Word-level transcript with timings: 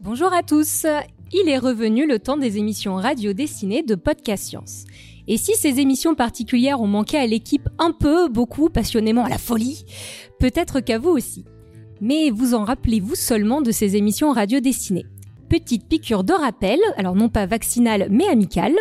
Bonjour 0.00 0.32
à 0.32 0.42
tous. 0.42 0.86
Il 1.32 1.48
est 1.48 1.58
revenu 1.58 2.08
le 2.08 2.18
temps 2.18 2.36
des 2.36 2.58
émissions 2.58 2.96
radio 2.96 3.32
dessinées 3.32 3.82
de 3.84 3.94
Podcast 3.94 4.44
Science. 4.44 4.84
Et 5.28 5.36
si 5.36 5.54
ces 5.54 5.78
émissions 5.78 6.16
particulières 6.16 6.80
ont 6.80 6.88
manqué 6.88 7.18
à 7.18 7.26
l'équipe 7.26 7.68
un 7.78 7.92
peu, 7.92 8.28
beaucoup, 8.28 8.68
passionnément 8.68 9.24
à 9.24 9.28
la 9.28 9.38
folie, 9.38 9.84
peut-être 10.40 10.80
qu'à 10.80 10.98
vous 10.98 11.10
aussi. 11.10 11.44
Mais 12.00 12.30
vous 12.30 12.54
en 12.54 12.64
rappelez-vous 12.64 13.14
seulement 13.14 13.60
de 13.60 13.70
ces 13.70 13.94
émissions 13.94 14.32
radio 14.32 14.58
dessinées 14.58 15.06
Petite 15.48 15.86
piqûre 15.86 16.24
de 16.24 16.32
rappel, 16.32 16.80
alors 16.96 17.14
non 17.14 17.28
pas 17.28 17.46
vaccinale 17.46 18.08
mais 18.10 18.26
amicale, 18.26 18.74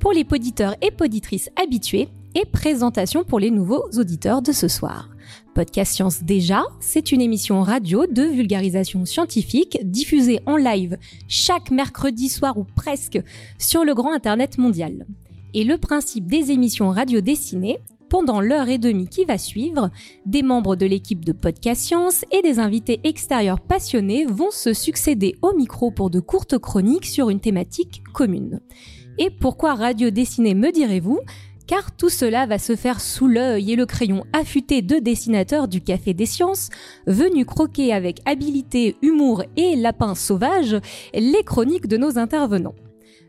pour 0.00 0.12
les 0.12 0.24
poditeurs 0.24 0.74
et 0.82 0.90
poditrices 0.90 1.50
habitués, 1.54 2.08
et 2.34 2.44
présentation 2.44 3.24
pour 3.24 3.40
les 3.40 3.50
nouveaux 3.50 3.84
auditeurs 3.96 4.42
de 4.42 4.52
ce 4.52 4.68
soir. 4.68 5.10
Podcast 5.54 5.92
Science 5.92 6.22
déjà, 6.22 6.64
c'est 6.80 7.12
une 7.12 7.20
émission 7.20 7.62
radio 7.62 8.06
de 8.06 8.22
vulgarisation 8.22 9.04
scientifique 9.04 9.78
diffusée 9.82 10.40
en 10.46 10.56
live 10.56 10.98
chaque 11.26 11.70
mercredi 11.70 12.28
soir 12.28 12.58
ou 12.58 12.64
presque 12.64 13.20
sur 13.58 13.84
le 13.84 13.94
grand 13.94 14.12
Internet 14.12 14.58
mondial. 14.58 15.06
Et 15.54 15.64
le 15.64 15.78
principe 15.78 16.26
des 16.26 16.50
émissions 16.50 16.90
radio 16.90 17.20
dessinées, 17.20 17.78
pendant 18.08 18.40
l'heure 18.40 18.68
et 18.68 18.78
demie 18.78 19.08
qui 19.08 19.24
va 19.24 19.38
suivre, 19.38 19.90
des 20.24 20.42
membres 20.42 20.76
de 20.76 20.86
l'équipe 20.86 21.24
de 21.24 21.32
Podcast 21.32 21.82
Science 21.82 22.24
et 22.30 22.42
des 22.42 22.58
invités 22.58 23.00
extérieurs 23.04 23.60
passionnés 23.60 24.26
vont 24.26 24.50
se 24.50 24.72
succéder 24.72 25.34
au 25.42 25.54
micro 25.54 25.90
pour 25.90 26.10
de 26.10 26.20
courtes 26.20 26.58
chroniques 26.58 27.06
sur 27.06 27.30
une 27.30 27.40
thématique 27.40 28.02
commune. 28.12 28.60
Et 29.18 29.30
pourquoi 29.30 29.74
radio 29.74 30.10
dessinée 30.10 30.54
me 30.54 30.70
direz-vous? 30.70 31.18
Car 31.68 31.94
tout 31.94 32.08
cela 32.08 32.46
va 32.46 32.58
se 32.58 32.74
faire 32.74 33.00
sous 33.00 33.28
l'œil 33.28 33.72
et 33.72 33.76
le 33.76 33.86
crayon 33.86 34.24
affûté 34.32 34.82
de 34.82 34.96
dessinateurs 34.96 35.68
du 35.68 35.80
Café 35.80 36.14
des 36.14 36.26
Sciences, 36.26 36.70
venus 37.06 37.44
croquer 37.44 37.92
avec 37.92 38.20
habilité, 38.24 38.96
humour 39.02 39.44
et 39.56 39.76
lapin 39.76 40.16
sauvage 40.16 40.76
les 41.14 41.44
chroniques 41.44 41.86
de 41.86 41.98
nos 41.98 42.18
intervenants. 42.18 42.74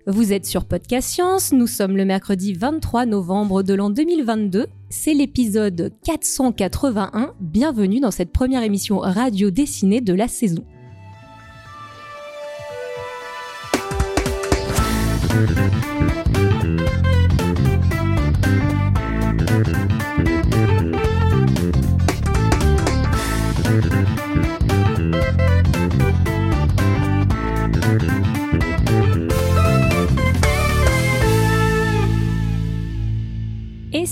Vous 0.07 0.31
êtes 0.33 0.45
sur 0.45 0.65
Podcast 0.65 1.09
Science, 1.09 1.51
nous 1.51 1.67
sommes 1.67 1.97
le 1.97 2.05
mercredi 2.05 2.53
23 2.53 3.05
novembre 3.05 3.61
de 3.61 3.73
l'an 3.73 3.89
2022, 3.89 4.67
c'est 4.89 5.13
l'épisode 5.13 5.91
481, 6.03 7.33
bienvenue 7.41 7.99
dans 7.99 8.09
cette 8.09 8.31
première 8.31 8.63
émission 8.63 8.99
radio 8.99 9.51
dessinée 9.51 10.01
de 10.01 10.13
la 10.13 10.29
saison. 10.29 10.63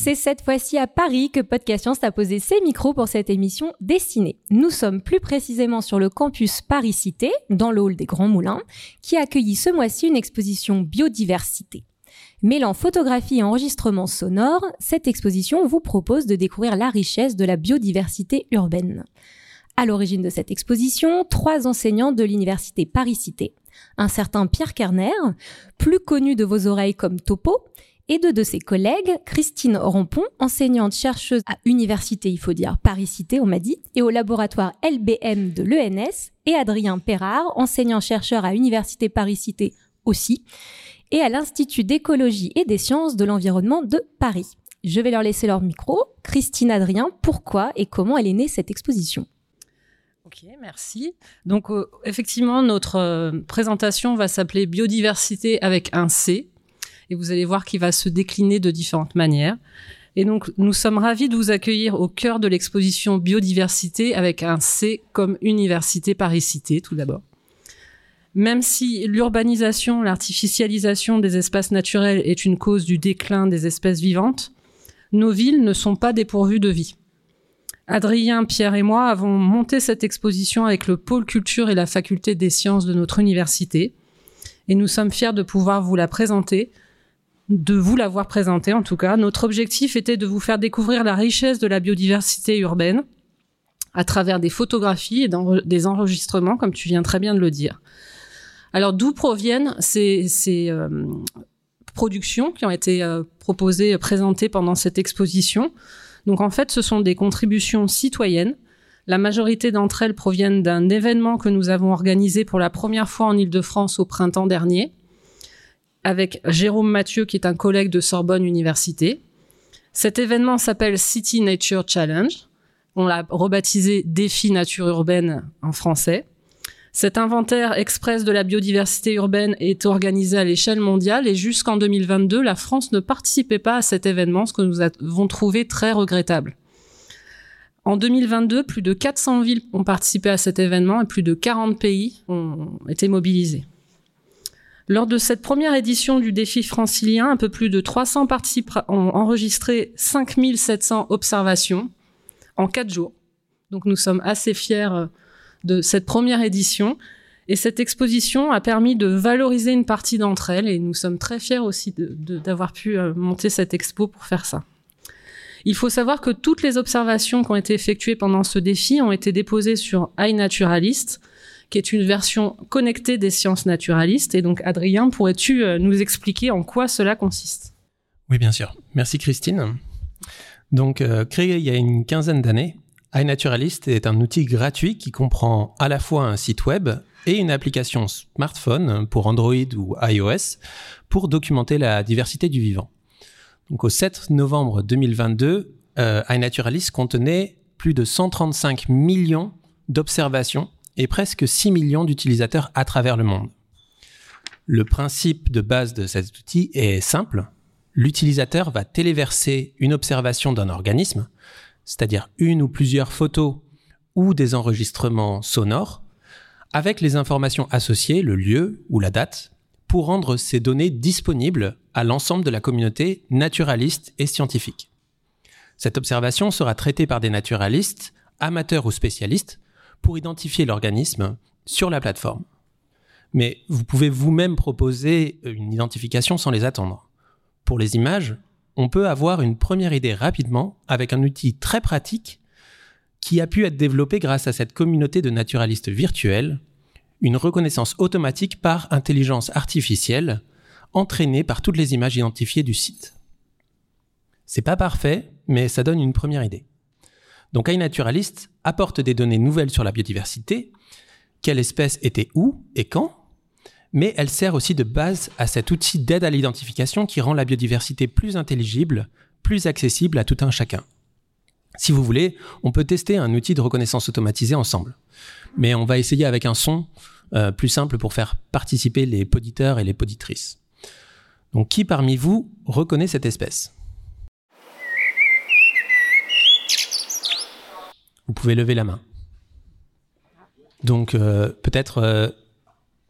C'est 0.07 0.15
cette 0.15 0.41
fois-ci 0.41 0.77
à 0.77 0.87
Paris 0.87 1.31
que 1.31 1.41
Podcast 1.41 1.81
Science 1.81 2.01
a 2.01 2.13
posé 2.13 2.39
ses 2.39 2.61
micros 2.61 2.93
pour 2.93 3.09
cette 3.09 3.29
émission 3.29 3.73
dessinée. 3.81 4.39
Nous 4.49 4.69
sommes 4.69 5.01
plus 5.01 5.19
précisément 5.19 5.81
sur 5.81 5.99
le 5.99 6.09
campus 6.09 6.61
Paris-Cité, 6.61 7.29
dans 7.49 7.71
le 7.71 7.81
hall 7.81 7.97
des 7.97 8.05
Grands 8.05 8.29
Moulins, 8.29 8.61
qui 9.01 9.17
a 9.17 9.23
accueilli 9.23 9.55
ce 9.55 9.69
mois-ci 9.69 10.07
une 10.07 10.15
exposition 10.15 10.79
biodiversité. 10.79 11.83
Mêlant 12.41 12.73
photographie 12.73 13.39
et 13.39 13.43
enregistrement 13.43 14.07
sonore, 14.07 14.65
cette 14.79 15.09
exposition 15.09 15.67
vous 15.67 15.81
propose 15.81 16.25
de 16.25 16.37
découvrir 16.37 16.77
la 16.77 16.89
richesse 16.89 17.35
de 17.35 17.43
la 17.43 17.57
biodiversité 17.57 18.47
urbaine. 18.51 19.03
À 19.75 19.85
l'origine 19.85 20.21
de 20.21 20.29
cette 20.29 20.51
exposition, 20.51 21.25
trois 21.29 21.67
enseignants 21.67 22.13
de 22.13 22.23
l'université 22.23 22.85
Paris-Cité. 22.85 23.55
Un 23.97 24.07
certain 24.07 24.47
Pierre 24.47 24.73
Kerner, 24.73 25.11
plus 25.77 25.99
connu 25.99 26.35
de 26.35 26.45
vos 26.45 26.65
oreilles 26.65 26.95
comme 26.95 27.19
Topo, 27.19 27.65
et 28.09 28.19
deux 28.19 28.33
de 28.33 28.43
ses 28.43 28.59
collègues, 28.59 29.17
Christine 29.25 29.77
Rampon, 29.77 30.23
enseignante 30.39 30.93
chercheuse 30.93 31.41
à 31.45 31.57
Université, 31.65 32.29
il 32.29 32.37
faut 32.37 32.53
dire 32.53 32.77
Paris-Cité, 32.81 33.39
on 33.39 33.45
m'a 33.45 33.59
dit, 33.59 33.77
et 33.95 34.01
au 34.01 34.09
laboratoire 34.09 34.71
LBM 34.83 35.53
de 35.53 35.63
l'ENS, 35.63 36.31
et 36.45 36.55
Adrien 36.55 36.99
Perrard, 36.99 37.51
enseignant-chercheur 37.55 38.45
à 38.45 38.55
Université 38.55 39.09
Paris-Cité 39.09 39.73
aussi, 40.05 40.43
et 41.11 41.19
à 41.19 41.29
l'Institut 41.29 41.83
d'écologie 41.83 42.51
et 42.55 42.65
des 42.65 42.77
sciences 42.77 43.15
de 43.15 43.25
l'environnement 43.25 43.81
de 43.81 44.01
Paris. 44.19 44.47
Je 44.83 45.01
vais 45.01 45.11
leur 45.11 45.23
laisser 45.23 45.47
leur 45.47 45.61
micro. 45.61 46.03
Christine 46.23 46.71
Adrien, 46.71 47.09
pourquoi 47.21 47.71
et 47.75 47.85
comment 47.85 48.17
elle 48.17 48.27
est 48.27 48.33
née 48.33 48.47
cette 48.47 48.71
exposition? 48.71 49.25
Ok, 50.25 50.45
merci. 50.61 51.13
Donc 51.45 51.71
euh, 51.71 51.89
effectivement, 52.03 52.61
notre 52.61 52.97
euh, 52.97 53.31
présentation 53.47 54.15
va 54.15 54.27
s'appeler 54.27 54.65
Biodiversité 54.65 55.61
avec 55.61 55.89
un 55.93 56.09
C, 56.09 56.49
et 57.09 57.15
vous 57.15 57.31
allez 57.31 57.45
voir 57.45 57.65
qu'il 57.65 57.79
va 57.79 57.91
se 57.91 58.09
décliner 58.09 58.59
de 58.59 58.71
différentes 58.71 59.15
manières. 59.15 59.57
Et 60.15 60.25
donc, 60.25 60.51
nous 60.57 60.73
sommes 60.73 60.97
ravis 60.97 61.29
de 61.29 61.35
vous 61.35 61.51
accueillir 61.51 61.99
au 61.99 62.07
cœur 62.07 62.39
de 62.39 62.47
l'exposition 62.47 63.17
Biodiversité 63.17 64.15
avec 64.15 64.41
un 64.41 64.59
C 64.59 65.03
comme 65.13 65.37
Université 65.41 66.15
Paris-Cité, 66.15 66.81
tout 66.81 66.95
d'abord. 66.95 67.21
Même 68.33 68.61
si 68.61 69.07
l'urbanisation, 69.07 70.01
l'artificialisation 70.01 71.19
des 71.19 71.37
espaces 71.37 71.71
naturels 71.71 72.21
est 72.25 72.45
une 72.45 72.57
cause 72.57 72.85
du 72.85 72.97
déclin 72.97 73.47
des 73.47 73.65
espèces 73.65 73.99
vivantes, 73.99 74.51
nos 75.11 75.31
villes 75.31 75.63
ne 75.63 75.73
sont 75.73 75.95
pas 75.95 76.13
dépourvues 76.13 76.59
de 76.59 76.69
vie. 76.69 76.95
Adrien, 77.87 78.43
Pierre 78.43 78.75
et 78.75 78.83
moi 78.83 79.05
avons 79.05 79.37
monté 79.37 79.79
cette 79.79 80.03
exposition 80.03 80.65
avec 80.65 80.87
le 80.87 80.97
pôle 80.97 81.25
culture 81.25 81.69
et 81.69 81.75
la 81.75 81.85
faculté 81.85 82.35
des 82.35 82.49
sciences 82.49 82.85
de 82.85 82.93
notre 82.93 83.19
université, 83.19 83.93
et 84.67 84.75
nous 84.75 84.87
sommes 84.87 85.11
fiers 85.11 85.33
de 85.33 85.43
pouvoir 85.43 85.81
vous 85.81 85.95
la 85.95 86.07
présenter 86.07 86.71
de 87.49 87.75
vous 87.75 87.95
l'avoir 87.95 88.27
présenté 88.27 88.73
en 88.73 88.83
tout 88.83 88.97
cas. 88.97 89.17
Notre 89.17 89.43
objectif 89.43 89.95
était 89.95 90.17
de 90.17 90.25
vous 90.25 90.39
faire 90.39 90.59
découvrir 90.59 91.03
la 91.03 91.15
richesse 91.15 91.59
de 91.59 91.67
la 91.67 91.79
biodiversité 91.79 92.57
urbaine 92.59 93.03
à 93.93 94.03
travers 94.03 94.39
des 94.39 94.49
photographies 94.49 95.23
et 95.23 95.29
des 95.65 95.87
enregistrements, 95.87 96.57
comme 96.57 96.73
tu 96.73 96.87
viens 96.87 97.03
très 97.03 97.19
bien 97.19 97.33
de 97.33 97.39
le 97.39 97.49
dire. 97.49 97.81
Alors 98.73 98.93
d'où 98.93 99.13
proviennent 99.13 99.75
ces, 99.79 100.27
euh, 100.69 101.05
productions 101.95 102.51
qui 102.51 102.65
ont 102.65 102.69
été 102.69 103.01
euh, 103.01 103.23
proposées, 103.39 103.97
présentées 103.97 104.49
pendant 104.49 104.75
cette 104.75 104.97
exposition? 104.97 105.71
Donc 106.25 106.41
en 106.41 106.49
fait, 106.49 106.69
ce 106.69 106.81
sont 106.81 106.99
des 106.99 107.15
contributions 107.15 107.87
citoyennes. 107.87 108.55
La 109.07 109.17
majorité 109.17 109.71
d'entre 109.71 110.01
elles 110.03 110.13
proviennent 110.13 110.61
d'un 110.61 110.89
événement 110.89 111.37
que 111.37 111.47
nous 111.47 111.69
avons 111.69 111.93
organisé 111.93 112.43
pour 112.43 112.59
la 112.59 112.69
première 112.69 113.09
fois 113.09 113.27
en 113.27 113.37
Ile-de-France 113.37 113.99
au 113.99 114.05
printemps 114.05 114.47
dernier 114.47 114.91
avec 116.07 116.39
Jérôme 116.45 116.89
Mathieu, 116.89 117.25
qui 117.25 117.35
est 117.35 117.45
un 117.45 117.53
collègue 117.53 117.89
de 117.89 117.99
Sorbonne 117.99 118.45
Université. 118.45 119.19
Cet 119.91 120.19
événement 120.19 120.57
s'appelle 120.57 120.97
City 120.97 121.41
Nature 121.41 121.83
Challenge. 121.85 122.31
On 122.95 123.05
l'a 123.05 123.25
rebaptisé 123.29 124.03
Défi 124.05 124.51
Nature 124.51 124.87
Urbaine 124.87 125.49
en 125.61 125.73
français. 125.73 126.25
Cet 126.93 127.17
inventaire 127.17 127.77
express 127.77 128.23
de 128.23 128.31
la 128.31 128.45
biodiversité 128.45 129.15
urbaine 129.15 129.57
est 129.59 129.85
organisé 129.85 130.37
à 130.37 130.45
l'échelle 130.45 130.79
mondiale 130.79 131.27
et 131.27 131.35
jusqu'en 131.35 131.75
2022, 131.75 132.41
la 132.41 132.55
France 132.55 132.93
ne 132.93 133.01
participait 133.01 133.59
pas 133.59 133.75
à 133.75 133.81
cet 133.81 134.05
événement, 134.05 134.45
ce 134.45 134.53
que 134.53 134.61
nous 134.61 134.79
avons 134.79 135.27
trouvé 135.27 135.67
très 135.67 135.91
regrettable. 135.91 136.55
En 137.83 137.97
2022, 137.97 138.63
plus 138.63 138.81
de 138.81 138.93
400 138.93 139.41
villes 139.41 139.61
ont 139.73 139.83
participé 139.83 140.29
à 140.29 140.37
cet 140.37 140.57
événement 140.57 141.01
et 141.01 141.05
plus 141.05 141.23
de 141.23 141.33
40 141.33 141.77
pays 141.77 142.23
ont 142.29 142.79
été 142.87 143.09
mobilisés. 143.09 143.65
Lors 144.89 145.05
de 145.05 145.17
cette 145.17 145.41
première 145.41 145.73
édition 145.73 146.19
du 146.19 146.31
défi 146.31 146.63
francilien, 146.63 147.29
un 147.29 147.37
peu 147.37 147.49
plus 147.49 147.69
de 147.69 147.81
300 147.81 148.25
participants 148.25 148.85
ont 148.87 149.09
enregistré 149.09 149.91
5700 149.95 151.07
observations 151.09 151.89
en 152.55 152.67
quatre 152.67 152.89
jours. 152.89 153.11
Donc 153.69 153.85
nous 153.85 153.97
sommes 153.97 154.21
assez 154.23 154.53
fiers 154.53 154.89
euh, 154.91 155.07
de 155.65 155.81
cette 155.81 156.05
première 156.05 156.41
édition. 156.41 156.97
Et 157.49 157.55
cette 157.55 157.79
exposition 157.79 158.51
a 158.51 158.61
permis 158.61 158.95
de 158.95 159.07
valoriser 159.07 159.71
une 159.71 159.85
partie 159.85 160.17
d'entre 160.17 160.49
elles 160.49 160.67
et 160.67 160.79
nous 160.79 160.93
sommes 160.93 161.17
très 161.17 161.39
fiers 161.39 161.59
aussi 161.59 161.93
d'avoir 161.97 162.73
pu 162.73 162.97
euh, 162.97 163.13
monter 163.13 163.49
cette 163.49 163.73
expo 163.73 164.07
pour 164.07 164.25
faire 164.25 164.45
ça. 164.45 164.63
Il 165.65 165.75
faut 165.75 165.89
savoir 165.89 166.21
que 166.21 166.29
toutes 166.29 166.61
les 166.61 166.77
observations 166.77 167.43
qui 167.43 167.51
ont 167.51 167.55
été 167.55 167.73
effectuées 167.73 168.15
pendant 168.15 168.43
ce 168.43 168.59
défi 168.59 169.01
ont 169.01 169.11
été 169.11 169.33
déposées 169.33 169.75
sur 169.75 170.11
iNaturalist, 170.17 171.19
qui 171.69 171.77
est 171.77 171.91
une 171.91 172.03
version 172.03 172.55
connectée 172.69 173.17
des 173.17 173.29
sciences 173.29 173.65
naturalistes. 173.65 174.35
Et 174.35 174.41
donc, 174.41 174.61
Adrien, 174.63 175.09
pourrais-tu 175.09 175.63
euh, 175.63 175.79
nous 175.79 176.01
expliquer 176.01 176.51
en 176.51 176.63
quoi 176.63 176.87
cela 176.87 177.15
consiste? 177.15 177.73
Oui, 178.29 178.37
bien 178.37 178.51
sûr. 178.51 178.75
Merci, 178.93 179.17
Christine. 179.17 179.77
Donc, 180.71 181.01
euh, 181.01 181.25
créé 181.25 181.57
il 181.57 181.63
y 181.63 181.69
a 181.69 181.75
une 181.75 182.05
quinzaine 182.05 182.41
d'années, 182.41 182.77
iNaturalist 183.13 183.87
est 183.87 184.05
un 184.05 184.19
outil 184.19 184.45
gratuit 184.45 184.97
qui 184.97 185.11
comprend 185.11 185.75
à 185.79 185.87
la 185.87 185.99
fois 185.99 186.25
un 186.25 186.37
site 186.37 186.65
web 186.65 186.89
et 187.25 187.37
une 187.37 187.51
application 187.51 188.07
smartphone 188.07 189.07
pour 189.07 189.27
Android 189.27 189.53
ou 189.75 189.95
iOS 190.01 190.57
pour 191.09 191.27
documenter 191.27 191.77
la 191.77 192.03
diversité 192.03 192.49
du 192.49 192.59
vivant. 192.59 192.89
Donc, 193.69 193.83
au 193.83 193.89
7 193.89 194.29
novembre 194.29 194.81
2022, 194.81 195.73
euh, 195.99 196.23
iNaturalist 196.29 196.91
contenait 196.91 197.57
plus 197.77 197.93
de 197.93 198.05
135 198.05 198.89
millions 198.89 199.51
d'observations 199.89 200.69
et 200.97 201.07
presque 201.07 201.47
6 201.47 201.71
millions 201.71 202.03
d'utilisateurs 202.03 202.71
à 202.73 202.83
travers 202.83 203.15
le 203.15 203.23
monde. 203.23 203.49
Le 204.65 204.83
principe 204.83 205.51
de 205.51 205.61
base 205.61 205.93
de 205.93 206.07
cet 206.07 206.37
outil 206.37 206.71
est 206.73 206.99
simple. 206.99 207.45
L'utilisateur 207.93 208.71
va 208.71 208.83
téléverser 208.83 209.73
une 209.79 209.93
observation 209.93 210.51
d'un 210.51 210.69
organisme, 210.69 211.29
c'est-à-dire 211.85 212.29
une 212.37 212.61
ou 212.61 212.67
plusieurs 212.67 213.13
photos 213.13 213.55
ou 214.15 214.33
des 214.33 214.55
enregistrements 214.55 215.41
sonores, 215.41 216.03
avec 216.73 216.99
les 216.99 217.15
informations 217.15 217.67
associées, 217.71 218.21
le 218.21 218.35
lieu 218.35 218.83
ou 218.89 218.99
la 218.99 219.09
date, 219.09 219.51
pour 219.87 220.07
rendre 220.07 220.35
ces 220.35 220.59
données 220.59 220.89
disponibles 220.89 221.77
à 221.93 222.03
l'ensemble 222.03 222.43
de 222.43 222.49
la 222.49 222.59
communauté 222.59 223.25
naturaliste 223.29 224.13
et 224.19 224.27
scientifique. 224.27 224.91
Cette 225.77 225.97
observation 225.97 226.51
sera 226.51 226.75
traitée 226.75 227.07
par 227.07 227.19
des 227.19 227.29
naturalistes, 227.29 228.13
amateurs 228.39 228.85
ou 228.85 228.91
spécialistes, 228.91 229.59
pour 230.01 230.17
identifier 230.17 230.65
l'organisme 230.65 231.37
sur 231.65 231.89
la 231.89 231.99
plateforme. 231.99 232.43
Mais 233.33 233.59
vous 233.67 233.83
pouvez 233.83 234.09
vous-même 234.09 234.55
proposer 234.55 235.39
une 235.43 235.73
identification 235.73 236.37
sans 236.37 236.51
les 236.51 236.65
attendre. 236.65 237.09
Pour 237.65 237.77
les 237.77 237.95
images, 237.95 238.37
on 238.75 238.89
peut 238.89 239.09
avoir 239.09 239.41
une 239.41 239.57
première 239.57 239.93
idée 239.93 240.13
rapidement 240.13 240.77
avec 240.87 241.13
un 241.13 241.23
outil 241.23 241.55
très 241.55 241.81
pratique 241.81 242.39
qui 243.19 243.41
a 243.41 243.47
pu 243.47 243.65
être 243.65 243.75
développé 243.75 244.19
grâce 244.19 244.47
à 244.47 244.53
cette 244.53 244.73
communauté 244.73 245.21
de 245.21 245.29
naturalistes 245.29 245.89
virtuels 245.89 246.59
une 247.21 247.37
reconnaissance 247.37 247.95
automatique 247.97 248.61
par 248.61 248.87
intelligence 248.91 249.51
artificielle 249.55 250.41
entraînée 250.93 251.43
par 251.43 251.61
toutes 251.61 251.77
les 251.77 251.93
images 251.93 252.15
identifiées 252.15 252.63
du 252.63 252.73
site. 252.73 253.13
C'est 254.45 254.61
pas 254.61 254.77
parfait, 254.77 255.31
mais 255.47 255.67
ça 255.67 255.83
donne 255.83 255.99
une 255.99 256.13
première 256.13 256.43
idée. 256.43 256.65
Donc 257.53 257.69
iNaturalist 257.69 258.49
apporte 258.63 259.01
des 259.01 259.13
données 259.13 259.37
nouvelles 259.37 259.69
sur 259.69 259.83
la 259.83 259.91
biodiversité, 259.91 260.71
quelle 261.41 261.59
espèce 261.59 261.99
était 262.01 262.29
où 262.35 262.63
et 262.75 262.85
quand, 262.85 263.15
mais 263.93 264.13
elle 264.17 264.29
sert 264.29 264.53
aussi 264.53 264.75
de 264.75 264.83
base 264.83 265.29
à 265.37 265.47
cet 265.47 265.71
outil 265.71 265.99
d'aide 265.99 266.23
à 266.23 266.29
l'identification 266.29 267.05
qui 267.05 267.21
rend 267.21 267.33
la 267.33 267.45
biodiversité 267.45 268.07
plus 268.07 268.35
intelligible, 268.37 269.07
plus 269.43 269.65
accessible 269.65 270.17
à 270.17 270.23
tout 270.23 270.37
un 270.41 270.51
chacun. 270.51 270.83
Si 271.77 271.91
vous 271.91 272.03
voulez, 272.03 272.35
on 272.63 272.71
peut 272.71 272.83
tester 272.83 273.17
un 273.17 273.33
outil 273.33 273.53
de 273.53 273.61
reconnaissance 273.61 274.09
automatisée 274.09 274.55
ensemble. 274.55 274.95
Mais 275.57 275.75
on 275.75 275.85
va 275.85 275.97
essayer 275.97 276.25
avec 276.25 276.45
un 276.45 276.53
son 276.53 276.87
euh, 277.33 277.51
plus 277.51 277.69
simple 277.69 277.97
pour 277.97 278.13
faire 278.13 278.35
participer 278.51 279.05
les 279.05 279.25
poditeurs 279.25 279.79
et 279.79 279.83
les 279.83 279.93
poditrices. 279.93 280.59
Donc 281.53 281.69
qui 281.69 281.85
parmi 281.85 282.17
vous 282.17 282.51
reconnaît 282.65 283.07
cette 283.07 283.25
espèce? 283.25 283.73
Vous 288.27 288.33
pouvez 288.33 288.55
lever 288.55 288.75
la 288.75 288.83
main. 288.83 288.99
Donc 290.83 291.15
euh, 291.15 291.49
peut-être 291.63 292.33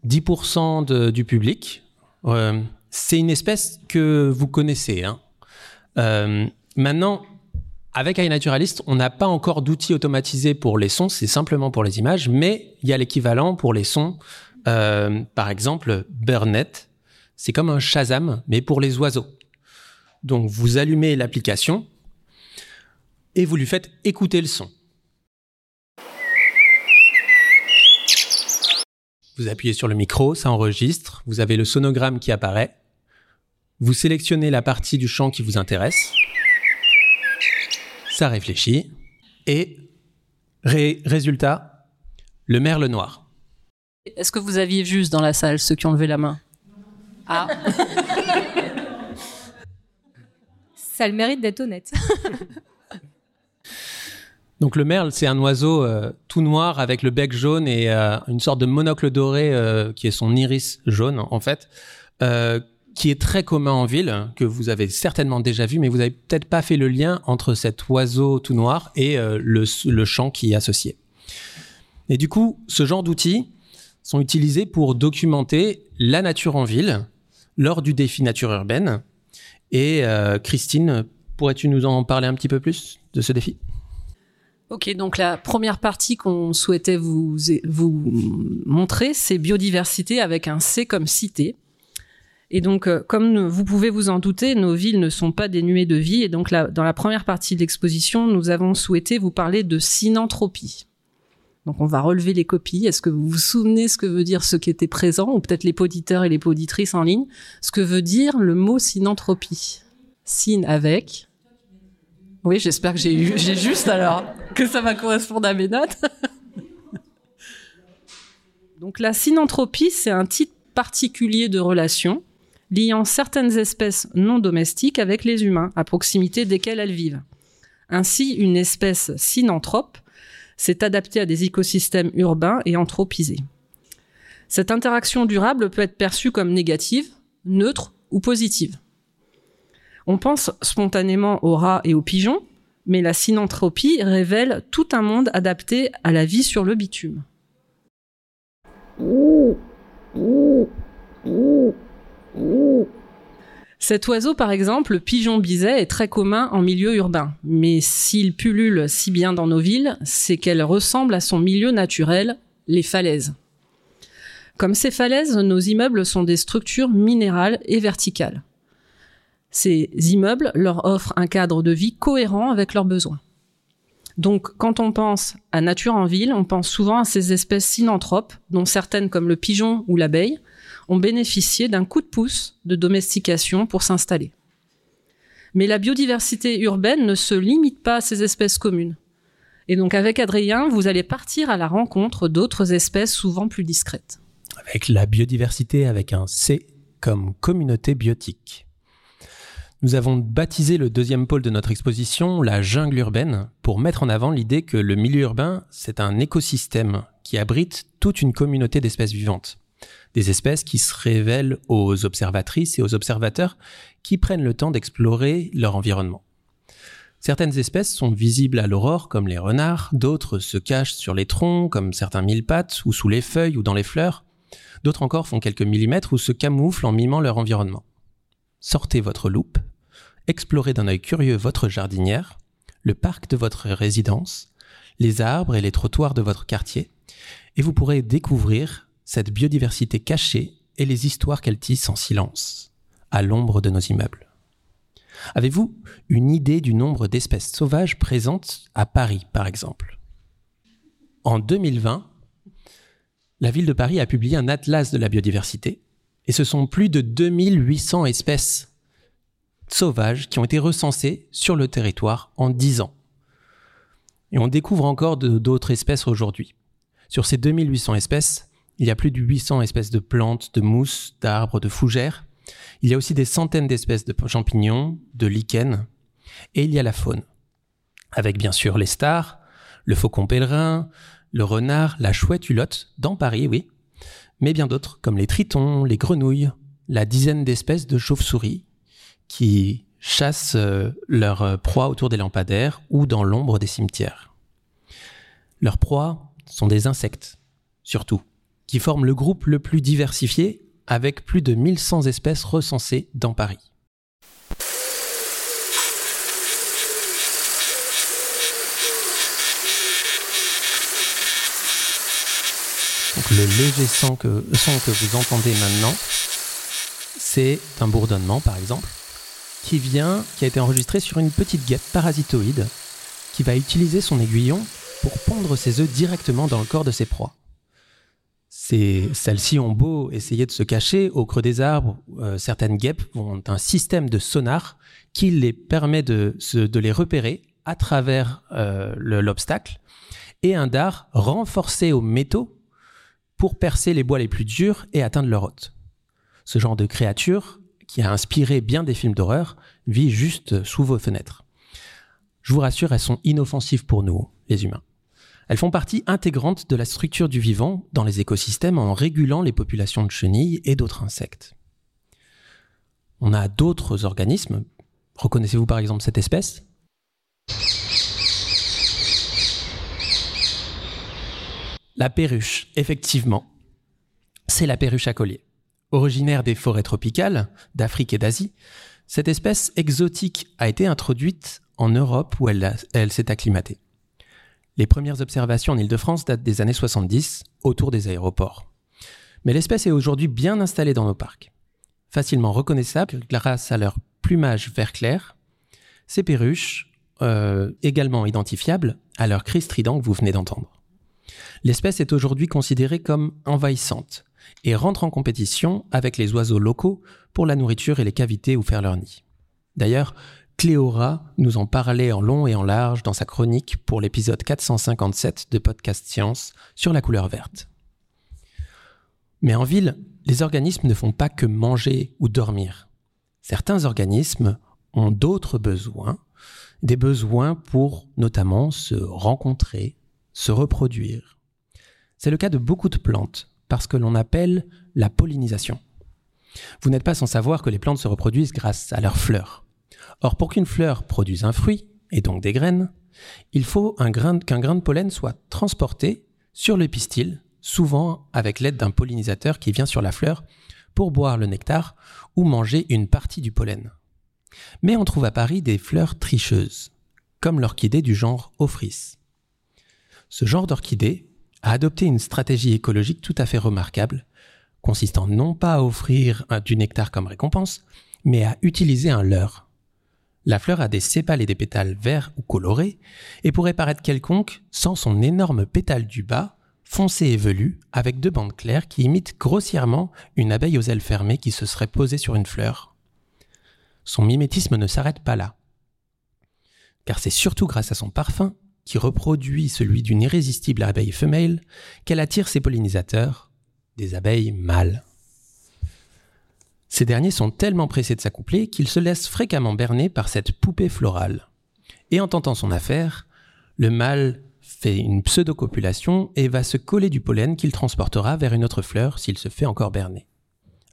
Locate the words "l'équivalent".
12.97-13.55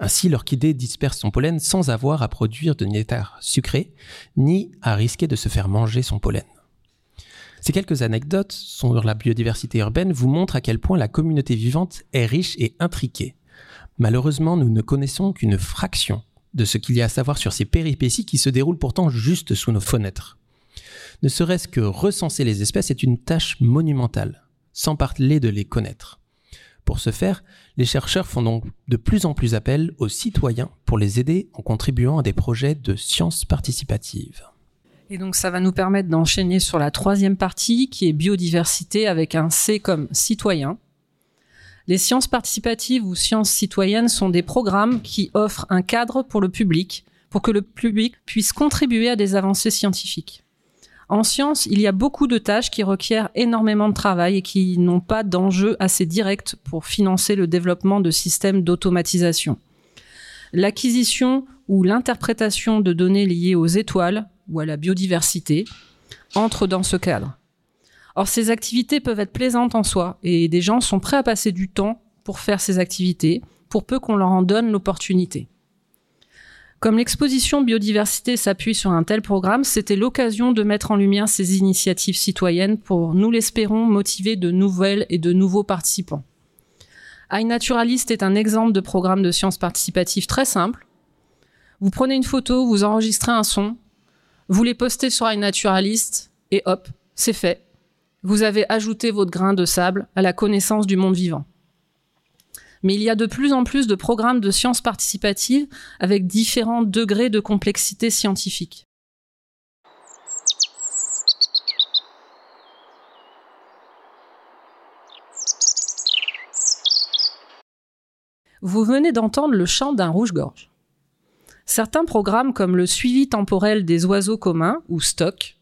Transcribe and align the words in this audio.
Ainsi, 0.00 0.28
l'orchidée 0.28 0.74
disperse 0.74 1.18
son 1.18 1.30
pollen 1.30 1.60
sans 1.60 1.90
avoir 1.90 2.22
à 2.22 2.28
produire 2.28 2.74
de 2.74 2.86
nectar 2.86 3.38
sucré, 3.40 3.94
ni 4.36 4.72
à 4.82 4.96
risquer 4.96 5.28
de 5.28 5.36
se 5.36 5.48
faire 5.48 5.68
manger 5.68 6.02
son 6.02 6.18
pollen. 6.18 6.42
Ces 7.66 7.72
quelques 7.72 8.02
anecdotes 8.02 8.52
sur 8.52 8.92
la 9.02 9.14
biodiversité 9.14 9.78
urbaine 9.78 10.12
vous 10.12 10.28
montrent 10.28 10.54
à 10.54 10.60
quel 10.60 10.78
point 10.78 10.98
la 10.98 11.08
communauté 11.08 11.54
vivante 11.54 12.02
est 12.12 12.26
riche 12.26 12.56
et 12.58 12.76
intriquée. 12.78 13.36
Malheureusement, 13.96 14.58
nous 14.58 14.68
ne 14.68 14.82
connaissons 14.82 15.32
qu'une 15.32 15.56
fraction 15.56 16.22
de 16.52 16.66
ce 16.66 16.76
qu'il 16.76 16.94
y 16.94 17.00
a 17.00 17.06
à 17.06 17.08
savoir 17.08 17.38
sur 17.38 17.54
ces 17.54 17.64
péripéties 17.64 18.26
qui 18.26 18.36
se 18.36 18.50
déroulent 18.50 18.76
pourtant 18.76 19.08
juste 19.08 19.54
sous 19.54 19.72
nos 19.72 19.80
fenêtres. 19.80 20.36
Ne 21.22 21.30
serait-ce 21.30 21.66
que 21.66 21.80
recenser 21.80 22.44
les 22.44 22.60
espèces 22.60 22.90
est 22.90 23.02
une 23.02 23.16
tâche 23.16 23.58
monumentale, 23.60 24.44
sans 24.74 24.94
parler 24.94 25.40
de 25.40 25.48
les 25.48 25.64
connaître. 25.64 26.20
Pour 26.84 26.98
ce 26.98 27.12
faire, 27.12 27.44
les 27.78 27.86
chercheurs 27.86 28.26
font 28.26 28.42
donc 28.42 28.66
de 28.88 28.98
plus 28.98 29.24
en 29.24 29.32
plus 29.32 29.54
appel 29.54 29.94
aux 29.96 30.10
citoyens 30.10 30.68
pour 30.84 30.98
les 30.98 31.18
aider 31.18 31.48
en 31.54 31.62
contribuant 31.62 32.18
à 32.18 32.22
des 32.22 32.34
projets 32.34 32.74
de 32.74 32.94
sciences 32.94 33.46
participatives. 33.46 34.42
Et 35.10 35.18
donc 35.18 35.34
ça 35.34 35.50
va 35.50 35.60
nous 35.60 35.72
permettre 35.72 36.08
d'enchaîner 36.08 36.58
sur 36.60 36.78
la 36.78 36.90
troisième 36.90 37.36
partie 37.36 37.88
qui 37.88 38.08
est 38.08 38.12
biodiversité 38.12 39.06
avec 39.06 39.34
un 39.34 39.50
C 39.50 39.78
comme 39.78 40.08
citoyen. 40.12 40.78
Les 41.86 41.98
sciences 41.98 42.26
participatives 42.26 43.04
ou 43.04 43.14
sciences 43.14 43.50
citoyennes 43.50 44.08
sont 44.08 44.30
des 44.30 44.42
programmes 44.42 45.02
qui 45.02 45.30
offrent 45.34 45.66
un 45.68 45.82
cadre 45.82 46.22
pour 46.22 46.40
le 46.40 46.48
public, 46.48 47.04
pour 47.28 47.42
que 47.42 47.50
le 47.50 47.60
public 47.60 48.14
puisse 48.24 48.54
contribuer 48.54 49.10
à 49.10 49.16
des 49.16 49.34
avancées 49.36 49.70
scientifiques. 49.70 50.44
En 51.10 51.22
science, 51.22 51.66
il 51.66 51.78
y 51.80 51.86
a 51.86 51.92
beaucoup 51.92 52.26
de 52.26 52.38
tâches 52.38 52.70
qui 52.70 52.82
requièrent 52.82 53.28
énormément 53.34 53.90
de 53.90 53.94
travail 53.94 54.38
et 54.38 54.42
qui 54.42 54.78
n'ont 54.78 55.00
pas 55.00 55.22
d'enjeu 55.22 55.76
assez 55.78 56.06
direct 56.06 56.56
pour 56.64 56.86
financer 56.86 57.36
le 57.36 57.46
développement 57.46 58.00
de 58.00 58.10
systèmes 58.10 58.62
d'automatisation. 58.62 59.58
L'acquisition 60.54 61.44
ou 61.68 61.82
l'interprétation 61.82 62.80
de 62.80 62.94
données 62.94 63.26
liées 63.26 63.54
aux 63.54 63.66
étoiles 63.66 64.28
ou 64.48 64.60
à 64.60 64.66
la 64.66 64.76
biodiversité 64.76 65.64
entre 66.34 66.66
dans 66.66 66.82
ce 66.82 66.96
cadre. 66.96 67.38
Or, 68.16 68.28
ces 68.28 68.50
activités 68.50 69.00
peuvent 69.00 69.20
être 69.20 69.32
plaisantes 69.32 69.74
en 69.74 69.82
soi 69.82 70.18
et 70.22 70.48
des 70.48 70.60
gens 70.60 70.80
sont 70.80 71.00
prêts 71.00 71.16
à 71.16 71.22
passer 71.22 71.52
du 71.52 71.68
temps 71.68 72.00
pour 72.22 72.38
faire 72.38 72.60
ces 72.60 72.78
activités, 72.78 73.42
pour 73.68 73.84
peu 73.84 73.98
qu'on 73.98 74.16
leur 74.16 74.30
en 74.30 74.42
donne 74.42 74.70
l'opportunité. 74.70 75.48
Comme 76.84 76.98
l'exposition 76.98 77.62
biodiversité 77.62 78.36
s'appuie 78.36 78.74
sur 78.74 78.90
un 78.90 79.04
tel 79.04 79.22
programme, 79.22 79.64
c'était 79.64 79.96
l'occasion 79.96 80.52
de 80.52 80.62
mettre 80.62 80.90
en 80.90 80.96
lumière 80.96 81.28
ces 81.28 81.56
initiatives 81.56 82.16
citoyennes 82.16 82.76
pour, 82.76 83.14
nous 83.14 83.30
l'espérons, 83.30 83.86
motiver 83.86 84.36
de 84.36 84.50
nouvelles 84.50 85.06
et 85.08 85.18
de 85.18 85.32
nouveaux 85.32 85.64
participants. 85.64 86.24
iNaturalist 87.32 88.10
est 88.10 88.22
un 88.22 88.34
exemple 88.34 88.72
de 88.72 88.80
programme 88.80 89.22
de 89.22 89.30
sciences 89.30 89.56
participatives 89.56 90.26
très 90.26 90.44
simple. 90.44 90.86
Vous 91.80 91.90
prenez 91.90 92.14
une 92.14 92.22
photo, 92.22 92.66
vous 92.66 92.84
enregistrez 92.84 93.32
un 93.32 93.44
son, 93.44 93.76
vous 94.48 94.62
les 94.62 94.74
postez 94.74 95.10
sur 95.10 95.30
iNaturalist 95.30 96.30
et 96.50 96.62
hop, 96.66 96.88
c'est 97.14 97.32
fait. 97.32 97.66
Vous 98.22 98.42
avez 98.42 98.64
ajouté 98.70 99.10
votre 99.10 99.30
grain 99.30 99.54
de 99.54 99.64
sable 99.64 100.06
à 100.16 100.22
la 100.22 100.32
connaissance 100.32 100.86
du 100.86 100.96
monde 100.96 101.14
vivant 101.14 101.44
mais 102.84 102.94
il 102.94 103.02
y 103.02 103.10
a 103.10 103.16
de 103.16 103.26
plus 103.26 103.52
en 103.52 103.64
plus 103.64 103.88
de 103.88 103.94
programmes 103.96 104.40
de 104.40 104.50
sciences 104.50 104.82
participatives 104.82 105.66
avec 105.98 106.26
différents 106.26 106.82
degrés 106.82 107.30
de 107.30 107.40
complexité 107.40 108.10
scientifique. 108.10 108.86
Vous 118.60 118.84
venez 118.84 119.12
d'entendre 119.12 119.54
le 119.54 119.66
chant 119.66 119.92
d'un 119.92 120.08
rouge-gorge. 120.08 120.70
Certains 121.66 122.04
programmes 122.04 122.52
comme 122.52 122.76
le 122.76 122.86
suivi 122.86 123.28
temporel 123.28 123.84
des 123.84 124.04
oiseaux 124.04 124.36
communs, 124.36 124.82
ou 124.88 125.00
STOC, 125.00 125.56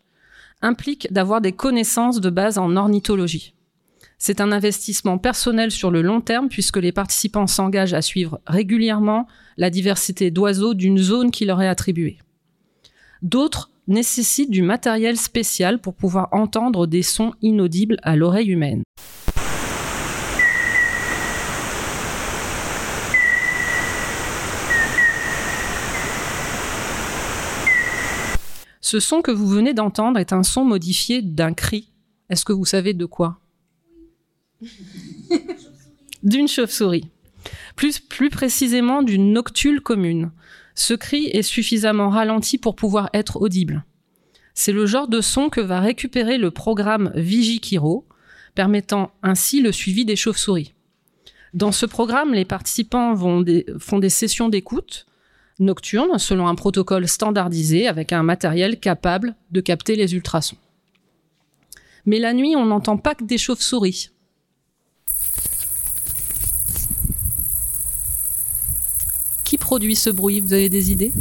impliquent 0.60 1.12
d'avoir 1.12 1.40
des 1.40 1.52
connaissances 1.52 2.20
de 2.20 2.30
base 2.30 2.58
en 2.58 2.76
ornithologie. 2.76 3.54
C'est 4.18 4.40
un 4.40 4.52
investissement 4.52 5.18
personnel 5.18 5.72
sur 5.72 5.90
le 5.90 6.00
long 6.00 6.20
terme 6.20 6.48
puisque 6.48 6.76
les 6.76 6.92
participants 6.92 7.48
s'engagent 7.48 7.94
à 7.94 8.02
suivre 8.02 8.40
régulièrement 8.46 9.26
la 9.56 9.68
diversité 9.68 10.30
d'oiseaux 10.30 10.74
d'une 10.74 10.98
zone 10.98 11.32
qui 11.32 11.44
leur 11.44 11.60
est 11.60 11.66
attribuée. 11.66 12.18
D'autres 13.22 13.70
nécessitent 13.88 14.50
du 14.50 14.62
matériel 14.62 15.16
spécial 15.16 15.80
pour 15.80 15.94
pouvoir 15.94 16.28
entendre 16.30 16.86
des 16.86 17.02
sons 17.02 17.34
inaudibles 17.42 17.96
à 18.02 18.14
l'oreille 18.14 18.50
humaine. 18.50 18.82
Ce 28.92 29.00
son 29.00 29.22
que 29.22 29.30
vous 29.30 29.48
venez 29.48 29.72
d'entendre 29.72 30.18
est 30.18 30.34
un 30.34 30.42
son 30.42 30.66
modifié 30.66 31.22
d'un 31.22 31.54
cri. 31.54 31.88
Est-ce 32.28 32.44
que 32.44 32.52
vous 32.52 32.66
savez 32.66 32.92
de 32.92 33.06
quoi? 33.06 33.40
D'une 36.22 36.46
chauve-souris. 36.46 37.08
Plus, 37.74 38.00
plus 38.00 38.28
précisément 38.28 39.02
d'une 39.02 39.32
noctule 39.32 39.80
commune. 39.80 40.30
Ce 40.74 40.92
cri 40.92 41.28
est 41.28 41.40
suffisamment 41.40 42.10
ralenti 42.10 42.58
pour 42.58 42.76
pouvoir 42.76 43.08
être 43.14 43.40
audible. 43.40 43.86
C'est 44.52 44.72
le 44.72 44.84
genre 44.84 45.08
de 45.08 45.22
son 45.22 45.48
que 45.48 45.62
va 45.62 45.80
récupérer 45.80 46.36
le 46.36 46.50
programme 46.50 47.12
Vigikiro, 47.14 48.06
permettant 48.54 49.14
ainsi 49.22 49.62
le 49.62 49.72
suivi 49.72 50.04
des 50.04 50.16
chauves-souris. 50.16 50.74
Dans 51.54 51.72
ce 51.72 51.86
programme, 51.86 52.34
les 52.34 52.44
participants 52.44 53.14
vont 53.14 53.42
font 53.78 53.98
des 53.98 54.10
sessions 54.10 54.50
d'écoute 54.50 55.06
nocturnes 55.62 56.18
selon 56.18 56.48
un 56.48 56.54
protocole 56.54 57.08
standardisé 57.08 57.86
avec 57.86 58.12
un 58.12 58.22
matériel 58.22 58.78
capable 58.78 59.34
de 59.50 59.60
capter 59.60 59.96
les 59.96 60.14
ultrasons. 60.14 60.56
Mais 62.04 62.18
la 62.18 62.34
nuit, 62.34 62.54
on 62.56 62.66
n'entend 62.66 62.96
pas 62.96 63.14
que 63.14 63.24
des 63.24 63.38
chauves-souris. 63.38 64.10
Qui 69.44 69.58
produit 69.58 69.96
ce 69.96 70.10
bruit? 70.10 70.40
Vous 70.40 70.52
avez 70.52 70.68
des 70.68 70.92
idées? 70.92 71.12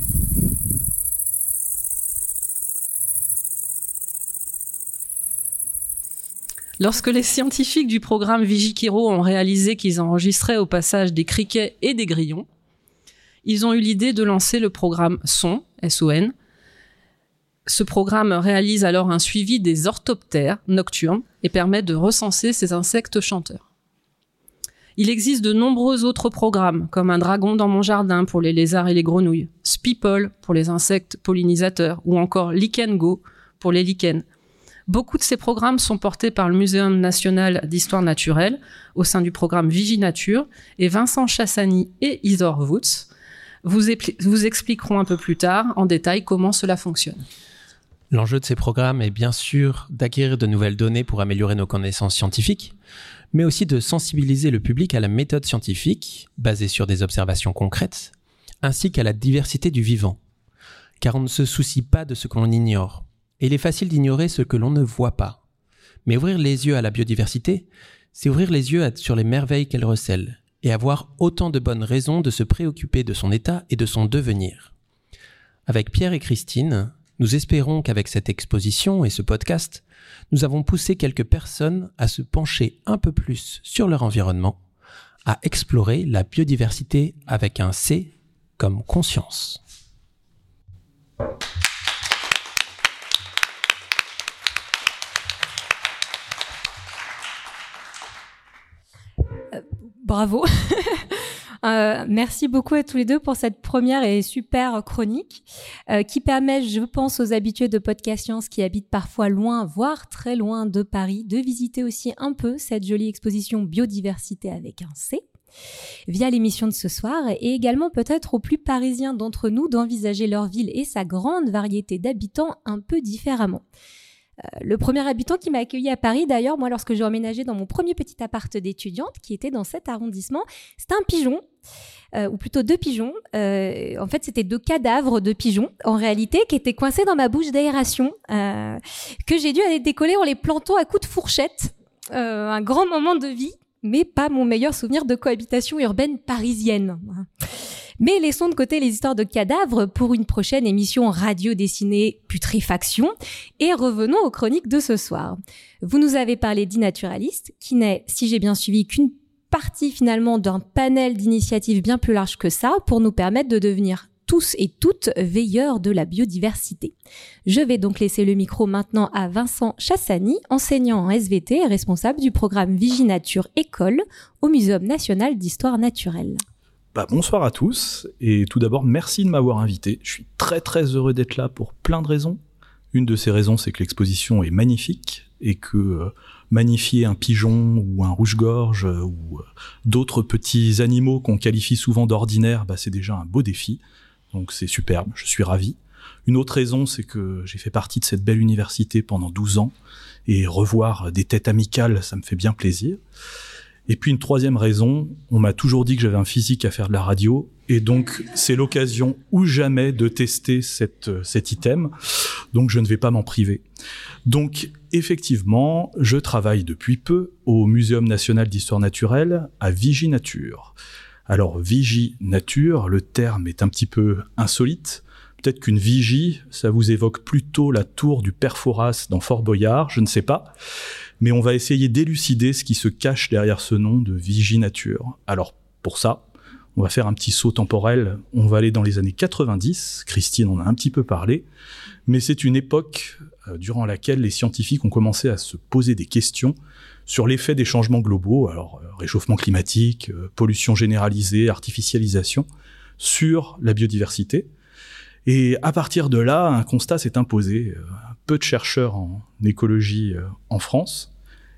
Lorsque 6.80 7.08
les 7.08 7.21
scientifiques 7.21 7.88
du 7.88 7.99
programme 7.99 8.43
Vigikiro 8.43 9.12
ont 9.12 9.21
réalisé 9.21 9.75
qu'ils 9.75 10.01
enregistraient 10.01 10.58
au 10.58 10.65
passage 10.65 11.13
des 11.13 11.25
criquets 11.25 11.75
et 11.84 11.93
des 11.93 12.08
grillons, 12.08 12.47
ils 13.43 13.65
ont 13.65 13.73
eu 13.73 13.80
l'idée 13.80 14.13
de 14.13 14.23
lancer 14.23 14.60
le 14.60 14.69
programme 14.69 15.19
SON, 15.25 15.63
SON. 15.88 16.32
Ce 17.67 17.84
programme 17.84 18.32
réalise 18.34 18.86
alors 18.86 19.12
un 19.12 19.19
suivi 19.19 19.60
des 19.60 19.88
orthoptères 19.88 20.58
nocturnes 20.67 21.21
et 21.43 21.49
permet 21.49 21.82
de 21.82 21.95
recenser 21.95 22.54
ces 22.54 22.73
insectes 22.73 23.19
chanteurs. 23.19 23.71
Il 24.97 25.10
existe 25.10 25.43
de 25.43 25.54
nombreux 25.54 26.04
autres 26.04 26.30
programmes, 26.30 26.88
comme 26.91 27.10
un 27.10 27.17
dragon 27.17 27.56
dans 27.56 27.67
mon 27.67 27.82
jardin 27.82 28.25
pour 28.25 28.41
les 28.41 28.51
lézards 28.51 28.89
et 28.89 28.93
les 28.93 29.04
grenouilles, 29.04 29.47
Spipol 29.63 30.32
pour 30.41 30.54
les 30.54 30.69
insectes 30.69 31.17
pollinisateurs, 31.17 32.01
ou 32.06 32.19
encore 32.19 32.51
Lichen 32.51 32.97
Go 32.97 33.23
pour 33.60 33.71
les 33.71 33.84
lichens. 33.84 34.23
Beaucoup 34.88 35.17
de 35.17 35.23
ces 35.23 35.38
programmes 35.38 35.80
sont 35.80 35.97
portés 35.97 36.32
par 36.32 36.49
le 36.49 36.58
Muséum 36.58 36.99
national 36.99 37.62
d'histoire 37.63 38.01
naturelle 38.01 38.60
au 38.95 39.04
sein 39.04 39.21
du 39.21 39.32
programme 39.32 39.69
Viginature 39.69 40.47
et 40.77 40.89
Vincent 40.89 41.27
Chassani 41.27 41.89
et 42.01 42.19
Isor 42.23 42.60
Woods 42.69 43.11
vous, 43.63 43.82
vous 44.21 44.45
expliqueront 44.45 45.00
un 45.00 45.06
peu 45.06 45.17
plus 45.17 45.38
tard 45.38 45.65
en 45.76 45.86
détail 45.86 46.24
comment 46.24 46.52
cela 46.52 46.78
fonctionne. 46.78 47.24
L'enjeu 48.12 48.41
de 48.41 48.45
ces 48.45 48.56
programmes 48.56 49.02
est 49.02 49.10
bien 49.10 49.32
sûr 49.32 49.88
d'acquérir 49.89 50.38
de 50.38 50.45
nouvelles 50.45 50.76
données 50.76 51.06
pour 51.06 51.21
améliorer 51.21 51.56
nos 51.56 51.65
connaissances 51.65 52.15
scientifiques, 52.15 52.74
mais 53.32 53.45
aussi 53.45 53.65
de 53.65 53.80
sensibiliser 53.80 54.52
le 54.52 54.60
public 54.60 54.93
à 54.93 55.00
la 55.00 55.08
méthode 55.08 55.45
scientifique, 55.45 56.28
basée 56.38 56.67
sur 56.67 56.88
des 56.88 57.04
observations 57.04 57.54
concrètes, 57.54 58.12
ainsi 58.62 58.91
qu'à 58.91 59.04
la 59.04 59.13
diversité 59.13 59.71
du 59.71 59.82
vivant. 59.82 60.19
Car 61.00 61.15
on 61.15 61.21
ne 61.21 61.28
se 61.28 61.45
soucie 61.45 61.82
pas 61.84 62.04
de 62.04 62.13
ce 62.13 62.28
que 62.28 62.38
l'on 62.38 62.52
ignore, 62.52 63.06
il 63.39 63.54
est 63.54 63.58
facile 63.58 63.88
d'ignorer 63.88 64.28
ce 64.28 64.41
que 64.41 64.58
l'on 64.58 64.71
ne 64.71 64.84
voit 64.84 65.15
pas. 65.15 65.47
Mais 66.06 66.17
ouvrir 66.17 66.38
les 66.38 66.67
yeux 66.67 66.76
à 66.76 66.82
la 66.82 66.91
biodiversité, 66.91 67.65
c'est 68.12 68.30
ouvrir 68.30 68.52
les 68.52 68.74
yeux 68.74 68.91
sur 68.95 69.15
les 69.15 69.24
merveilles 69.24 69.67
qu'elle 69.67 69.86
recèle, 69.86 70.40
et 70.63 70.71
avoir 70.71 71.13
autant 71.19 71.50
de 71.50 71.60
bonnes 71.60 71.84
raisons 71.84 72.21
de 72.21 72.30
se 72.30 72.43
préoccuper 72.43 73.04
de 73.04 73.13
son 73.13 73.32
état 73.32 73.63
et 73.69 73.76
de 73.76 73.86
son 73.86 74.06
devenir. 74.06 74.74
Avec 75.65 75.91
Pierre 75.91 76.13
et 76.13 76.19
Christine, 76.19 76.91
nous 77.19 77.36
espérons 77.36 77.82
qu'avec 77.82 78.08
cette 78.08 78.30
exposition 78.30 79.06
et 79.06 79.10
ce 79.10 79.21
podcast, 79.21 79.84
nous 80.32 80.43
avons 80.43 80.63
poussé 80.63 80.95
quelques 80.95 81.24
personnes 81.24 81.91
à 81.97 82.08
se 82.08 82.21
pencher 82.21 82.80
un 82.86 82.97
peu 82.97 83.12
plus 83.12 83.60
sur 83.63 83.88
leur 83.88 84.04
environnement, 84.04 84.60
à 85.26 85.39
explorer 85.43 86.04
la 86.06 86.24
biodiversité 86.24 87.15
avec 87.28 87.60
un 87.60 87.71
C 87.71 88.13
comme 88.58 88.84
conscience. 88.84 89.63
Bravo. 100.12 100.43
Euh, 101.63 102.06
merci 102.10 102.47
beaucoup 102.47 102.74
à 102.74 102.84
tous 102.84 102.97
les 102.97 103.06
deux 103.06 103.19
pour 103.19 103.36
cette 103.36 103.62
première 103.62 104.04
et 104.04 104.24
super 104.24 104.84
chronique 104.84 105.43
euh, 105.91 106.02
qui 106.02 106.19
permet, 106.19 106.63
je 106.63 106.82
pense, 106.82 107.19
aux 107.19 107.34
habitués 107.34 107.67
de 107.67 107.78
Podcast 107.78 108.24
Science 108.24 108.50
qui 108.50 108.63
habitent 108.63 108.89
parfois 108.89 109.30
loin, 109.30 109.63
voire 109.63 110.10
très 110.10 110.36
loin 110.36 110.65
de 110.65 110.82
Paris, 110.82 111.24
de 111.24 111.38
visiter 111.38 111.84
aussi 111.84 112.13
un 112.17 112.34
peu 112.34 112.58
cette 112.58 112.84
jolie 112.84 113.08
exposition 113.08 113.62
biodiversité 113.62 114.50
avec 114.50 114.82
un 114.82 114.89
C 114.95 115.21
via 116.08 116.32
l'émission 116.32 116.65
de 116.65 116.74
ce 116.74 116.88
soir 116.88 117.30
et 117.30 117.54
également 117.54 117.91
peut-être 117.91 118.34
aux 118.34 118.39
plus 118.39 118.58
parisiens 118.58 119.13
d'entre 119.13 119.50
nous 119.50 119.67
d'envisager 119.67 120.26
leur 120.26 120.47
ville 120.47 120.71
et 120.74 120.84
sa 120.84 121.06
grande 121.06 121.52
variété 121.52 122.00
d'habitants 122.00 122.56
un 122.65 122.80
peu 122.80 123.02
différemment. 123.02 123.62
Euh, 124.43 124.60
le 124.62 124.77
premier 124.77 125.08
habitant 125.08 125.38
qui 125.38 125.49
m'a 125.49 125.60
accueilli 125.60 125.89
à 125.89 125.97
Paris, 125.97 126.25
d'ailleurs, 126.25 126.58
moi, 126.58 126.69
lorsque 126.69 126.93
j'ai 126.93 127.04
emménagé 127.04 127.43
dans 127.43 127.56
mon 127.56 127.65
premier 127.65 127.93
petit 127.93 128.21
appart 128.21 128.56
d'étudiante, 128.56 129.15
qui 129.21 129.34
était 129.34 129.51
dans 129.51 129.63
cet 129.63 129.89
arrondissement, 129.89 130.43
c'était 130.77 130.95
un 130.95 131.04
pigeon. 131.08 131.41
Euh, 132.13 132.27
ou 132.27 132.36
plutôt 132.36 132.62
deux 132.62 132.75
pigeons. 132.75 133.13
Euh, 133.36 133.95
en 133.97 134.08
fait, 134.08 134.25
c'était 134.25 134.43
deux 134.43 134.60
cadavres 134.60 135.21
de 135.21 135.32
pigeons, 135.32 135.71
en 135.86 135.95
réalité, 135.95 136.39
qui 136.49 136.56
étaient 136.56 136.73
coincés 136.73 137.06
dans 137.06 137.15
ma 137.15 137.30
bouche 137.30 137.51
d'aération, 137.51 138.12
que 138.27 139.38
j'ai 139.38 139.54
dû 139.54 139.62
aller 139.62 139.80
décoller 139.80 140.17
en 140.17 140.23
les 140.23 140.36
plantant 140.36 140.75
à 140.75 140.84
coups 140.84 141.01
de 141.01 141.06
fourchette. 141.06 141.73
un 142.10 142.62
grand 142.62 142.86
moment 142.86 143.15
de 143.15 143.27
vie, 143.27 143.54
mais 143.84 144.04
pas 144.04 144.27
mon 144.27 144.43
meilleur 144.43 144.73
souvenir 144.73 145.06
de 145.06 145.15
cohabitation 145.15 145.80
urbaine 145.80 146.17
parisienne. 146.17 146.99
Mais 148.02 148.20
laissons 148.20 148.50
de 148.50 148.56
côté 148.56 148.80
les 148.80 148.88
histoires 148.88 149.14
de 149.14 149.24
cadavres 149.24 149.86
pour 149.86 150.16
une 150.16 150.26
prochaine 150.26 150.66
émission 150.66 151.12
radio 151.12 151.54
dessinée 151.54 152.20
Putréfaction 152.28 153.12
et 153.60 153.74
revenons 153.74 154.18
aux 154.26 154.32
chroniques 154.32 154.68
de 154.68 154.80
ce 154.80 154.98
soir. 154.98 155.38
Vous 155.84 156.00
nous 156.00 156.16
avez 156.16 156.36
parlé 156.36 156.66
d'Inaturaliste, 156.66 157.54
qui 157.60 157.76
n'est, 157.76 158.04
si 158.08 158.28
j'ai 158.28 158.40
bien 158.40 158.56
suivi, 158.56 158.88
qu'une 158.88 159.12
partie 159.52 159.92
finalement 159.92 160.40
d'un 160.40 160.60
panel 160.60 161.16
d'initiatives 161.16 161.84
bien 161.84 162.00
plus 162.00 162.14
large 162.14 162.38
que 162.38 162.50
ça 162.50 162.74
pour 162.88 163.02
nous 163.02 163.12
permettre 163.12 163.50
de 163.50 163.60
devenir 163.60 164.10
tous 164.26 164.56
et 164.58 164.70
toutes 164.70 165.12
veilleurs 165.16 165.80
de 165.80 165.92
la 165.92 166.06
biodiversité. 166.06 166.96
Je 167.46 167.62
vais 167.62 167.78
donc 167.78 168.00
laisser 168.00 168.26
le 168.26 168.34
micro 168.34 168.66
maintenant 168.66 169.12
à 169.14 169.28
Vincent 169.28 169.76
Chassani, 169.78 170.40
enseignant 170.50 171.06
en 171.06 171.12
SVT 171.12 171.58
et 171.58 171.68
responsable 171.68 172.20
du 172.20 172.32
programme 172.32 172.76
Viginature 172.76 173.48
École 173.56 174.02
au 174.42 174.48
Muséum 174.48 174.86
national 174.86 175.38
d'histoire 175.38 175.78
naturelle. 175.78 176.36
Bah, 176.93 177.08
bonsoir 177.10 177.43
à 177.43 177.51
tous, 177.51 178.06
et 178.19 178.43
tout 178.49 178.60
d'abord 178.60 178.84
merci 178.84 179.23
de 179.23 179.30
m'avoir 179.30 179.60
invité. 179.60 180.01
Je 180.04 180.12
suis 180.12 180.25
très 180.38 180.60
très 180.60 180.84
heureux 180.84 181.13
d'être 181.13 181.38
là 181.38 181.47
pour 181.47 181.73
plein 181.73 182.01
de 182.01 182.08
raisons. 182.08 182.38
Une 182.91 183.06
de 183.06 183.15
ces 183.15 183.32
raisons, 183.32 183.56
c'est 183.56 183.71
que 183.71 183.80
l'exposition 183.80 184.43
est 184.43 184.51
magnifique 184.51 185.32
et 185.39 185.56
que 185.56 185.77
euh, 185.77 186.10
magnifier 186.49 187.06
un 187.06 187.15
pigeon 187.15 187.77
ou 187.77 188.04
un 188.04 188.10
rouge-gorge 188.10 188.86
euh, 188.86 189.04
ou 189.04 189.39
euh, 189.39 189.43
d'autres 189.86 190.21
petits 190.21 190.82
animaux 190.82 191.21
qu'on 191.21 191.38
qualifie 191.38 191.77
souvent 191.77 192.08
d'ordinaires, 192.08 192.65
bah, 192.65 192.75
c'est 192.75 192.89
déjà 192.89 193.15
un 193.15 193.25
beau 193.25 193.41
défi. 193.41 193.80
Donc 194.34 194.51
c'est 194.51 194.67
superbe, 194.67 195.12
je 195.15 195.25
suis 195.25 195.43
ravi. 195.43 195.77
Une 196.27 196.36
autre 196.36 196.56
raison, 196.56 196.86
c'est 196.86 197.04
que 197.04 197.41
j'ai 197.45 197.58
fait 197.58 197.69
partie 197.69 198.01
de 198.01 198.06
cette 198.06 198.25
belle 198.25 198.39
université 198.39 199.01
pendant 199.01 199.30
12 199.30 199.60
ans 199.60 199.71
et 200.27 200.45
revoir 200.45 201.13
des 201.13 201.23
têtes 201.23 201.47
amicales, 201.47 202.04
ça 202.04 202.17
me 202.17 202.21
fait 202.21 202.36
bien 202.36 202.51
plaisir. 202.51 202.97
Et 203.88 203.96
puis 203.96 204.12
une 204.12 204.20
troisième 204.20 204.58
raison, 204.58 205.10
on 205.32 205.39
m'a 205.39 205.54
toujours 205.54 205.86
dit 205.86 205.96
que 205.96 206.02
j'avais 206.02 206.17
un 206.17 206.26
physique 206.26 206.65
à 206.65 206.72
faire 206.72 206.88
de 206.88 206.94
la 206.94 207.02
radio, 207.02 207.50
et 207.67 207.80
donc 207.80 208.24
c'est 208.36 208.56
l'occasion 208.56 209.17
ou 209.32 209.46
jamais 209.46 209.91
de 209.91 210.08
tester 210.08 210.62
cette, 210.62 211.10
cet 211.24 211.52
item, 211.52 211.89
donc 212.54 212.70
je 212.70 212.80
ne 212.80 212.86
vais 212.86 212.98
pas 212.98 213.12
m'en 213.12 213.24
priver. 213.24 213.62
Donc 214.26 214.70
effectivement, 214.91 215.91
je 215.98 216.17
travaille 216.17 216.63
depuis 216.63 216.98
peu 216.98 217.32
au 217.46 217.65
Muséum 217.65 218.08
national 218.08 218.48
d'histoire 218.48 218.80
naturelle 218.80 219.48
à 219.60 219.72
Viginature. 219.72 220.76
Alors 221.26 221.60
Vigie 221.60 222.15
Nature, 222.20 222.89
le 222.89 223.02
terme 223.02 223.48
est 223.48 223.63
un 223.63 223.70
petit 223.70 223.86
peu 223.86 224.20
insolite. 224.38 225.04
Peut-être 225.41 225.60
qu'une 225.60 225.80
vigie, 225.80 226.41
ça 226.51 226.69
vous 226.69 226.91
évoque 226.91 227.23
plutôt 227.23 227.71
la 227.71 227.84
tour 227.84 228.21
du 228.21 228.32
Père 228.32 228.58
Fouras 228.58 229.08
dans 229.10 229.19
Fort 229.19 229.43
Boyard, 229.43 229.89
je 229.89 230.01
ne 230.01 230.06
sais 230.06 230.21
pas 230.21 230.54
mais 231.21 231.32
on 231.32 231.39
va 231.39 231.54
essayer 231.54 231.88
d'élucider 231.88 232.51
ce 232.51 232.63
qui 232.63 232.73
se 232.73 232.88
cache 232.88 233.30
derrière 233.30 233.62
ce 233.62 233.75
nom 233.75 233.99
de 233.99 234.13
Viginature. 234.13 235.17
Alors 235.27 235.54
pour 235.84 235.99
ça, 235.99 236.25
on 236.75 236.82
va 236.82 236.89
faire 236.89 237.08
un 237.08 237.13
petit 237.13 237.32
saut 237.32 237.51
temporel, 237.51 238.17
on 238.34 238.47
va 238.47 238.58
aller 238.58 238.71
dans 238.71 238.82
les 238.82 238.97
années 238.97 239.12
90, 239.12 240.04
Christine 240.08 240.47
en 240.47 240.60
a 240.60 240.63
un 240.63 240.73
petit 240.73 240.89
peu 240.89 241.04
parlé, 241.04 241.45
mais 242.08 242.19
c'est 242.19 242.43
une 242.43 242.56
époque 242.56 243.19
euh, 243.47 243.58
durant 243.58 243.86
laquelle 243.86 244.21
les 244.21 244.30
scientifiques 244.32 244.84
ont 244.84 244.89
commencé 244.89 245.30
à 245.30 245.38
se 245.38 245.58
poser 245.58 245.95
des 245.95 246.06
questions 246.06 246.56
sur 247.06 247.27
l'effet 247.27 247.56
des 247.56 247.65
changements 247.65 247.99
globaux, 247.99 248.47
alors 248.47 248.82
euh, 248.84 248.88
réchauffement 248.97 249.36
climatique, 249.36 250.10
euh, 250.10 250.32
pollution 250.36 250.75
généralisée, 250.75 251.49
artificialisation, 251.49 252.47
sur 252.97 253.60
la 253.62 253.73
biodiversité. 253.73 254.47
Et 255.27 255.57
à 255.62 255.71
partir 255.71 256.10
de 256.10 256.17
là, 256.17 256.47
un 256.47 256.63
constat 256.63 256.97
s'est 256.97 257.17
imposé. 257.17 257.75
Peu 258.25 258.38
de 258.38 258.43
chercheurs 258.43 258.95
en 258.95 259.21
écologie 259.43 260.13
en 260.49 260.60
France 260.60 261.13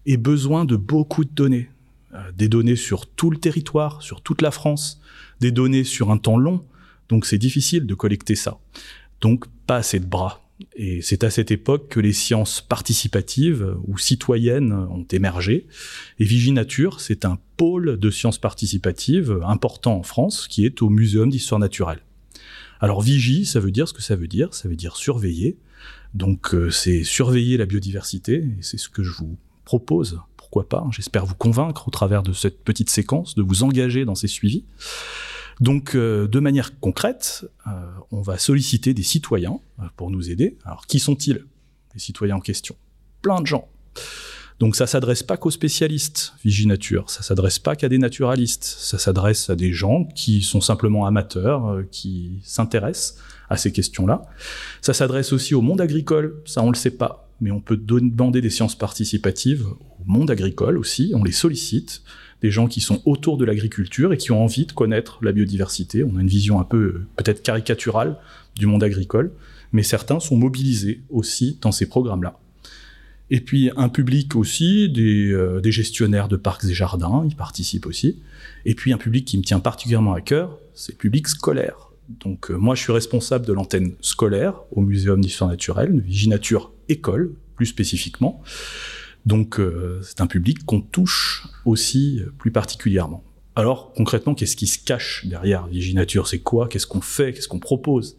et 0.05 0.17
besoin 0.17 0.65
de 0.65 0.75
beaucoup 0.75 1.23
de 1.23 1.29
données. 1.29 1.69
Euh, 2.13 2.31
des 2.31 2.47
données 2.47 2.75
sur 2.75 3.07
tout 3.07 3.31
le 3.31 3.37
territoire, 3.37 4.03
sur 4.03 4.21
toute 4.21 4.43
la 4.43 4.51
France, 4.51 5.01
des 5.39 5.51
données 5.51 5.83
sur 5.83 6.11
un 6.11 6.17
temps 6.17 6.37
long, 6.37 6.63
donc 7.09 7.25
c'est 7.25 7.39
difficile 7.39 7.87
de 7.87 7.95
collecter 7.95 8.35
ça. 8.35 8.59
Donc 9.19 9.45
pas 9.65 9.77
assez 9.77 9.99
de 9.99 10.05
bras. 10.05 10.41
Et 10.75 11.01
c'est 11.01 11.23
à 11.23 11.31
cette 11.31 11.49
époque 11.49 11.89
que 11.89 11.99
les 11.99 12.13
sciences 12.13 12.61
participatives 12.61 13.75
ou 13.87 13.97
citoyennes 13.97 14.73
ont 14.73 15.05
émergé. 15.11 15.65
Et 16.19 16.23
Viginature, 16.23 17.01
c'est 17.01 17.25
un 17.25 17.39
pôle 17.57 17.97
de 17.97 18.09
sciences 18.11 18.37
participatives 18.37 19.39
important 19.43 19.97
en 19.97 20.03
France 20.03 20.47
qui 20.47 20.65
est 20.65 20.83
au 20.83 20.89
Muséum 20.89 21.29
d'histoire 21.29 21.59
naturelle. 21.59 22.01
Alors 22.83 23.01
Vigie, 23.01 23.45
ça 23.45 23.61
veut 23.61 23.71
dire 23.71 23.87
ce 23.87 23.93
que 23.93 24.01
ça 24.01 24.17
veut 24.17 24.27
dire, 24.27 24.53
ça 24.53 24.67
veut 24.67 24.75
dire 24.75 24.97
surveiller. 24.97 25.57
Donc 26.13 26.53
euh, 26.53 26.69
c'est 26.69 27.05
surveiller 27.05 27.55
la 27.55 27.65
biodiversité, 27.65 28.39
et 28.39 28.57
c'est 28.59 28.77
ce 28.77 28.89
que 28.89 29.03
je 29.03 29.13
vous 29.13 29.37
propose, 29.63 30.19
pourquoi 30.35 30.67
pas, 30.67 30.85
j'espère 30.91 31.25
vous 31.25 31.33
convaincre 31.33 31.87
au 31.87 31.91
travers 31.91 32.23
de 32.23 32.33
cette 32.33 32.61
petite 32.61 32.89
séquence, 32.89 33.35
de 33.35 33.41
vous 33.41 33.63
engager 33.63 34.03
dans 34.03 34.15
ces 34.15 34.27
suivis. 34.27 34.65
Donc, 35.61 35.95
euh, 35.95 36.27
de 36.27 36.39
manière 36.41 36.77
concrète, 36.81 37.45
euh, 37.67 37.71
on 38.11 38.21
va 38.21 38.37
solliciter 38.37 38.93
des 38.93 39.03
citoyens 39.03 39.59
pour 39.95 40.11
nous 40.11 40.29
aider. 40.29 40.57
Alors, 40.65 40.85
qui 40.85 40.99
sont-ils, 40.99 41.45
les 41.93 41.99
citoyens 42.01 42.35
en 42.35 42.41
question? 42.41 42.75
Plein 43.21 43.39
de 43.39 43.47
gens. 43.47 43.69
Donc, 44.59 44.75
ça 44.75 44.87
s'adresse 44.87 45.23
pas 45.23 45.37
qu'aux 45.37 45.51
spécialistes 45.51 46.33
Viginature, 46.43 47.09
ça 47.09 47.23
s'adresse 47.23 47.59
pas 47.59 47.75
qu'à 47.75 47.89
des 47.89 47.97
naturalistes, 47.97 48.63
ça 48.63 48.97
s'adresse 48.97 49.49
à 49.49 49.55
des 49.55 49.73
gens 49.73 50.05
qui 50.15 50.41
sont 50.41 50.61
simplement 50.61 51.05
amateurs, 51.05 51.83
qui 51.91 52.39
s'intéressent 52.43 53.17
à 53.49 53.57
ces 53.57 53.71
questions-là. 53.71 54.21
Ça 54.81 54.93
s'adresse 54.93 55.33
aussi 55.33 55.53
au 55.53 55.61
monde 55.61 55.81
agricole, 55.81 56.41
ça 56.45 56.61
on 56.63 56.69
le 56.69 56.75
sait 56.75 56.91
pas 56.91 57.23
mais 57.43 57.51
on 57.51 57.59
peut 57.59 57.77
demander 57.77 58.39
des 58.39 58.49
sciences 58.49 58.75
participatives 58.75 59.67
au 59.67 60.05
monde 60.05 60.31
agricole 60.31 60.77
aussi, 60.77 61.11
on 61.13 61.23
les 61.23 61.33
sollicite, 61.33 62.01
des 62.41 62.51
gens 62.51 62.67
qui 62.67 62.79
sont 62.79 63.01
autour 63.05 63.37
de 63.37 63.45
l'agriculture 63.45 64.13
et 64.13 64.17
qui 64.17 64.31
ont 64.31 64.43
envie 64.43 64.65
de 64.65 64.71
connaître 64.71 65.19
la 65.21 65.33
biodiversité. 65.33 66.03
On 66.03 66.15
a 66.17 66.21
une 66.21 66.27
vision 66.27 66.59
un 66.59 66.63
peu 66.63 67.01
peut-être 67.15 67.43
caricaturale 67.43 68.17
du 68.55 68.65
monde 68.65 68.83
agricole, 68.83 69.31
mais 69.71 69.83
certains 69.83 70.19
sont 70.19 70.37
mobilisés 70.37 71.01
aussi 71.09 71.57
dans 71.61 71.71
ces 71.71 71.85
programmes-là. 71.85 72.39
Et 73.29 73.41
puis 73.41 73.71
un 73.77 73.89
public 73.89 74.35
aussi, 74.35 74.89
des, 74.89 75.31
euh, 75.31 75.61
des, 75.61 75.71
gestionnaires 75.71 76.27
de 76.27 76.35
parcs 76.35 76.65
et 76.65 76.73
jardins, 76.73 77.23
ils 77.27 77.35
participent 77.35 77.85
aussi. 77.85 78.21
Et 78.65 78.75
puis 78.75 78.93
un 78.93 78.97
public 78.97 79.25
qui 79.25 79.37
me 79.37 79.43
tient 79.43 79.59
particulièrement 79.59 80.13
à 80.13 80.21
cœur, 80.21 80.59
c'est 80.73 80.93
le 80.93 80.97
public 80.97 81.27
scolaire. 81.27 81.91
Donc 82.09 82.51
euh, 82.51 82.55
moi 82.55 82.75
je 82.75 82.81
suis 82.81 82.91
responsable 82.91 83.45
de 83.45 83.53
l'antenne 83.53 83.93
scolaire 84.01 84.61
au 84.71 84.81
Muséum 84.81 85.21
d'histoire 85.21 85.49
naturelle, 85.49 85.99
Viginature 86.01 86.71
École 86.89 87.33
plus 87.55 87.65
spécifiquement. 87.65 88.41
Donc 89.25 89.59
euh, 89.59 90.01
c'est 90.03 90.19
un 90.19 90.27
public 90.27 90.65
qu'on 90.65 90.81
touche 90.81 91.47
aussi 91.65 92.21
plus 92.37 92.51
particulièrement. 92.51 93.23
Alors 93.55 93.93
concrètement, 93.93 94.35
qu'est-ce 94.35 94.57
qui 94.57 94.67
se 94.67 94.79
cache 94.83 95.25
derrière 95.25 95.67
Viginature 95.67 96.27
C'est 96.27 96.39
quoi? 96.39 96.67
Qu'est-ce 96.67 96.87
qu'on 96.87 97.01
fait? 97.01 97.31
Qu'est-ce 97.31 97.47
qu'on 97.47 97.59
propose? 97.59 98.17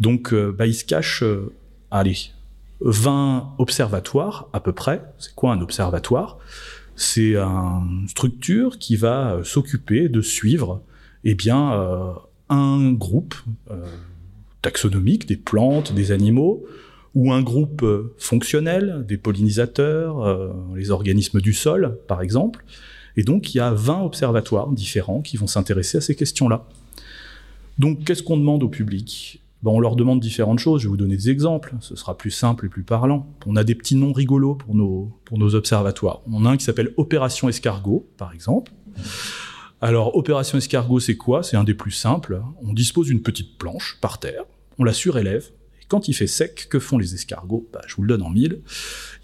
Donc 0.00 0.34
bah, 0.34 0.66
il 0.66 0.74
se 0.74 0.84
cache, 0.84 1.22
allez, 1.90 2.33
20 2.84 3.54
observatoires 3.58 4.48
à 4.52 4.60
peu 4.60 4.72
près. 4.72 5.02
C'est 5.18 5.34
quoi 5.34 5.52
un 5.52 5.60
observatoire? 5.60 6.38
C'est 6.96 7.36
une 7.36 8.06
structure 8.08 8.78
qui 8.78 8.94
va 8.94 9.40
s'occuper 9.42 10.08
de 10.08 10.20
suivre 10.20 10.80
eh 11.24 11.34
bien, 11.34 11.72
un 12.48 12.92
groupe 12.92 13.34
euh, 13.70 13.84
taxonomique 14.62 15.26
des 15.26 15.36
plantes, 15.36 15.92
des 15.92 16.12
animaux, 16.12 16.64
ou 17.14 17.32
un 17.32 17.42
groupe 17.42 17.82
euh, 17.82 18.14
fonctionnel 18.18 19.04
des 19.06 19.16
pollinisateurs, 19.16 20.24
euh, 20.24 20.52
les 20.74 20.90
organismes 20.90 21.40
du 21.40 21.52
sol, 21.52 21.98
par 22.08 22.22
exemple. 22.22 22.64
Et 23.16 23.22
donc, 23.22 23.54
il 23.54 23.58
y 23.58 23.60
a 23.60 23.70
20 23.70 24.02
observatoires 24.02 24.68
différents 24.68 25.20
qui 25.20 25.36
vont 25.36 25.46
s'intéresser 25.46 25.98
à 25.98 26.00
ces 26.00 26.16
questions-là. 26.16 26.66
Donc, 27.78 28.04
qu'est-ce 28.04 28.22
qu'on 28.22 28.36
demande 28.36 28.62
au 28.62 28.68
public? 28.68 29.40
Ben, 29.64 29.72
On 29.72 29.80
leur 29.80 29.96
demande 29.96 30.20
différentes 30.20 30.58
choses. 30.58 30.82
Je 30.82 30.86
vais 30.86 30.90
vous 30.90 30.96
donner 30.96 31.16
des 31.16 31.30
exemples. 31.30 31.74
Ce 31.80 31.96
sera 31.96 32.16
plus 32.16 32.30
simple 32.30 32.66
et 32.66 32.68
plus 32.68 32.84
parlant. 32.84 33.26
On 33.46 33.56
a 33.56 33.64
des 33.64 33.74
petits 33.74 33.96
noms 33.96 34.12
rigolos 34.12 34.54
pour 34.54 34.74
nos, 34.74 35.10
pour 35.24 35.38
nos 35.38 35.54
observatoires. 35.54 36.20
On 36.30 36.44
a 36.44 36.50
un 36.50 36.56
qui 36.56 36.64
s'appelle 36.64 36.92
Opération 36.96 37.48
Escargot, 37.48 38.06
par 38.16 38.32
exemple. 38.32 38.72
Alors, 39.80 40.16
Opération 40.16 40.58
Escargot, 40.58 41.00
c'est 41.00 41.16
quoi? 41.16 41.42
C'est 41.42 41.56
un 41.56 41.64
des 41.64 41.74
plus 41.74 41.90
simples. 41.90 42.40
On 42.62 42.72
dispose 42.72 43.06
d'une 43.06 43.22
petite 43.22 43.58
planche 43.58 43.98
par 44.00 44.20
terre, 44.20 44.44
on 44.78 44.84
la 44.84 44.92
surélève, 44.92 45.50
et 45.80 45.86
quand 45.88 46.08
il 46.08 46.14
fait 46.14 46.26
sec, 46.26 46.68
que 46.70 46.78
font 46.78 46.96
les 46.96 47.14
escargots? 47.14 47.68
Bah, 47.72 47.82
Je 47.86 47.96
vous 47.96 48.02
le 48.02 48.08
donne 48.08 48.22
en 48.22 48.30
mille. 48.30 48.62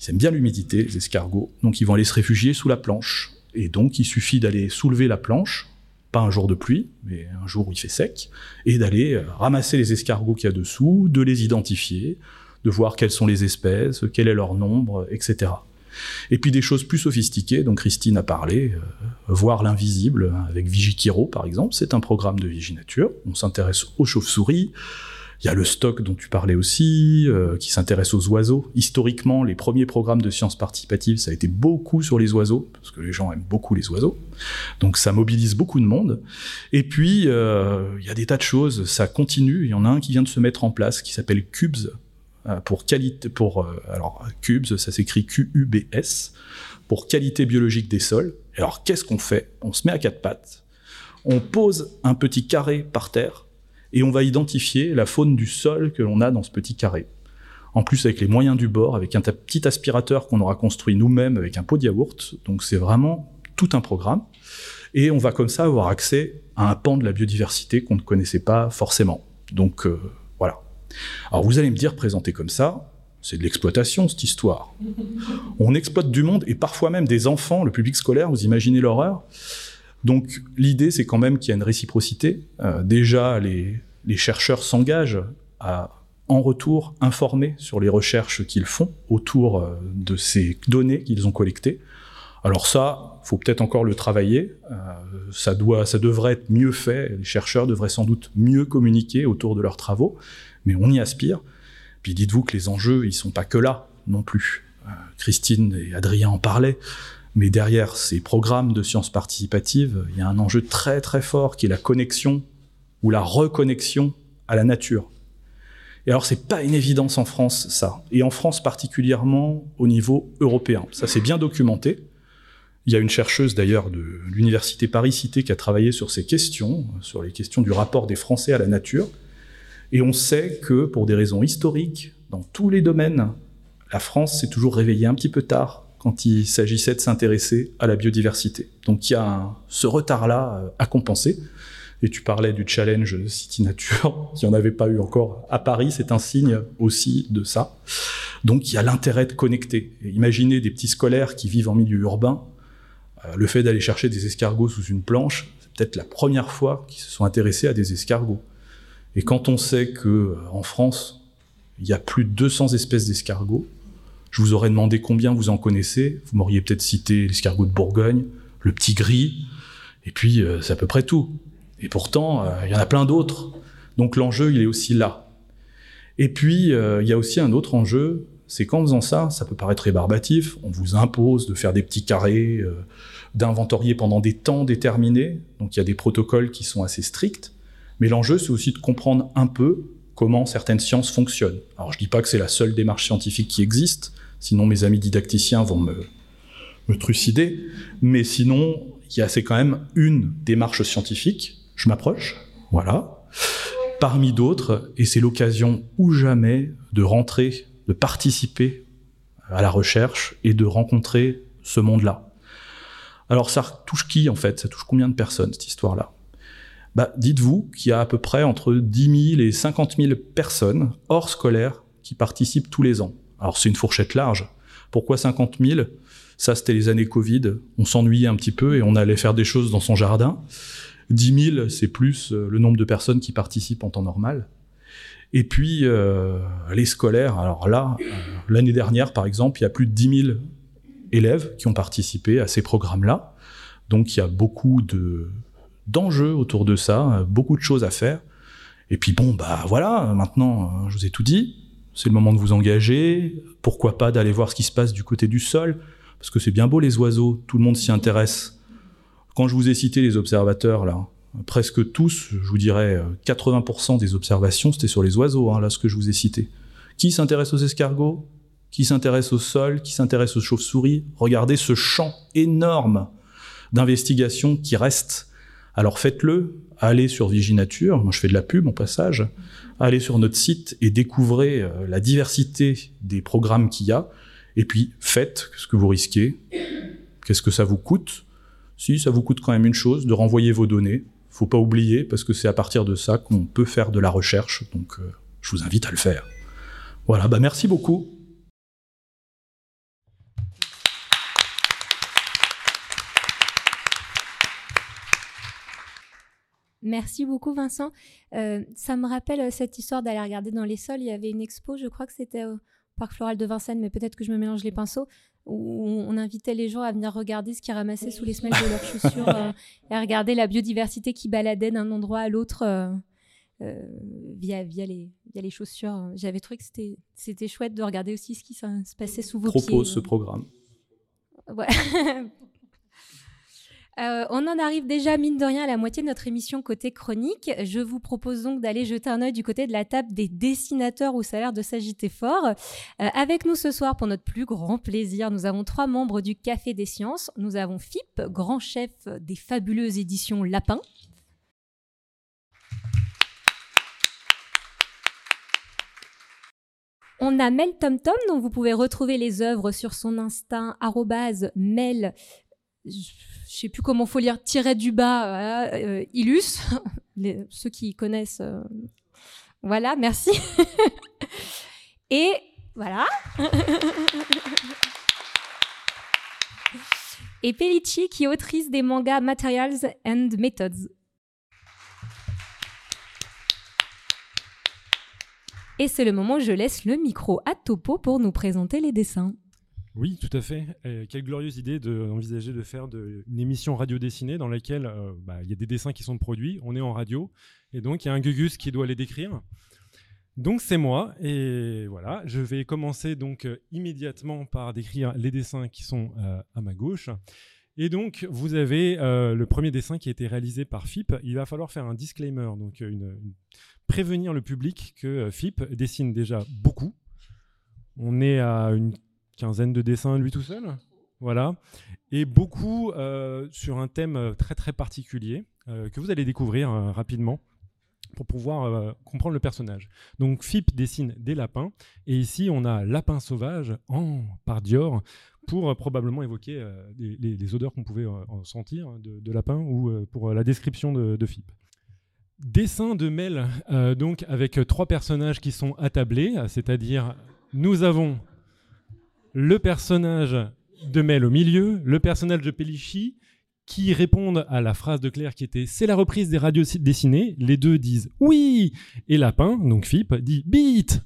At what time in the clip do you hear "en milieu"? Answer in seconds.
151.68-151.98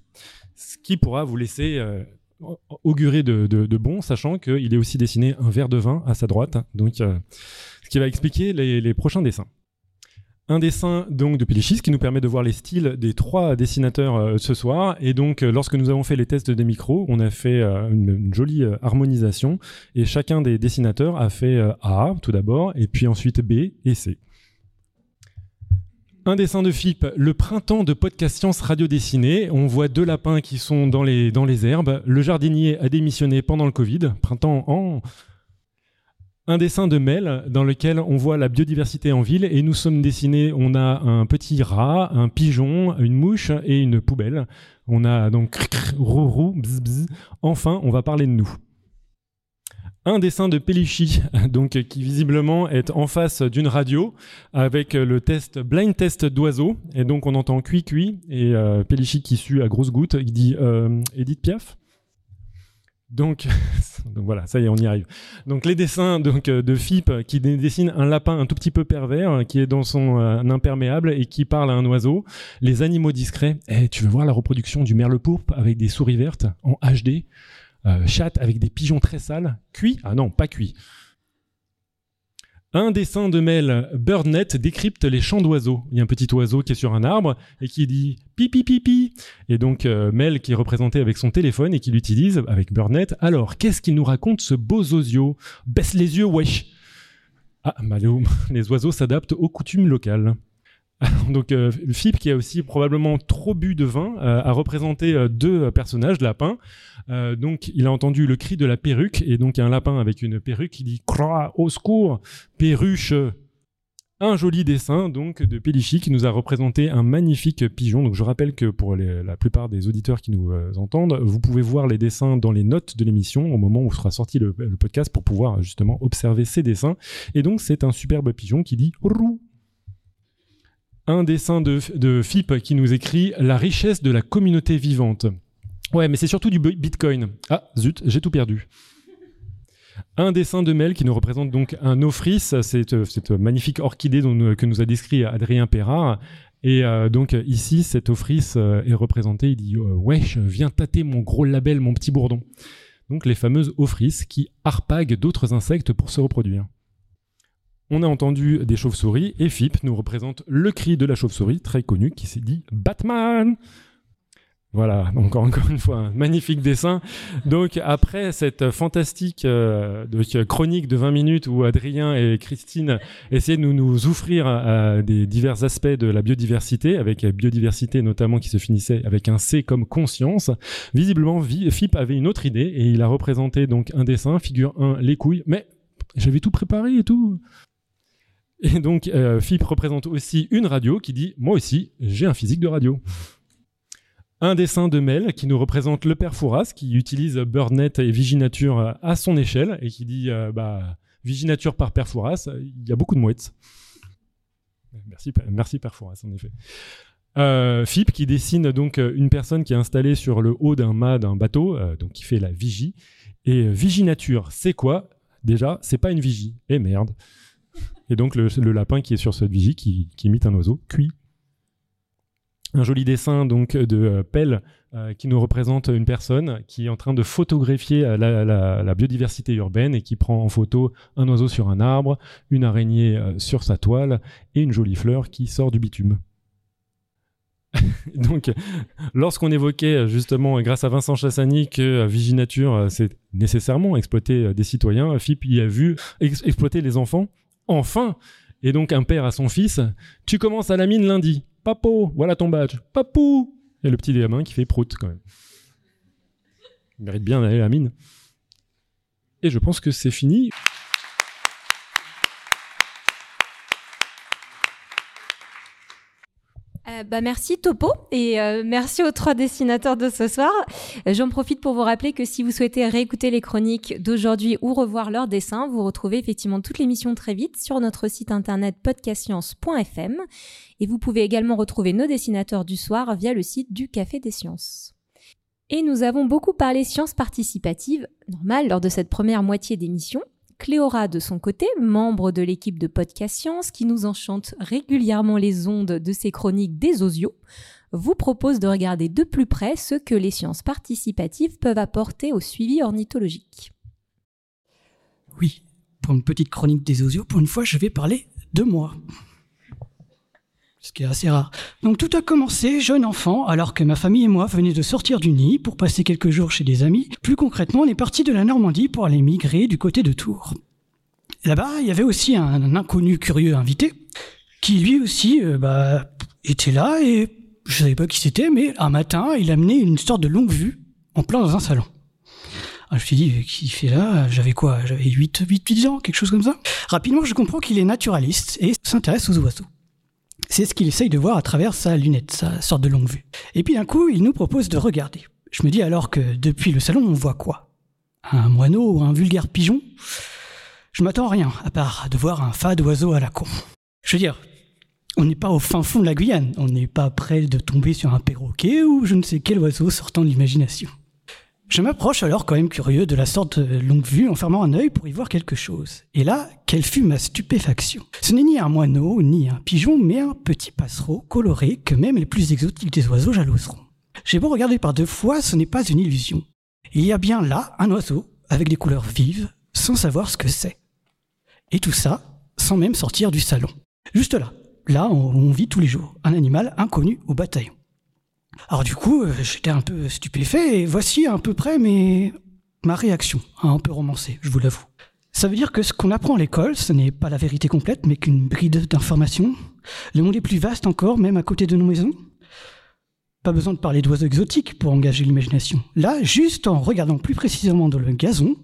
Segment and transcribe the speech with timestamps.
[0.55, 2.03] ce qui pourra vous laisser euh,
[2.83, 6.57] augurer de, bon, sachant qu'il est aussi dessiné un verre de vin à sa droite,
[6.75, 7.19] donc euh,
[7.83, 9.47] ce qui va expliquer les prochains dessins
[10.49, 14.17] un dessin donc de Pelichis qui nous permet de voir les styles des trois dessinateurs
[14.17, 14.97] euh, ce soir.
[15.01, 17.89] Et donc, euh, lorsque nous avons fait les tests des micros, on a fait euh,
[17.91, 19.59] une, jolie harmonisation
[19.95, 24.19] et chacun des dessinateurs a fait A tout d'abord, et puis ensuite B et C.
[26.27, 29.51] Un dessin de Philippe, le printemps de podcast science radio dessinée.
[29.51, 32.03] On voit deux lapins qui sont dans les, dans les herbes.
[32.07, 34.15] Le jardinier a démissionné pendant le Covid.
[34.23, 35.03] Printemps en
[36.47, 40.03] un dessin de Mel dans lequel on voit la biodiversité en ville et nous sommes
[40.03, 44.47] dessinés, on a un petit rat, un pigeon, une mouche et une poubelle.
[44.87, 45.57] On a donc
[45.97, 47.07] rourou, bzz, bzz.
[47.41, 48.49] Enfin, on va parler de nous.
[50.05, 54.13] Un dessin de Pellicci, donc qui visiblement est en face d'une radio
[54.53, 59.39] avec le test blind test d'oiseaux et donc on entend cuit cuit et euh, qui
[59.39, 61.79] sue à grosses gouttes, il dit euh, Edith Piaf.
[63.15, 63.47] Donc,
[64.17, 65.07] voilà, ça y est, on y arrive.
[65.47, 68.85] Donc les dessins donc euh, de Philippe qui dessine un lapin un tout petit peu
[68.85, 72.25] pervers euh, qui est dans son euh, imperméable et qui parle à un oiseau.
[72.61, 73.57] Les animaux discrets.
[73.69, 77.25] Eh, tu veux voir la reproduction du merle pourpre avec des souris vertes en HD
[78.07, 79.59] Chat avec des pigeons très sales.
[79.75, 79.99] Cuit?
[80.05, 80.75] Ah non, pas cuit.
[82.77, 85.85] Un dessin de Mel, BirdNet, décrypte les chants d'oiseaux.
[85.93, 88.65] Il y a un petit oiseau qui est sur un arbre et qui dit pipi
[88.65, 89.15] pipi.
[89.49, 93.15] Et donc euh, Mel qui est représenté avec son téléphone et qui l'utilise avec BirdNet.
[93.21, 95.37] Alors, qu'est-ce qu'il nous raconte ce beau zozio
[95.69, 96.67] Baisse les yeux, wesh
[97.63, 97.99] Ah, bah,
[98.51, 100.35] les oiseaux s'adaptent aux coutumes locales.
[101.29, 105.29] donc euh, Philippe, qui a aussi probablement trop bu de vin, euh, a représenté euh,
[105.29, 106.59] deux personnages, lapins.
[107.09, 110.41] donc il a entendu le cri de la perruque, et donc un lapin avec une
[110.41, 112.21] perruque qui dit «Croix, au secours
[112.59, 113.15] Perruche!»
[114.21, 118.05] un joli dessin donc de Pellichy qui nous a représenté un magnifique pigeon.
[118.05, 121.89] Donc je rappelle que pour la plupart des auditeurs qui nous entendent, vous pouvez voir
[121.89, 125.25] les dessins dans les notes de l'émission au moment où sera sorti le, podcast pour
[125.25, 126.97] pouvoir justement observer ces dessins.
[127.35, 129.41] Et donc c'est un superbe pigeon qui dit roux.
[131.07, 135.27] Un dessin de, de FIP qui nous écrit la richesse de la communauté vivante.
[135.93, 137.29] Ouais, mais c'est surtout du Bitcoin.
[137.51, 138.69] Ah, zut, j'ai tout perdu.
[140.17, 144.67] Un dessin de Mel qui nous représente donc un ofris, cette, cette magnifique orchidée que
[144.67, 146.21] nous a décrit Adrien Perrard.
[146.63, 151.05] Et euh, donc ici, cet ofris euh, est représenté, il dit euh, Wesh, viens tâter
[151.05, 152.43] mon gros label, mon petit bourdon».
[153.11, 156.67] Donc les fameuses ofris qui harpaguent d'autres insectes pour se reproduire.
[157.91, 161.83] On a entendu des chauves-souris et FIP nous représente le cri de la chauve-souris, très
[161.83, 163.57] connu, qui s'est dit Batman
[164.75, 167.01] voilà, encore une fois, un magnifique dessin.
[167.47, 170.05] Donc après cette fantastique euh,
[170.49, 172.99] chronique de 20 minutes où Adrien et Christine
[173.31, 178.41] essaient de nous, nous offrir à, des divers aspects de la biodiversité, avec biodiversité notamment
[178.41, 180.51] qui se finissait avec un C comme conscience,
[180.93, 184.99] visiblement FIP avait une autre idée et il a représenté donc un dessin, figure 1,
[185.01, 185.69] les couilles, mais
[186.17, 187.41] j'avais tout préparé et tout.
[188.65, 192.61] Et donc euh, FIP représente aussi une radio qui dit, moi aussi, j'ai un physique
[192.61, 193.01] de radio
[194.41, 198.95] un dessin de Mel qui nous représente le père Fouras qui utilise Birdnet et Viginature
[199.01, 202.97] à son échelle et qui dit euh, bah, Viginature par père Fouras, il y a
[202.97, 203.55] beaucoup de mouettes.
[205.09, 206.51] Merci, merci père Fouras, en effet.
[207.39, 211.19] Euh, Fip qui dessine donc une personne qui est installée sur le haut d'un mât
[211.19, 212.95] d'un bateau, euh, donc qui fait la vigie.
[213.45, 215.09] Et viginature, c'est quoi?
[215.43, 216.55] Déjà, c'est pas une vigie.
[216.69, 217.11] Et merde.
[218.11, 221.11] Et donc le, lapin qui est sur cette vigie qui, qui imite un oiseau, cuit
[222.75, 224.63] un joli dessin donc de euh, Pelle
[224.95, 229.55] euh, qui nous représente une personne qui est en train de photographier euh, la, biodiversité
[229.55, 232.19] urbaine et qui prend en photo un oiseau sur un arbre,
[232.51, 234.21] une araignée sur sa toile
[234.55, 236.19] et une jolie fleur qui sort du bitume.
[238.15, 238.53] donc,
[239.15, 245.45] lorsqu'on évoquait justement, grâce à Vincent Chassani, que Viginature, c'est nécessairement exploiter des citoyens, FIP
[245.47, 247.27] y a vu exploiter les enfants.
[247.67, 248.17] Enfin
[248.63, 249.81] Et donc, un père à son fils,
[250.27, 251.45] tu commences à la mine lundi.
[251.63, 252.77] Papo, voilà ton badge.
[252.93, 255.21] Papou Et le petit gamin qui fait prout quand même.
[256.99, 257.93] Il mérite bien d'aller à la mine.
[259.43, 260.51] Et je pense que c'est fini.
[266.87, 270.53] Euh, bah merci Topo et euh, merci aux trois dessinateurs de ce soir.
[271.07, 275.11] J'en profite pour vous rappeler que si vous souhaitez réécouter les chroniques d'aujourd'hui ou revoir
[275.11, 280.17] leurs dessins, vous retrouvez effectivement toute l'émission très vite sur notre site internet podcastscience.fm
[280.81, 284.31] et vous pouvez également retrouver nos dessinateurs du soir via le site du Café des
[284.31, 284.95] Sciences.
[285.71, 290.21] Et nous avons beaucoup parlé sciences participatives, normal lors de cette première moitié d'émission,
[290.59, 295.69] Cléora, de son côté, membre de l'équipe de Podcast Science, qui nous enchante régulièrement les
[295.69, 297.35] ondes de ses chroniques des osios,
[297.93, 302.41] vous propose de regarder de plus près ce que les sciences participatives peuvent apporter au
[302.41, 303.73] suivi ornithologique.
[305.41, 305.63] Oui,
[306.03, 308.95] pour une petite chronique des osios, pour une fois, je vais parler de moi
[310.85, 311.51] ce qui est assez rare.
[311.83, 315.19] Donc tout a commencé jeune enfant, alors que ma famille et moi venaient de sortir
[315.19, 317.09] du nid pour passer quelques jours chez des amis.
[317.23, 320.53] Plus concrètement, on est parti de la Normandie pour aller migrer du côté de Tours.
[321.47, 323.95] Là-bas, il y avait aussi un, inconnu curieux invité,
[324.61, 326.11] qui lui aussi euh, bah,
[326.45, 329.97] était là, et je savais pas qui c'était, mais un matin, il a amené une
[329.97, 330.81] sorte de longue vue
[331.15, 331.85] en plein dans un salon.
[332.91, 334.29] Ah, je me suis dit, qui fait là?
[334.29, 334.85] J'avais quoi?
[334.85, 336.57] J'avais 8, 8, 10 ans, quelque chose comme ça?
[336.89, 339.65] Rapidement, je comprends qu'il est naturaliste et s'intéresse aux oiseaux.
[340.49, 343.25] C'est ce qu'il essaye de voir à travers sa lunette, sa sorte de longue vue.
[343.55, 345.23] Et puis d'un coup, il nous propose de regarder.
[345.51, 347.71] Je me dis alors que depuis le salon, on voit quoi?
[348.31, 349.81] Un moineau ou un vulgaire pigeon?
[350.93, 353.47] Je m'attends à rien, à part de voir un fade oiseau à la con.
[354.05, 354.39] Je veux dire,
[355.17, 357.93] on n'est pas au fin fond de la Guyane, on n'est pas près de tomber
[357.93, 360.91] sur un perroquet ou je ne sais quel oiseau sortant de l'imagination.
[361.69, 364.75] Je m'approche alors quand même curieux de la sorte de longue vue en fermant un
[364.75, 366.05] œil pour y voir quelque chose.
[366.13, 368.05] Et là, quelle fut ma stupéfaction.
[368.21, 372.17] Ce n'est ni un moineau, ni un pigeon, mais un petit passereau coloré que même
[372.17, 373.79] les plus exotiques des oiseaux jaloseront.
[374.25, 376.45] J'ai beau regarder par deux fois, ce n'est pas une illusion.
[376.93, 380.49] Il y a bien là un oiseau avec des couleurs vives, sans savoir ce que
[380.49, 380.79] c'est.
[381.73, 383.71] Et tout ça, sans même sortir du salon.
[384.15, 384.53] Juste là,
[384.87, 387.73] là où on vit tous les jours, un animal inconnu au bataillon.
[388.69, 392.33] Alors du coup, euh, j'étais un peu stupéfait et voici à peu près mes...
[392.85, 394.85] ma réaction, un peu romancée, je vous l'avoue.
[395.33, 398.07] Ça veut dire que ce qu'on apprend à l'école, ce n'est pas la vérité complète,
[398.07, 399.55] mais qu'une bride d'informations.
[400.15, 402.13] Le monde est plus vaste encore, même à côté de nos maisons.
[403.43, 405.83] Pas besoin de parler d'oiseaux exotiques pour engager l'imagination.
[405.97, 408.57] Là, juste en regardant plus précisément dans le gazon,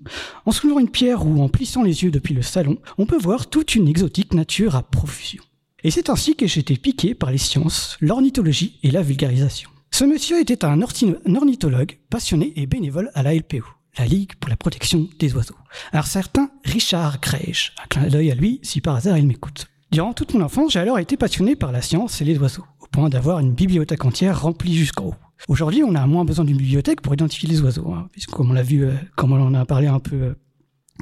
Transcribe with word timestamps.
en 0.47 0.53
soulevant 0.53 0.79
une 0.79 0.89
pierre 0.89 1.27
ou 1.27 1.43
en 1.43 1.49
plissant 1.49 1.83
les 1.83 2.05
yeux 2.05 2.13
depuis 2.13 2.35
le 2.35 2.43
salon, 2.43 2.79
on 2.97 3.05
peut 3.05 3.19
voir 3.19 3.51
toute 3.51 3.75
une 3.75 3.89
exotique 3.89 4.33
nature 4.33 4.77
à 4.77 4.83
profusion. 4.83 5.43
Et 5.83 5.91
c'est 5.91 6.09
ainsi 6.09 6.37
que 6.37 6.59
été 6.59 6.77
piqué 6.77 7.15
par 7.15 7.31
les 7.31 7.39
sciences, 7.39 7.97
l'ornithologie 8.01 8.79
et 8.83 8.91
la 8.91 9.03
vulgarisation. 9.03 9.71
Ce 10.01 10.07
monsieur 10.07 10.41
était 10.41 10.65
un 10.65 10.81
ornithologue 10.81 11.99
passionné 12.09 12.55
et 12.57 12.65
bénévole 12.65 13.11
à 13.13 13.23
la 13.23 13.35
LPO, 13.35 13.67
la 13.99 14.07
Ligue 14.07 14.33
pour 14.41 14.49
la 14.49 14.57
protection 14.57 15.07
des 15.19 15.35
oiseaux. 15.35 15.59
Un 15.93 16.01
certain 16.01 16.51
Richard 16.65 17.21
Greisch, 17.21 17.75
un 17.85 17.87
clin 17.87 18.09
d'œil 18.09 18.31
à 18.31 18.35
lui 18.35 18.61
si 18.63 18.81
par 18.81 18.95
hasard 18.95 19.19
il 19.19 19.27
m'écoute. 19.27 19.67
Durant 19.93 20.15
toute 20.15 20.33
mon 20.33 20.41
enfance, 20.41 20.73
j'ai 20.73 20.79
alors 20.79 20.99
été 20.99 21.19
passionné 21.19 21.55
par 21.55 21.71
la 21.71 21.83
science 21.83 22.23
et 22.23 22.25
les 22.25 22.39
oiseaux, 22.39 22.65
au 22.81 22.87
point 22.87 23.11
d'avoir 23.11 23.41
une 23.41 23.53
bibliothèque 23.53 24.07
entière 24.07 24.41
remplie 24.41 24.75
jusqu'en 24.75 25.09
haut. 25.09 25.15
Aujourd'hui, 25.49 25.83
on 25.83 25.95
a 25.95 26.07
moins 26.07 26.25
besoin 26.25 26.47
d'une 26.47 26.57
bibliothèque 26.57 27.03
pour 27.03 27.13
identifier 27.13 27.51
les 27.51 27.61
oiseaux, 27.61 27.93
hein, 27.93 28.09
puisque 28.11 28.31
comme 28.31 28.53
on 28.53 28.55
l'a 28.55 28.63
vu, 28.63 28.87
euh, 28.87 28.95
comme 29.17 29.33
on 29.33 29.47
en 29.47 29.53
a 29.53 29.67
parlé 29.67 29.87
un 29.87 30.01
peu 30.01 30.17
euh, 30.17 30.35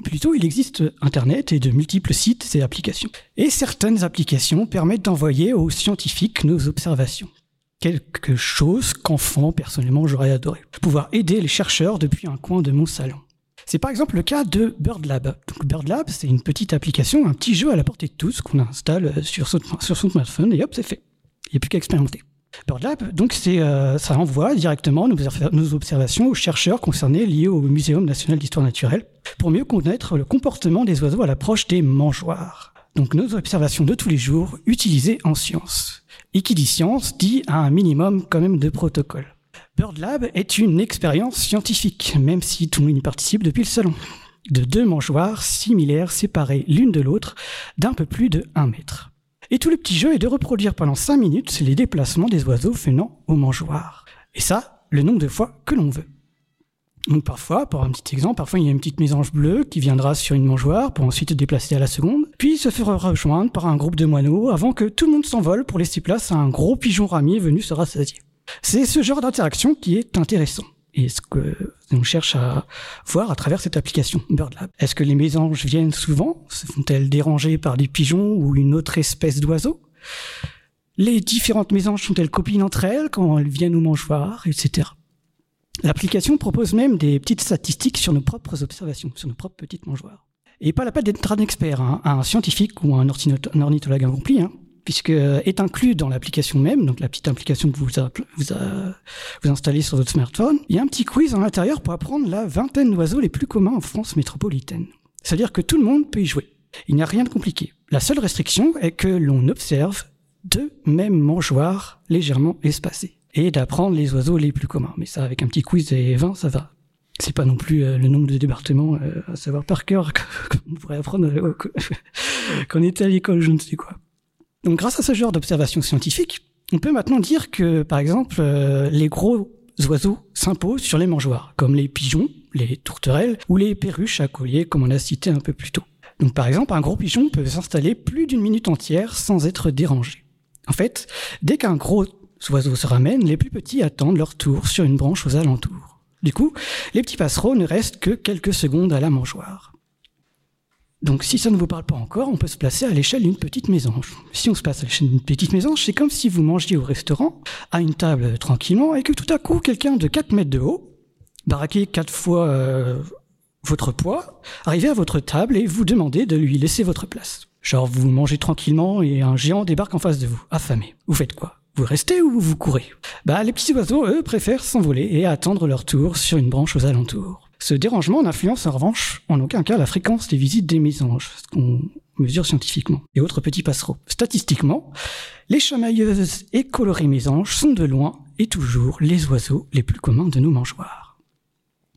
plus 0.03 0.19
tôt, 0.19 0.35
il 0.35 0.45
existe 0.45 0.83
Internet 1.03 1.53
et 1.53 1.61
de 1.61 1.71
multiples 1.71 2.15
sites 2.15 2.57
et 2.57 2.63
applications. 2.63 3.11
Et 3.37 3.49
certaines 3.49 4.03
applications 4.03 4.67
permettent 4.67 5.05
d'envoyer 5.05 5.53
aux 5.53 5.71
scientifiques 5.71 6.43
nos 6.43 6.67
observations 6.67 7.29
quelque 7.81 8.37
chose 8.37 8.93
qu'enfant, 8.93 9.53
personnellement, 9.53 10.07
j'aurais 10.07 10.31
adoré. 10.31 10.61
Pouvoir 10.83 11.09
aider 11.13 11.41
les 11.41 11.49
chercheurs 11.49 11.99
depuis 11.99 12.27
un 12.27 12.37
coin 12.37 12.63
de 12.63 12.71
mon 12.71 12.87
salon. 12.87 13.17
C'est 13.67 13.79
par 13.79 13.91
exemple 13.91 14.17
le 14.17 14.23
cas 14.23 14.45
de 14.45 14.75
BirdLab. 14.79 15.37
BirdLab, 15.65 16.09
c'est 16.09 16.27
une 16.27 16.43
petite 16.43 16.73
application, 16.73 17.29
un 17.29 17.35
petit 17.35 17.55
jeu 17.55 17.71
à 17.71 17.77
la 17.77 17.85
portée 17.85 18.07
de 18.07 18.13
tous 18.13 18.41
qu'on 18.41 18.61
installe 18.61 19.23
sur 19.23 19.47
son, 19.47 19.59
sur 19.81 19.97
son 19.97 20.09
smartphone 20.09 20.53
et 20.55 20.63
hop, 20.65 20.71
c'est 20.75 20.83
fait. 20.83 21.03
Il 21.49 21.55
n'y 21.55 21.57
a 21.59 21.61
plus 21.61 21.69
qu'à 21.69 21.79
expérimenter. 21.79 22.23
BirdLab, 22.67 23.13
donc 23.13 23.39
euh, 23.47 23.99
ça 23.99 24.19
envoie 24.19 24.55
directement 24.55 25.07
nos, 25.07 25.17
nos, 25.53 25.75
observations 25.75 26.29
aux 26.29 26.35
chercheurs 26.35 26.81
concernés 26.81 27.27
liés 27.27 27.47
au 27.47 27.61
Muséum 27.61 28.07
national 28.07 28.39
d'histoire 28.39 28.65
naturelle 28.65 29.07
pour 29.39 29.51
mieux 29.51 29.65
connaître 29.65 30.17
le 30.17 30.25
comportement 30.25 30.87
des 30.87 31.03
oiseaux 31.03 31.23
à 31.23 31.27
l'approche 31.27 31.67
des 31.69 31.83
mangeoires. 31.83 32.73
Donc 32.97 33.15
nos 33.15 33.35
observations 33.35 33.85
de 33.85 33.95
tous 33.95 34.09
les 34.09 34.17
jours 34.17 34.59
utilisées 34.65 35.19
en 35.25 35.35
science. 35.35 36.05
Qui 36.43 36.55
dit 36.55 36.83
dit 37.19 37.43
un 37.47 37.69
minimum 37.69 38.25
quand 38.25 38.41
même 38.41 38.59
de 38.59 38.71
protocole. 38.71 39.27
BirdLab 39.77 40.31
est 40.35 40.59
une 40.59 40.81
expérience 40.81 41.37
scientifique, 41.37 42.17
même 42.19 42.43
si 42.43 42.71
tout 42.71 42.81
le 42.81 42.87
monde 42.87 42.97
y 42.97 43.03
participe 43.03 43.43
depuis 43.43 43.65
le 43.65 43.69
salon. 43.69 43.93
De 44.51 44.63
deux 44.63 44.87
mangeoires 44.87 45.43
similaires 45.43 46.11
séparées 46.11 46.65
l'une 46.69 46.93
de 46.93 47.01
l'autre 47.01 47.35
d'un 47.77 47.93
peu 47.93 48.07
plus 48.07 48.31
de 48.31 48.45
1 48.55 48.69
mètre. 48.69 49.11
Et 49.51 49.59
tout 49.59 49.69
le 49.69 49.77
petit 49.77 49.99
jeu 49.99 50.15
est 50.15 50.19
de 50.19 50.27
reproduire 50.27 50.75
pendant 50.75 50.95
5 50.95 51.17
minutes 51.17 51.61
les 51.61 51.75
déplacements 51.75 52.29
des 52.29 52.45
oiseaux 52.45 52.73
venant 52.73 53.21
au 53.27 53.35
mangeoire. 53.35 54.05
Et 54.35 54.41
ça, 54.41 54.87
le 54.91 55.03
nombre 55.03 55.19
de 55.19 55.29
fois 55.29 55.61
que 55.67 55.75
l'on 55.75 55.91
veut. 55.91 56.09
Donc 57.09 57.25
parfois, 57.25 57.65
pour 57.65 57.83
un 57.83 57.91
petit 57.91 58.15
exemple, 58.15 58.37
parfois 58.37 58.59
il 58.59 58.67
y 58.67 58.69
a 58.69 58.71
une 58.71 58.79
petite 58.79 59.01
mésange 59.01 59.33
bleue 59.33 59.65
qui 59.65 59.81
viendra 59.81 60.15
sur 60.15 60.37
une 60.37 60.45
mangeoire 60.45 60.93
pour 60.93 61.07
ensuite 61.07 61.31
se 61.31 61.35
déplacer 61.35 61.75
à 61.75 61.79
la 61.79 61.87
seconde, 61.87 62.27
puis 62.37 62.59
se 62.59 62.69
fera 62.69 62.99
rejoindre 62.99 63.51
par 63.51 63.67
un 63.67 63.77
groupe 63.77 63.97
de 63.97 64.05
moineaux 64.05 64.51
avant 64.51 64.73
que 64.73 64.85
tout 64.85 65.07
le 65.07 65.13
monde 65.13 65.25
s'envole 65.25 65.65
pour 65.65 65.79
laisser 65.79 66.03
place 66.03 66.31
à 66.33 66.35
un 66.35 66.51
gros 66.51 66.77
pigeon 66.77 67.07
ramier 67.07 67.39
venu 67.39 67.63
se 67.63 67.73
rassasier. 67.73 68.19
C'est 68.61 68.85
ce 68.85 69.03
genre 69.03 69.23
d'interaction 69.23 69.75
qui 69.75 69.97
est 69.97 70.19
intéressant. 70.19 70.65
Et 70.93 71.09
ce 71.09 71.21
que 71.23 71.75
on 71.93 72.03
cherche 72.03 72.37
à 72.37 72.67
voir 73.07 73.31
à 73.31 73.37
travers 73.37 73.61
cette 73.61 73.77
application 73.79 74.21
BirdLab. 74.29 74.71
Est-ce 74.79 74.95
que 74.95 75.05
les 75.05 75.15
mésanges 75.15 75.65
viennent 75.65 75.93
souvent? 75.93 76.45
Se 76.51 76.67
font-elles 76.67 77.09
déranger 77.09 77.57
par 77.57 77.79
des 77.79 77.89
pigeons 77.89 78.35
ou 78.35 78.55
une 78.57 78.75
autre 78.75 78.99
espèce 78.99 79.41
d'oiseau? 79.41 79.81
Les 80.99 81.21
différentes 81.21 81.73
mésanges 81.73 82.03
sont-elles 82.03 82.31
copines 82.31 82.63
entre 82.63 82.85
elles 82.85 83.09
quand 83.11 83.39
elles 83.39 83.49
viennent 83.49 83.77
au 83.77 83.81
mangeoire, 83.81 84.47
etc. 84.47 84.89
L'application 85.83 86.37
propose 86.39 86.73
même 86.73 86.99
des 86.99 87.21
petites 87.21 87.41
statistiques 87.41 87.99
sur 87.99 88.13
nos 88.13 88.21
propres 88.21 88.63
observations, 88.63 89.13
sur 89.15 89.29
nos 89.29 89.35
propres 89.35 89.57
petites 89.57 89.87
mangeoires. 89.87 90.27
Et 90.61 90.73
pas 90.73 90.85
la 90.85 90.91
peine 90.91 91.05
d'être 91.05 91.31
un 91.31 91.37
expert, 91.37 91.81
hein, 91.81 92.01
un 92.05 92.23
scientifique 92.23 92.83
ou 92.83 92.97
un, 92.97 93.09
ornithologue 93.09 94.05
accompli, 94.05 94.41
hein, 94.41 94.51
puisque 94.85 95.11
euh, 95.11 95.41
est 95.45 95.61
inclus 95.61 95.95
dans 95.95 96.09
l'application 96.09 96.59
même, 96.59 96.85
donc 96.85 96.99
la 96.99 97.09
petite 97.09 97.29
application 97.29 97.71
que 97.71 97.79
vous, 97.79 97.87
vous, 97.87 98.45
vous 99.43 99.51
installez 99.51 99.83
sur 99.83 99.97
votre 99.97 100.11
smartphone, 100.11 100.59
il 100.69 100.77
y 100.77 100.79
a 100.81 100.83
un 100.83 100.89
petit 100.89 101.05
quiz 101.05 101.35
à 101.35 101.39
l'intérieur 101.39 101.81
pour 101.81 101.93
apprendre 101.93 102.29
la 102.29 102.45
vingtaine 102.45 102.93
d'oiseaux 102.93 103.21
les 103.21 103.29
plus 103.29 103.47
communs 103.47 103.77
en 103.77 103.81
France 103.81 104.17
métropolitaine. 104.17 104.87
C'est-à-dire 105.23 105.53
que 105.53 105.61
tout 105.61 105.79
le 105.79 105.85
monde 105.85 106.11
peut 106.11 106.21
y 106.21 106.27
jouer. 106.27 106.49
Il 106.89 106.97
n'y 106.97 107.03
a 107.03 107.07
rien 107.07 107.25
de 107.25 107.29
compliqué. 107.29 107.73
La 107.91 108.01
seule 108.01 108.19
restriction 108.19 108.77
est 108.81 108.93
que 108.93 109.09
l'on 109.09 109.49
observe 109.49 110.05
deux 110.45 110.73
mêmes 110.87 111.19
mangeoires 111.21 112.01
légèrement 112.09 112.57
espacés 112.63 113.18
et 113.35 113.51
d'apprendre 113.51 113.97
les 113.97 114.15
oiseaux 114.15 114.39
les 114.39 114.53
plus 114.53 114.69
communs. 114.69 114.95
Mais 114.97 115.07
ça, 115.07 115.25
avec 115.25 115.43
un 115.43 115.47
petit 115.47 115.63
quiz 115.63 115.93
et 115.93 116.17
20, 116.17 116.35
ça 116.35 116.49
va. 116.49 116.73
C'est 117.21 117.35
pas 117.35 117.45
non 117.45 117.57
plus 117.57 117.85
euh, 117.85 117.99
le 117.99 118.09
nombre 118.09 118.29
de 118.29 118.39
départements 118.39 118.95
euh, 118.95 119.23
à 119.27 119.37
savoir 119.37 119.65
par 119.65 119.85
cœur 119.85 120.13
qu'on 120.51 120.75
pourrait 120.75 120.99
apprendre 120.99 121.27
euh, 121.27 121.57
quand 122.69 122.81
on 122.81 122.83
était 122.83 123.05
à 123.05 123.09
l'école, 123.09 123.41
je 123.41 123.51
ne 123.51 123.59
sais 123.59 123.77
quoi. 123.77 123.99
Donc, 124.65 124.79
grâce 124.79 124.99
à 124.99 125.03
ce 125.03 125.15
genre 125.15 125.33
d'observation 125.33 125.83
scientifique, 125.83 126.47
on 126.73 126.79
peut 126.79 126.93
maintenant 126.93 127.21
dire 127.21 127.51
que, 127.51 127.83
par 127.83 127.99
exemple, 127.99 128.43
les 128.91 129.09
gros 129.09 129.51
oiseaux 129.89 130.19
s'imposent 130.35 130.83
sur 130.83 130.99
les 130.99 131.07
mangeoires, 131.07 131.55
comme 131.57 131.75
les 131.75 131.89
pigeons, 131.89 132.29
les 132.53 132.77
tourterelles 132.77 133.39
ou 133.49 133.57
les 133.57 133.75
perruches 133.75 134.21
à 134.21 134.29
collier, 134.29 134.65
comme 134.65 134.83
on 134.83 134.91
a 134.91 134.99
cité 134.99 135.31
un 135.31 135.39
peu 135.39 135.53
plus 135.53 135.71
tôt. 135.71 135.85
Donc, 136.21 136.35
par 136.35 136.47
exemple, 136.47 136.75
un 136.75 136.81
gros 136.81 136.97
pigeon 136.97 137.29
peut 137.31 137.47
s'installer 137.47 137.95
plus 137.95 138.27
d'une 138.27 138.41
minute 138.41 138.69
entière 138.69 139.17
sans 139.17 139.47
être 139.47 139.71
dérangé. 139.71 140.25
En 140.67 140.73
fait, 140.73 141.07
dès 141.43 141.57
qu'un 141.57 141.77
gros 141.77 142.05
oiseaux 142.51 142.77
se 142.77 142.87
ramènent, 142.87 143.25
les 143.25 143.37
plus 143.37 143.51
petits 143.51 143.83
attendent 143.83 144.17
leur 144.17 144.35
tour 144.35 144.69
sur 144.69 144.85
une 144.85 144.97
branche 144.97 145.27
aux 145.27 145.37
alentours. 145.37 146.01
Du 146.23 146.33
coup, 146.33 146.53
les 146.95 147.03
petits 147.03 147.17
passereaux 147.17 147.55
ne 147.55 147.67
restent 147.67 147.99
que 147.99 148.11
quelques 148.11 148.55
secondes 148.55 148.93
à 148.93 149.01
la 149.01 149.11
mangeoire. 149.11 149.73
Donc 151.01 151.23
si 151.23 151.39
ça 151.39 151.51
ne 151.51 151.57
vous 151.57 151.69
parle 151.69 151.85
pas 151.85 151.95
encore, 151.95 152.29
on 152.29 152.37
peut 152.37 152.49
se 152.49 152.57
placer 152.57 152.85
à 152.85 152.91
l'échelle 152.91 153.23
d'une 153.23 153.37
petite 153.37 153.69
mésange. 153.69 154.17
Si 154.33 154.51
on 154.51 154.55
se 154.55 154.63
place 154.63 154.81
à 154.81 154.87
l'échelle 154.87 155.09
d'une 155.09 155.21
petite 155.21 155.53
mésange, 155.53 155.85
c'est 155.85 155.93
comme 155.93 156.11
si 156.11 156.29
vous 156.29 156.43
mangiez 156.43 156.77
au 156.77 156.83
restaurant, 156.83 157.41
à 157.71 157.81
une 157.81 157.95
table 157.95 158.37
tranquillement, 158.39 158.97
et 158.97 159.05
que 159.05 159.13
tout 159.13 159.33
à 159.33 159.39
coup, 159.39 159.61
quelqu'un 159.61 159.97
de 159.97 160.09
4 160.09 160.33
mètres 160.33 160.51
de 160.51 160.59
haut, 160.59 160.99
baraqué 161.47 161.87
4 161.87 162.13
fois 162.13 162.49
euh, 162.49 163.01
votre 163.63 163.93
poids, 163.93 164.41
arrive 164.65 164.87
à 164.87 164.95
votre 164.95 165.21
table 165.21 165.57
et 165.57 165.67
vous 165.67 165.85
demandez 165.85 166.27
de 166.27 166.37
lui 166.37 166.59
laisser 166.59 166.83
votre 166.83 167.07
place. 167.07 167.47
Genre 167.63 167.87
vous 167.87 168.09
mangez 168.09 168.39
tranquillement 168.39 169.01
et 169.03 169.21
un 169.21 169.37
géant 169.37 169.65
débarque 169.65 169.95
en 169.95 169.99
face 170.01 170.19
de 170.19 170.27
vous, 170.27 170.43
affamé. 170.51 170.97
Vous 171.07 171.15
faites 171.15 171.35
quoi? 171.35 171.58
Vous 171.79 171.85
restez 171.85 172.21
ou 172.21 172.41
vous 172.41 172.57
courez 172.57 172.91
Bah, 173.25 173.45
les 173.45 173.53
petits 173.53 173.73
oiseaux, 173.73 174.05
eux, 174.05 174.23
préfèrent 174.25 174.65
s'envoler 174.65 175.09
et 175.13 175.27
attendre 175.27 175.69
leur 175.69 175.85
tour 175.85 176.17
sur 176.17 176.37
une 176.37 176.51
branche 176.51 176.75
aux 176.75 176.87
alentours. 176.87 177.49
Ce 177.61 177.73
dérangement 177.73 178.21
n'influence 178.21 178.67
en 178.67 178.73
revanche 178.73 179.23
en 179.29 179.39
aucun 179.39 179.63
cas 179.63 179.79
la 179.79 179.87
fréquence 179.87 180.27
des 180.27 180.37
visites 180.37 180.67
des 180.67 180.81
mésanges, 180.81 181.31
ce 181.37 181.47
qu'on 181.47 181.83
mesure 182.19 182.47
scientifiquement, 182.47 183.03
et 183.15 183.21
autres 183.21 183.41
petits 183.41 183.63
passereaux. 183.63 183.97
Statistiquement, 184.09 184.93
les 185.49 185.61
chamailleuses 185.61 186.47
et 186.53 186.65
colorées 186.65 187.07
mésanges 187.07 187.55
sont 187.55 187.73
de 187.73 187.85
loin 187.85 188.19
et 188.41 188.49
toujours 188.49 188.97
les 189.01 189.27
oiseaux 189.27 189.69
les 189.73 189.85
plus 189.85 190.01
communs 190.01 190.29
de 190.29 190.41
nos 190.41 190.51
mangeoires. 190.51 191.21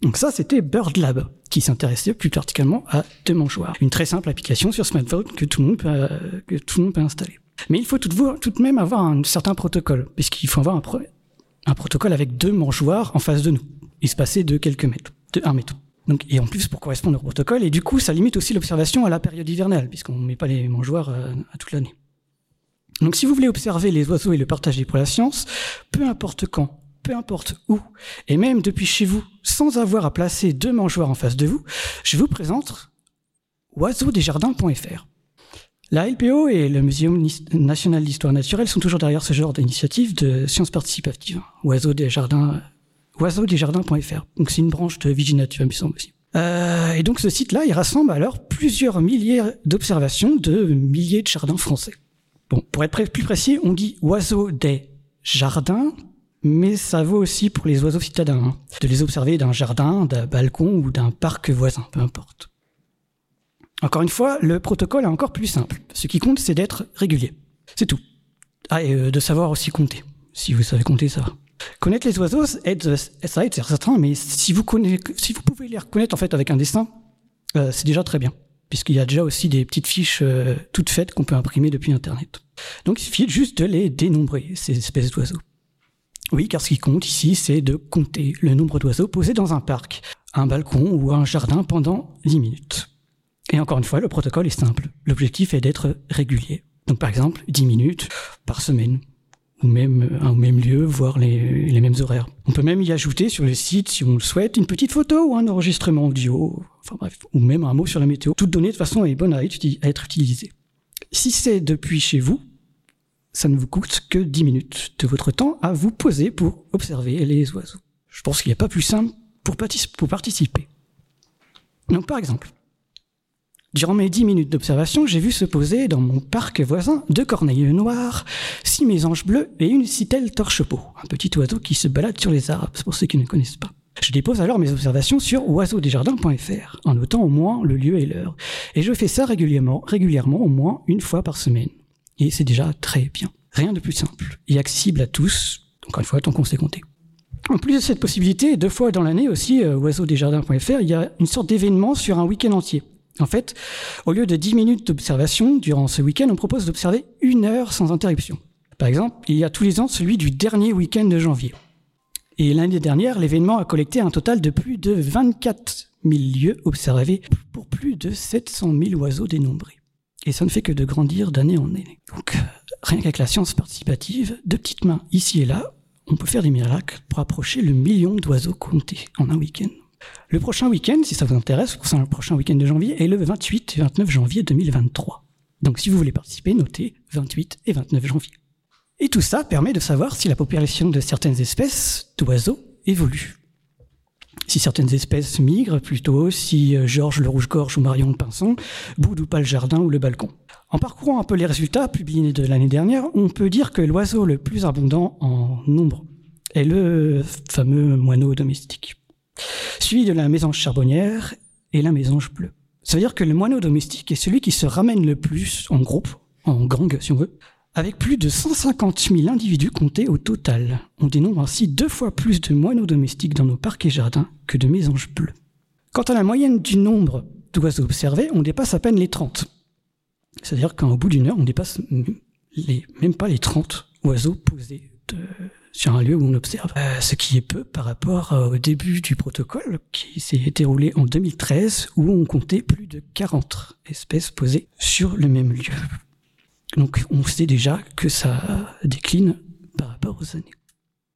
Donc 0.03 0.17
ça, 0.17 0.29
c'était 0.29 0.61
BirdLab, 0.61 1.27
qui 1.49 1.61
s'intéressait 1.61 2.13
plus 2.13 2.29
particulièrement 2.29 2.84
à 2.88 3.03
deux 3.25 3.34
mangeoires. 3.34 3.73
Une 3.82 3.89
très 3.89 4.05
simple 4.05 4.29
application 4.29 4.71
sur 4.71 4.86
smartphone 4.86 5.25
que 5.36 5.45
tout 5.45 5.61
le 5.61 5.67
monde 5.69 5.77
peut, 5.77 5.88
euh, 5.89 6.41
que 6.45 6.55
tout 6.55 6.79
le 6.79 6.86
monde 6.86 6.93
peut 6.93 7.01
installer. 7.01 7.39
Mais 7.70 7.80
il 7.80 7.86
faut 7.86 7.97
tout, 7.97 8.09
de 8.09 8.62
même 8.62 8.78
avoir 8.78 9.01
un 9.03 9.24
certain 9.24 9.55
protocole, 9.55 10.09
puisqu'il 10.16 10.47
faut 10.47 10.59
avoir 10.59 10.76
un, 10.76 11.74
protocole 11.74 12.14
avec 12.14 12.38
deux 12.38 12.51
mangeoires 12.51 13.12
en 13.16 13.20
face 13.20 13.41
de 13.41 13.51
nous, 13.51 13.62
espacés 14.01 14.43
de 14.43 14.57
quelques 14.57 14.86
mètres, 14.86 15.14
de 15.34 15.41
un 15.43 15.53
mètre. 15.53 15.76
Et 16.30 16.39
en 16.39 16.47
plus, 16.47 16.68
pour 16.68 16.80
correspondre 16.80 17.20
au 17.20 17.22
protocole, 17.22 17.64
et 17.64 17.70
du 17.70 17.82
coup, 17.82 17.99
ça 17.99 18.12
limite 18.12 18.36
aussi 18.36 18.53
l'observation 18.53 19.05
à 19.05 19.09
la 19.09 19.20
période 19.20 19.47
hivernale, 19.47 19.88
puisqu'on 19.88 20.18
ne 20.18 20.26
met 20.26 20.36
pas 20.36 20.47
les 20.47 20.68
mangeoires 20.68 21.09
euh, 21.09 21.34
à 21.53 21.57
toute 21.57 21.72
l'année. 21.72 21.95
Donc, 23.01 23.16
si 23.16 23.26
vous 23.26 23.34
voulez 23.34 23.47
observer 23.47 23.91
les 23.91 24.09
oiseaux 24.09 24.34
et 24.34 24.38
le 24.38 24.45
partager 24.45 24.86
pour 24.86 24.97
la 24.97 25.05
science, 25.05 25.45
peu 25.91 26.05
importe 26.05 26.45
quand, 26.47 26.82
peu 27.03 27.16
importe 27.16 27.55
où, 27.68 27.80
et 28.28 28.38
même 28.38 28.62
depuis 28.62 28.86
chez 28.86 29.05
vous, 29.05 29.24
sans 29.43 29.78
avoir 29.78 30.05
à 30.05 30.14
placer 30.14 30.53
deux 30.53 30.74
mangeoires 30.74 31.09
en 31.09 31.16
face 31.16 31.36
de 31.36 31.47
vous, 31.47 31.64
je 32.03 32.18
vous 32.18 32.28
présente 32.28 32.91
oiseaudesjardins.fr. 33.76 35.07
La 35.93 36.09
LPO 36.09 36.47
et 36.47 36.69
le 36.69 36.81
Muséum 36.81 37.27
national 37.51 38.05
d'histoire 38.05 38.31
naturelle 38.31 38.69
sont 38.69 38.79
toujours 38.79 38.97
derrière 38.97 39.23
ce 39.23 39.33
genre 39.33 39.51
d'initiative 39.51 40.15
de 40.15 40.47
sciences 40.47 40.69
participatives. 40.69 41.41
Oiseaux 41.65 41.93
des 41.93 42.09
jardins, 42.09 42.61
oiseaudesjardins.fr. 43.19 44.25
Donc 44.37 44.51
c'est 44.51 44.61
une 44.61 44.69
branche 44.69 44.99
de 44.99 45.09
Viginature, 45.09 45.63
il 45.63 45.67
me 45.67 45.73
semble 45.73 45.95
aussi. 45.97 46.13
Euh, 46.37 46.93
et 46.93 47.03
donc 47.03 47.19
ce 47.19 47.29
site-là, 47.29 47.65
il 47.65 47.73
rassemble 47.73 48.11
alors 48.11 48.47
plusieurs 48.47 49.01
milliers 49.01 49.41
d'observations 49.65 50.37
de 50.37 50.63
milliers 50.63 51.23
de 51.23 51.27
jardins 51.27 51.57
français. 51.57 51.91
Bon, 52.49 52.63
pour 52.71 52.85
être 52.85 53.03
plus 53.11 53.23
précis, 53.23 53.59
on 53.61 53.73
dit 53.73 53.97
oiseaux 54.01 54.49
des 54.49 54.87
jardins, 55.23 55.91
mais 56.41 56.77
ça 56.77 57.03
vaut 57.03 57.17
aussi 57.17 57.49
pour 57.49 57.67
les 57.67 57.83
oiseaux 57.83 57.99
citadins. 57.99 58.41
Hein. 58.41 58.57
De 58.81 58.87
les 58.87 59.03
observer 59.03 59.37
d'un 59.37 59.51
jardin, 59.51 60.05
d'un 60.05 60.25
balcon 60.25 60.71
ou 60.71 60.89
d'un 60.89 61.11
parc 61.11 61.49
voisin, 61.49 61.85
peu 61.91 61.99
importe. 61.99 62.51
Encore 63.82 64.01
une 64.01 64.09
fois, 64.09 64.38
le 64.41 64.59
protocole 64.59 65.03
est 65.03 65.07
encore 65.07 65.34
plus 65.34 65.47
simple. 65.47 65.82
Ce 65.93 66.07
qui 66.07 66.19
compte, 66.19 66.39
c'est 66.39 66.53
d'être 66.53 66.86
régulier. 66.95 67.34
C'est 67.75 67.88
tout. 67.88 67.99
Ah, 68.69 68.84
et 68.84 68.93
euh, 68.93 69.11
de 69.11 69.19
savoir 69.19 69.49
aussi 69.49 69.71
compter. 69.71 70.03
Si 70.34 70.53
vous 70.53 70.63
savez 70.63 70.84
compter, 70.84 71.09
ça 71.09 71.21
va. 71.21 71.34
Connaître 71.79 72.07
les 72.07 72.17
oiseaux, 72.19 72.45
aide, 72.63 72.95
ça 72.95 73.45
aide, 73.45 73.53
c'est 73.53 73.63
certain, 73.63 73.97
mais 73.97 74.15
si 74.15 74.53
vous, 74.53 74.63
si 75.17 75.34
vous 75.34 75.41
pouvez 75.41 75.67
les 75.67 75.77
reconnaître 75.77 76.13
en 76.13 76.17
fait 76.17 76.34
avec 76.34 76.51
un 76.51 76.57
dessin, 76.57 76.88
euh, 77.55 77.71
c'est 77.71 77.86
déjà 77.86 78.03
très 78.03 78.19
bien. 78.19 78.32
puisqu'il 78.69 78.95
y 78.95 78.99
a 78.99 79.05
déjà 79.05 79.23
aussi 79.23 79.49
des 79.49 79.65
petites 79.65 79.88
fiches 79.88 80.19
euh, 80.21 80.55
toutes 80.71 80.89
faites 80.89 81.13
qu'on 81.13 81.25
peut 81.25 81.36
imprimer 81.36 81.69
depuis 81.69 81.91
Internet. 81.91 82.41
Donc 82.86 83.01
il 83.01 83.03
suffit 83.03 83.27
juste 83.27 83.57
de 83.57 83.65
les 83.65 83.89
dénombrer, 83.89 84.53
ces 84.55 84.77
espèces 84.77 85.11
d'oiseaux. 85.11 85.39
Oui, 86.32 86.47
car 86.47 86.61
ce 86.61 86.69
qui 86.69 86.77
compte 86.77 87.05
ici, 87.05 87.36
c'est 87.36 87.61
de 87.61 87.75
compter 87.75 88.34
le 88.41 88.55
nombre 88.55 88.79
d'oiseaux 88.79 89.09
posés 89.09 89.34
dans 89.34 89.53
un 89.53 89.59
parc, 89.59 90.01
un 90.34 90.47
balcon 90.47 90.89
ou 90.93 91.11
un 91.11 91.25
jardin 91.25 91.63
pendant 91.63 92.13
10 92.25 92.39
minutes. 92.39 92.90
Et 93.51 93.59
encore 93.59 93.77
une 93.77 93.83
fois, 93.83 93.99
le 93.99 94.07
protocole 94.07 94.47
est 94.47 94.49
simple. 94.49 94.87
L'objectif 95.05 95.53
est 95.53 95.61
d'être 95.61 95.97
régulier. 96.09 96.63
Donc 96.87 96.99
par 96.99 97.09
exemple, 97.09 97.43
10 97.47 97.65
minutes 97.65 98.09
par 98.45 98.61
semaine, 98.61 98.99
ou 99.63 99.67
même 99.67 100.19
au 100.23 100.35
même 100.35 100.59
lieu, 100.59 100.83
voire 100.83 101.19
les, 101.19 101.79
mêmes 101.79 101.95
horaires. 101.99 102.27
On 102.45 102.51
peut 102.51 102.61
même 102.61 102.81
y 102.81 102.91
ajouter 102.91 103.29
sur 103.29 103.43
le 103.43 103.53
site, 103.53 103.89
si 103.89 104.03
on 104.03 104.13
le 104.13 104.19
souhaite, 104.19 104.57
une 104.57 104.65
petite 104.65 104.91
photo 104.91 105.27
ou 105.27 105.35
un 105.35 105.47
enregistrement 105.47 106.07
audio, 106.07 106.63
enfin 106.79 106.95
bref, 106.99 107.19
ou 107.33 107.39
même 107.39 107.63
un 107.63 107.73
mot 107.73 107.85
sur 107.85 107.99
la 107.99 108.05
météo. 108.05 108.33
Toute 108.35 108.49
donnée 108.49 108.71
de 108.71 108.77
façon 108.77 109.05
est 109.05 109.15
bonne 109.15 109.33
à, 109.33 109.43
être 109.43 110.05
utilisée. 110.05 110.51
Si 111.11 111.31
c'est 111.31 111.61
depuis 111.61 111.99
chez 111.99 112.19
vous, 112.19 112.41
ça 113.33 113.47
ne 113.47 113.55
vous 113.55 113.67
coûte 113.67 114.07
que 114.09 114.19
10 114.19 114.43
minutes 114.43 114.93
de 114.99 115.07
votre 115.07 115.31
temps 115.31 115.57
à 115.61 115.73
vous 115.73 115.91
poser 115.91 116.31
pour 116.31 116.65
observer 116.73 117.23
les 117.25 117.51
oiseaux. 117.53 117.79
Je 118.07 118.21
pense 118.21 118.41
qu'il 118.41 118.49
n'y 118.49 118.53
a 118.53 118.57
pas 118.57 118.67
plus 118.67 118.81
simple 118.81 119.13
pour 119.43 120.07
participer. 120.07 120.67
Donc 121.89 122.07
par 122.07 122.17
exemple, 122.17 122.51
Durant 123.74 123.93
mes 123.93 124.09
dix 124.09 124.26
minutes 124.26 124.49
d'observation, 124.49 125.07
j'ai 125.07 125.22
vu 125.22 125.32
se 125.32 125.45
poser 125.45 125.88
dans 125.88 126.01
mon 126.01 126.19
parc 126.19 126.59
voisin 126.59 127.05
deux 127.09 127.24
corneilles 127.24 127.72
noires, 127.72 128.26
six 128.65 128.86
mésanges 128.86 129.26
bleus 129.26 129.49
et 129.61 129.67
une 129.67 129.86
citelle 129.86 130.32
torche-peau, 130.32 130.82
un 131.01 131.07
petit 131.07 131.32
oiseau 131.38 131.57
qui 131.57 131.74
se 131.74 131.88
balade 131.88 132.19
sur 132.19 132.32
les 132.32 132.51
arbres, 132.51 132.69
pour 132.84 132.93
ceux 132.93 133.07
qui 133.07 133.17
ne 133.17 133.26
connaissent 133.26 133.55
pas. 133.55 133.72
Je 134.01 134.11
dépose 134.11 134.41
alors 134.41 134.59
mes 134.59 134.74
observations 134.74 135.19
sur 135.19 135.47
oiseaudesjardins.fr 135.47 136.82
en 136.84 136.95
notant 136.95 137.22
au 137.22 137.30
moins 137.30 137.63
le 137.63 137.78
lieu 137.78 137.97
et 137.97 138.05
l'heure. 138.05 138.36
Et 138.76 138.82
je 138.82 138.93
fais 138.93 139.07
ça 139.07 139.26
régulièrement, 139.26 139.82
régulièrement 139.88 140.41
au 140.41 140.49
moins 140.49 140.82
une 140.88 141.01
fois 141.01 141.24
par 141.24 141.38
semaine. 141.38 141.69
Et 142.19 142.30
c'est 142.30 142.43
déjà 142.43 142.74
très 142.74 143.09
bien. 143.13 143.32
Rien 143.53 143.72
de 143.72 143.80
plus 143.80 143.93
simple 143.93 144.38
et 144.49 144.59
accessible 144.59 144.99
à 144.99 145.07
tous, 145.07 145.61
encore 145.88 146.01
une 146.01 146.05
fois 146.05 146.19
tant 146.19 146.34
qu'on 146.34 146.43
s'est 146.43 146.57
compté. 146.57 146.82
En 147.49 147.57
plus 147.57 147.76
de 147.76 147.80
cette 147.80 148.01
possibilité, 148.01 148.57
deux 148.57 148.69
fois 148.69 148.91
dans 148.91 149.01
l'année 149.01 149.30
aussi, 149.30 149.63
euh, 149.63 149.78
oiseaudesjardins.fr, 149.78 150.82
il 150.82 150.89
y 150.89 150.93
a 150.93 151.11
une 151.22 151.26
sorte 151.26 151.47
d'événement 151.47 151.95
sur 151.95 152.19
un 152.19 152.26
week-end 152.26 152.51
entier. 152.51 152.84
En 153.22 153.28
fait, 153.28 153.53
au 154.05 154.13
lieu 154.13 154.26
de 154.26 154.36
10 154.36 154.55
minutes 154.55 154.88
d'observation 154.88 155.57
durant 155.57 155.88
ce 155.88 156.01
week-end, 156.01 156.28
on 156.30 156.36
propose 156.36 156.65
d'observer 156.65 157.05
une 157.22 157.45
heure 157.45 157.74
sans 157.74 157.91
interruption. 157.91 158.38
Par 158.78 158.88
exemple, 158.88 159.15
il 159.28 159.38
y 159.38 159.43
a 159.43 159.49
tous 159.49 159.63
les 159.63 159.80
ans 159.80 159.88
celui 159.88 160.17
du 160.17 160.32
dernier 160.32 160.74
week-end 160.74 161.05
de 161.05 161.19
janvier. 161.19 161.53
Et 162.38 162.53
l'année 162.53 162.80
dernière, 162.80 163.19
l'événement 163.19 163.59
a 163.59 163.65
collecté 163.65 163.99
un 163.99 164.09
total 164.09 164.41
de 164.41 164.49
plus 164.49 164.78
de 164.78 164.91
24 164.91 165.91
000 166.03 166.15
lieux 166.36 166.57
observés 166.65 167.22
pour 167.51 167.67
plus 167.67 167.95
de 167.95 168.09
700 168.09 168.74
000 168.76 168.99
oiseaux 168.99 169.28
dénombrés. 169.28 169.78
Et 170.26 170.32
ça 170.32 170.45
ne 170.45 170.49
fait 170.49 170.61
que 170.61 170.72
de 170.72 170.86
grandir 170.86 171.32
d'année 171.32 171.57
en 171.57 171.65
année. 171.65 171.99
Donc, 172.13 172.38
rien 172.84 172.99
qu'avec 172.99 173.17
la 173.17 173.28
science 173.28 173.53
participative, 173.53 174.39
de 174.45 174.57
petites 174.57 174.86
mains 174.86 175.03
ici 175.11 175.41
et 175.41 175.45
là, 175.45 175.74
on 176.07 176.15
peut 176.15 176.28
faire 176.28 176.43
des 176.43 176.49
miracles 176.49 176.99
pour 177.09 177.19
approcher 177.19 177.61
le 177.61 177.74
million 177.74 178.15
d'oiseaux 178.15 178.53
comptés 178.53 179.05
en 179.17 179.30
un 179.30 179.38
week-end. 179.38 179.69
Le 180.30 180.39
prochain 180.39 180.70
week-end, 180.70 181.02
si 181.04 181.16
ça 181.16 181.26
vous 181.26 181.36
intéresse, 181.36 181.78
le 181.93 182.06
prochain 182.06 182.36
week-end 182.36 182.56
de 182.56 182.66
janvier 182.66 183.04
est 183.04 183.08
le 183.08 183.18
28 183.18 183.78
et 183.78 183.82
29 183.82 184.10
janvier 184.10 184.43
2023. 184.43 185.26
Donc 185.62 185.80
si 185.80 185.89
vous 185.89 185.97
voulez 185.97 186.12
participer, 186.12 186.54
notez 186.54 186.95
28 187.12 187.60
et 187.66 187.74
29 187.74 188.06
janvier. 188.06 188.32
Et 188.99 189.10
tout 189.10 189.22
ça 189.22 189.43
permet 189.43 189.74
de 189.74 189.80
savoir 189.80 190.16
si 190.16 190.28
la 190.28 190.36
population 190.36 190.89
de 190.89 190.99
certaines 190.99 191.39
espèces 191.41 192.14
d'oiseaux 192.18 192.60
évolue. 192.86 193.38
Si 194.47 194.60
certaines 194.60 194.93
espèces 194.93 195.39
migrent 195.39 195.80
plutôt, 195.80 196.32
si 196.32 196.76
euh, 196.76 196.88
Georges 196.88 197.20
le 197.20 197.30
rouge-gorge 197.30 197.78
ou 197.78 197.82
Marion 197.82 198.10
le 198.10 198.16
pinson 198.16 198.56
boudent 198.97 199.24
ou 199.24 199.26
pas 199.26 199.39
le 199.39 199.45
jardin 199.45 199.80
ou 199.80 199.89
le 199.89 199.99
balcon. 199.99 200.30
En 200.70 200.80
parcourant 200.80 201.20
un 201.20 201.24
peu 201.24 201.36
les 201.36 201.45
résultats 201.45 201.88
publiés 201.88 202.32
de 202.32 202.45
l'année 202.45 202.68
dernière, 202.68 203.06
on 203.14 203.28
peut 203.28 203.49
dire 203.49 203.72
que 203.72 203.82
l'oiseau 203.82 204.26
le 204.26 204.38
plus 204.38 204.66
abondant 204.66 205.18
en 205.20 205.62
nombre 205.68 206.06
est 206.54 206.64
le 206.64 207.24
fameux 207.49 207.97
moineau 207.97 208.36
domestique 208.36 209.01
suivi 209.79 210.05
de 210.05 210.13
la 210.13 210.29
mésange 210.29 210.57
charbonnière 210.57 211.34
et 211.73 211.82
la 211.82 211.91
mésange 211.91 212.32
bleue. 212.32 212.51
Ça 212.84 212.97
veut 212.97 213.01
dire 213.01 213.15
que 213.15 213.23
le 213.23 213.34
moineau 213.34 213.59
domestique 213.59 214.11
est 214.11 214.15
celui 214.15 214.41
qui 214.41 214.51
se 214.51 214.65
ramène 214.65 215.05
le 215.05 215.15
plus 215.15 215.67
en 215.69 215.79
groupe, 215.79 216.09
en 216.45 216.65
gang 216.65 216.97
si 216.99 217.11
on 217.11 217.15
veut, 217.15 217.38
avec 217.73 217.97
plus 217.97 218.17
de 218.17 218.27
150 218.27 218.99
000 218.99 219.29
individus 219.29 219.71
comptés 219.71 220.09
au 220.09 220.17
total. 220.17 220.79
On 220.99 221.07
dénombre 221.07 221.41
ainsi 221.41 221.67
deux 221.67 221.88
fois 221.88 222.13
plus 222.13 222.41
de 222.41 222.53
moineaux 222.53 222.86
domestiques 222.86 223.34
dans 223.34 223.45
nos 223.45 223.57
parcs 223.57 223.86
et 223.86 223.89
jardins 223.89 224.29
que 224.47 224.57
de 224.57 224.67
mésanges 224.67 225.09
bleues. 225.13 225.34
Quant 225.93 226.03
à 226.03 226.13
la 226.13 226.23
moyenne 226.23 226.59
du 226.59 226.77
nombre 226.77 227.25
d'oiseaux 227.53 227.84
observés, 227.84 228.29
on 228.34 228.41
dépasse 228.41 228.73
à 228.73 228.79
peine 228.79 228.97
les 228.97 229.09
30. 229.09 229.45
C'est-à-dire 230.41 230.75
qu'au 230.75 230.97
bout 230.97 231.09
d'une 231.09 231.27
heure, 231.27 231.38
on 231.38 231.43
dépasse 231.43 231.82
même 233.01 233.13
pas 233.13 233.27
les 233.27 233.39
30 233.39 233.88
oiseaux 234.03 234.36
posés 234.36 234.91
de, 235.09 235.17
sur 235.72 235.95
un 235.95 236.03
lieu 236.03 236.15
où 236.15 236.24
on 236.24 236.34
observe. 236.34 236.72
Euh, 236.78 236.99
ce 236.99 237.15
qui 237.15 237.38
est 237.38 237.41
peu 237.41 237.63
par 237.63 237.86
rapport 237.86 238.34
au 238.34 238.57
début 238.57 239.01
du 239.01 239.15
protocole 239.15 239.80
qui 239.91 240.19
s'est 240.19 240.51
déroulé 240.53 240.91
en 240.95 241.05
2013 241.05 241.89
où 241.95 242.11
on 242.11 242.26
comptait 242.26 242.61
plus 242.61 242.88
de 242.88 243.01
40 243.13 243.78
espèces 243.86 244.32
posées 244.32 244.67
sur 244.78 245.15
le 245.15 245.28
même 245.28 245.53
lieu. 245.53 245.74
Donc 246.78 247.03
on 247.09 247.24
sait 247.24 247.45
déjà 247.45 247.80
que 247.95 248.09
ça 248.09 248.76
décline 248.84 249.36
par 249.78 249.89
rapport 249.89 250.17
aux 250.19 250.36
années. 250.36 250.45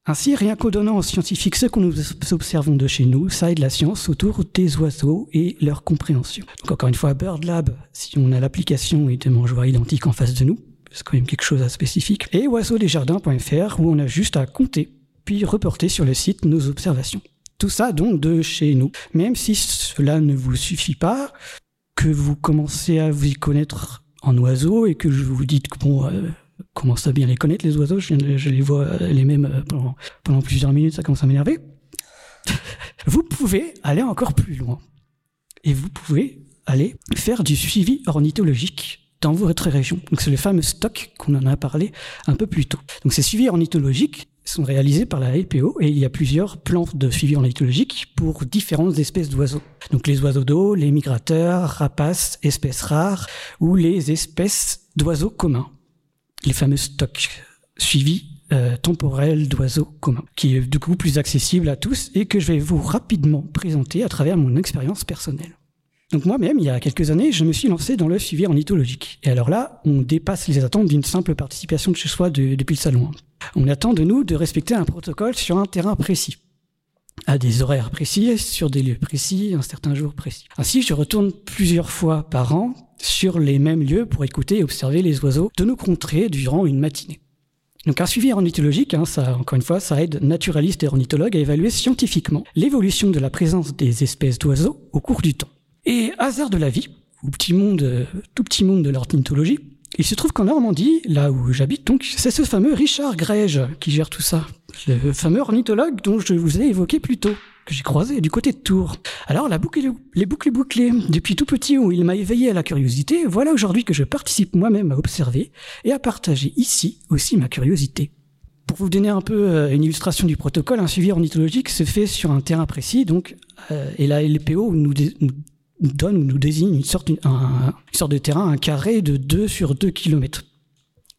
Ainsi, 0.07 0.35
rien 0.35 0.55
qu'en 0.55 0.69
donnant 0.69 0.97
aux 0.97 1.01
scientifiques 1.01 1.55
ce 1.55 1.65
que 1.65 1.79
nous 1.79 1.93
observons 2.31 2.75
de 2.75 2.85
chez 2.85 3.05
nous, 3.05 3.29
ça 3.29 3.51
aide 3.51 3.57
la 3.57 3.71
science 3.71 4.07
autour 4.07 4.43
des 4.53 4.77
oiseaux 4.77 5.27
et 5.33 5.57
leur 5.61 5.83
compréhension. 5.83 6.45
Donc 6.61 6.71
encore 6.73 6.89
une 6.89 6.95
fois, 6.95 7.15
BirdLab, 7.15 7.75
si 7.91 8.15
on 8.19 8.31
a 8.31 8.39
l'application 8.39 9.09
et 9.09 9.17
des 9.17 9.31
mangeoires 9.31 9.65
identiques 9.65 10.05
en 10.05 10.11
face 10.11 10.35
de 10.35 10.45
nous, 10.45 10.59
c'est 10.95 11.03
quand 11.03 11.17
même 11.17 11.27
quelque 11.27 11.43
chose 11.43 11.61
à 11.61 11.67
spécifique, 11.67 12.29
et 12.31 12.47
oiseaudesjardins.fr 12.47 13.79
où 13.79 13.91
on 13.91 13.99
a 13.99 14.07
juste 14.07 14.37
à 14.37 14.45
compter, 14.45 14.93
puis 15.25 15.43
reporter 15.43 15.89
sur 15.89 16.05
le 16.05 16.13
site 16.13 16.45
nos 16.45 16.69
observations. 16.69 17.21
Tout 17.57 17.69
ça 17.69 17.91
donc 17.91 18.21
de 18.21 18.41
chez 18.41 18.75
nous. 18.75 18.91
Même 19.13 19.35
si 19.35 19.55
cela 19.55 20.21
ne 20.21 20.33
vous 20.33 20.55
suffit 20.55 20.95
pas, 20.95 21.33
que 21.95 22.07
vous 22.07 22.37
commencez 22.37 22.99
à 22.99 23.11
vous 23.11 23.25
y 23.25 23.33
connaître 23.33 24.03
en 24.21 24.37
oiseaux 24.37 24.85
et 24.85 24.95
que 24.95 25.11
je 25.11 25.23
vous 25.23 25.45
dites 25.45 25.67
que 25.67 25.79
bon, 25.79 26.05
euh, 26.05 26.29
commence 26.73 27.07
à 27.07 27.11
bien 27.11 27.27
les 27.27 27.35
connaître 27.35 27.65
les 27.65 27.75
oiseaux, 27.75 27.99
je, 27.99 28.13
les 28.13 28.61
vois 28.61 28.85
euh, 28.85 29.07
les 29.07 29.25
mêmes 29.25 29.45
euh, 29.45 29.61
pendant, 29.67 29.95
pendant 30.23 30.41
plusieurs 30.41 30.71
minutes, 30.71 30.93
ça 30.93 31.03
commence 31.03 31.23
à 31.23 31.27
m'énerver. 31.27 31.59
vous 33.05 33.23
pouvez 33.23 33.73
aller 33.83 34.01
encore 34.01 34.33
plus 34.33 34.55
loin. 34.55 34.79
Et 35.65 35.73
vous 35.73 35.89
pouvez 35.89 36.41
aller 36.65 36.95
faire 37.15 37.43
du 37.43 37.55
suivi 37.55 38.01
ornithologique 38.05 39.04
dans 39.25 39.33
votre 39.33 39.71
région. 39.71 39.99
Donc 40.11 40.21
c'est 40.21 40.29
le 40.29 40.37
fameux 40.37 40.61
stock 40.61 41.09
qu'on 41.17 41.33
en 41.33 41.47
a 41.47 41.57
parlé 41.57 41.91
un 42.27 42.35
peu 42.35 42.45
plus 42.45 42.67
tôt. 42.67 42.77
Donc 43.03 43.11
ces 43.11 43.23
suivis 43.23 43.49
ornithologiques 43.49 44.27
sont 44.43 44.63
réalisés 44.63 45.07
par 45.07 45.19
la 45.19 45.35
LPO 45.35 45.77
et 45.81 45.87
il 45.87 45.97
y 45.97 46.05
a 46.05 46.11
plusieurs 46.11 46.57
plans 46.57 46.87
de 46.93 47.09
suivi 47.09 47.35
ornithologique 47.35 48.13
pour 48.15 48.45
différentes 48.45 48.99
espèces 48.99 49.29
d'oiseaux. 49.29 49.63
Donc 49.89 50.05
les 50.05 50.21
oiseaux 50.21 50.43
d'eau, 50.43 50.75
les 50.75 50.91
migrateurs, 50.91 51.69
rapaces, 51.69 52.37
espèces 52.43 52.83
rares 52.83 53.25
ou 53.59 53.75
les 53.75 54.11
espèces 54.11 54.81
d'oiseaux 54.95 55.31
communs. 55.31 55.71
Les 56.45 56.53
fameux 56.53 56.77
stocks 56.77 57.31
suivis 57.79 58.25
euh, 58.53 58.77
temporels 58.77 59.47
d'oiseaux 59.47 59.89
communs, 60.01 60.25
qui 60.35 60.55
est 60.55 60.61
du 60.61 60.77
coup 60.77 60.95
plus 60.95 61.17
accessible 61.17 61.67
à 61.67 61.75
tous 61.75 62.11
et 62.13 62.27
que 62.27 62.39
je 62.39 62.53
vais 62.53 62.59
vous 62.59 62.79
rapidement 62.79 63.41
présenter 63.41 64.03
à 64.03 64.07
travers 64.07 64.37
mon 64.37 64.55
expérience 64.55 65.03
personnelle. 65.03 65.57
Donc 66.15 66.23
moi-même, 66.23 66.59
il 66.59 66.63
y 66.63 66.69
a 66.69 66.79
quelques 66.79 67.11
années, 67.11 67.33
je 67.33 67.43
me 67.43 67.51
suis 67.51 67.67
lancé 67.67 67.97
dans 67.97 68.07
le 68.07 68.17
suivi 68.17 68.45
ornithologique. 68.45 69.19
Et 69.23 69.29
alors 69.29 69.49
là, 69.49 69.81
on 69.83 70.01
dépasse 70.01 70.47
les 70.47 70.63
attentes 70.63 70.87
d'une 70.87 71.03
simple 71.03 71.35
participation 71.35 71.91
de 71.91 71.97
chez 71.97 72.07
soi 72.07 72.29
depuis 72.29 72.75
le 72.75 72.79
salon. 72.79 73.11
On 73.57 73.67
attend 73.67 73.93
de 73.93 74.01
nous 74.05 74.23
de 74.23 74.33
respecter 74.33 74.73
un 74.75 74.85
protocole 74.85 75.35
sur 75.35 75.57
un 75.57 75.65
terrain 75.65 75.97
précis, 75.97 76.37
à 77.27 77.37
des 77.37 77.61
horaires 77.61 77.89
précis, 77.89 78.37
sur 78.37 78.69
des 78.69 78.81
lieux 78.81 78.95
précis, 78.97 79.55
un 79.57 79.61
certain 79.61 79.93
jour 79.93 80.13
précis. 80.13 80.45
Ainsi, 80.57 80.83
je 80.83 80.93
retourne 80.93 81.33
plusieurs 81.33 81.89
fois 81.89 82.29
par 82.29 82.55
an 82.55 82.73
sur 82.97 83.37
les 83.37 83.59
mêmes 83.59 83.83
lieux 83.83 84.05
pour 84.05 84.23
écouter 84.23 84.59
et 84.59 84.63
observer 84.63 85.01
les 85.01 85.19
oiseaux 85.19 85.51
de 85.57 85.65
nos 85.65 85.75
contrées 85.75 86.29
durant 86.29 86.65
une 86.65 86.79
matinée. 86.79 87.19
Donc 87.85 87.99
un 87.99 88.05
suivi 88.05 88.31
ornithologique, 88.31 88.93
hein, 88.93 89.03
ça, 89.03 89.35
encore 89.37 89.57
une 89.57 89.61
fois, 89.63 89.81
ça 89.81 90.01
aide 90.01 90.23
naturalistes 90.23 90.83
et 90.83 90.87
ornithologues 90.87 91.35
à 91.35 91.41
évaluer 91.41 91.69
scientifiquement 91.69 92.45
l'évolution 92.55 93.09
de 93.09 93.19
la 93.19 93.29
présence 93.29 93.75
des 93.75 94.01
espèces 94.03 94.39
d'oiseaux 94.39 94.79
au 94.93 95.01
cours 95.01 95.21
du 95.21 95.33
temps. 95.33 95.49
Et 95.85 96.11
hasard 96.17 96.49
de 96.49 96.57
la 96.57 96.69
vie, 96.69 96.89
ou 97.23 97.29
petit 97.29 97.53
monde, 97.53 97.83
euh, 97.83 98.05
tout 98.33 98.43
petit 98.43 98.63
monde 98.63 98.83
de 98.83 98.89
l'ornithologie, 98.89 99.59
il 99.97 100.05
se 100.05 100.15
trouve 100.15 100.33
qu'en 100.33 100.45
Normandie, 100.45 101.01
là 101.05 101.31
où 101.31 101.53
j'habite 101.53 101.85
donc, 101.85 102.03
c'est 102.17 102.31
ce 102.31 102.41
fameux 102.43 102.73
Richard 102.73 103.15
Grège 103.15 103.61
qui 103.79 103.91
gère 103.91 104.09
tout 104.09 104.21
ça. 104.21 104.45
Le 104.87 105.13
fameux 105.13 105.39
ornithologue 105.39 106.01
dont 106.03 106.19
je 106.19 106.33
vous 106.33 106.59
ai 106.59 106.65
évoqué 106.65 106.99
plus 106.99 107.17
tôt, 107.17 107.35
que 107.65 107.73
j'ai 107.73 107.83
croisé 107.83 108.19
du 108.19 108.29
côté 108.29 108.51
de 108.51 108.57
Tours. 108.57 108.97
Alors 109.27 109.47
la 109.47 109.57
boucle, 109.57 109.91
les 110.13 110.25
boucles 110.25 110.51
bouclées, 110.51 110.91
depuis 111.09 111.35
tout 111.35 111.45
petit 111.45 111.77
où 111.77 111.91
il 111.91 112.03
m'a 112.03 112.15
éveillé 112.15 112.49
à 112.49 112.53
la 112.53 112.63
curiosité, 112.63 113.25
voilà 113.25 113.53
aujourd'hui 113.53 113.83
que 113.83 113.93
je 113.93 114.03
participe 114.03 114.55
moi-même 114.55 114.91
à 114.91 114.97
observer 114.97 115.51
et 115.83 115.91
à 115.91 115.99
partager 115.99 116.53
ici 116.57 116.99
aussi 117.09 117.37
ma 117.37 117.47
curiosité. 117.47 118.11
Pour 118.67 118.77
vous 118.77 118.89
donner 118.89 119.09
un 119.09 119.21
peu 119.21 119.47
euh, 119.47 119.71
une 119.71 119.83
illustration 119.83 120.27
du 120.27 120.37
protocole, 120.37 120.79
un 120.79 120.87
suivi 120.87 121.11
ornithologique 121.11 121.69
se 121.69 121.83
fait 121.83 122.07
sur 122.07 122.31
un 122.31 122.41
terrain 122.41 122.65
précis, 122.65 123.05
donc, 123.05 123.35
euh, 123.71 123.91
et 123.97 124.07
la 124.07 124.23
LPO 124.23 124.73
nous, 124.73 124.93
nous 125.21 125.29
donne 125.79 126.17
ou 126.17 126.23
nous 126.23 126.37
désigne 126.37 126.75
une 126.75 126.83
sorte, 126.83 127.09
de 127.09 128.17
terrain, 128.17 128.49
un 128.49 128.57
carré 128.57 129.01
de 129.01 129.17
2 129.17 129.47
sur 129.47 129.75
2 129.75 129.91
km 129.91 130.43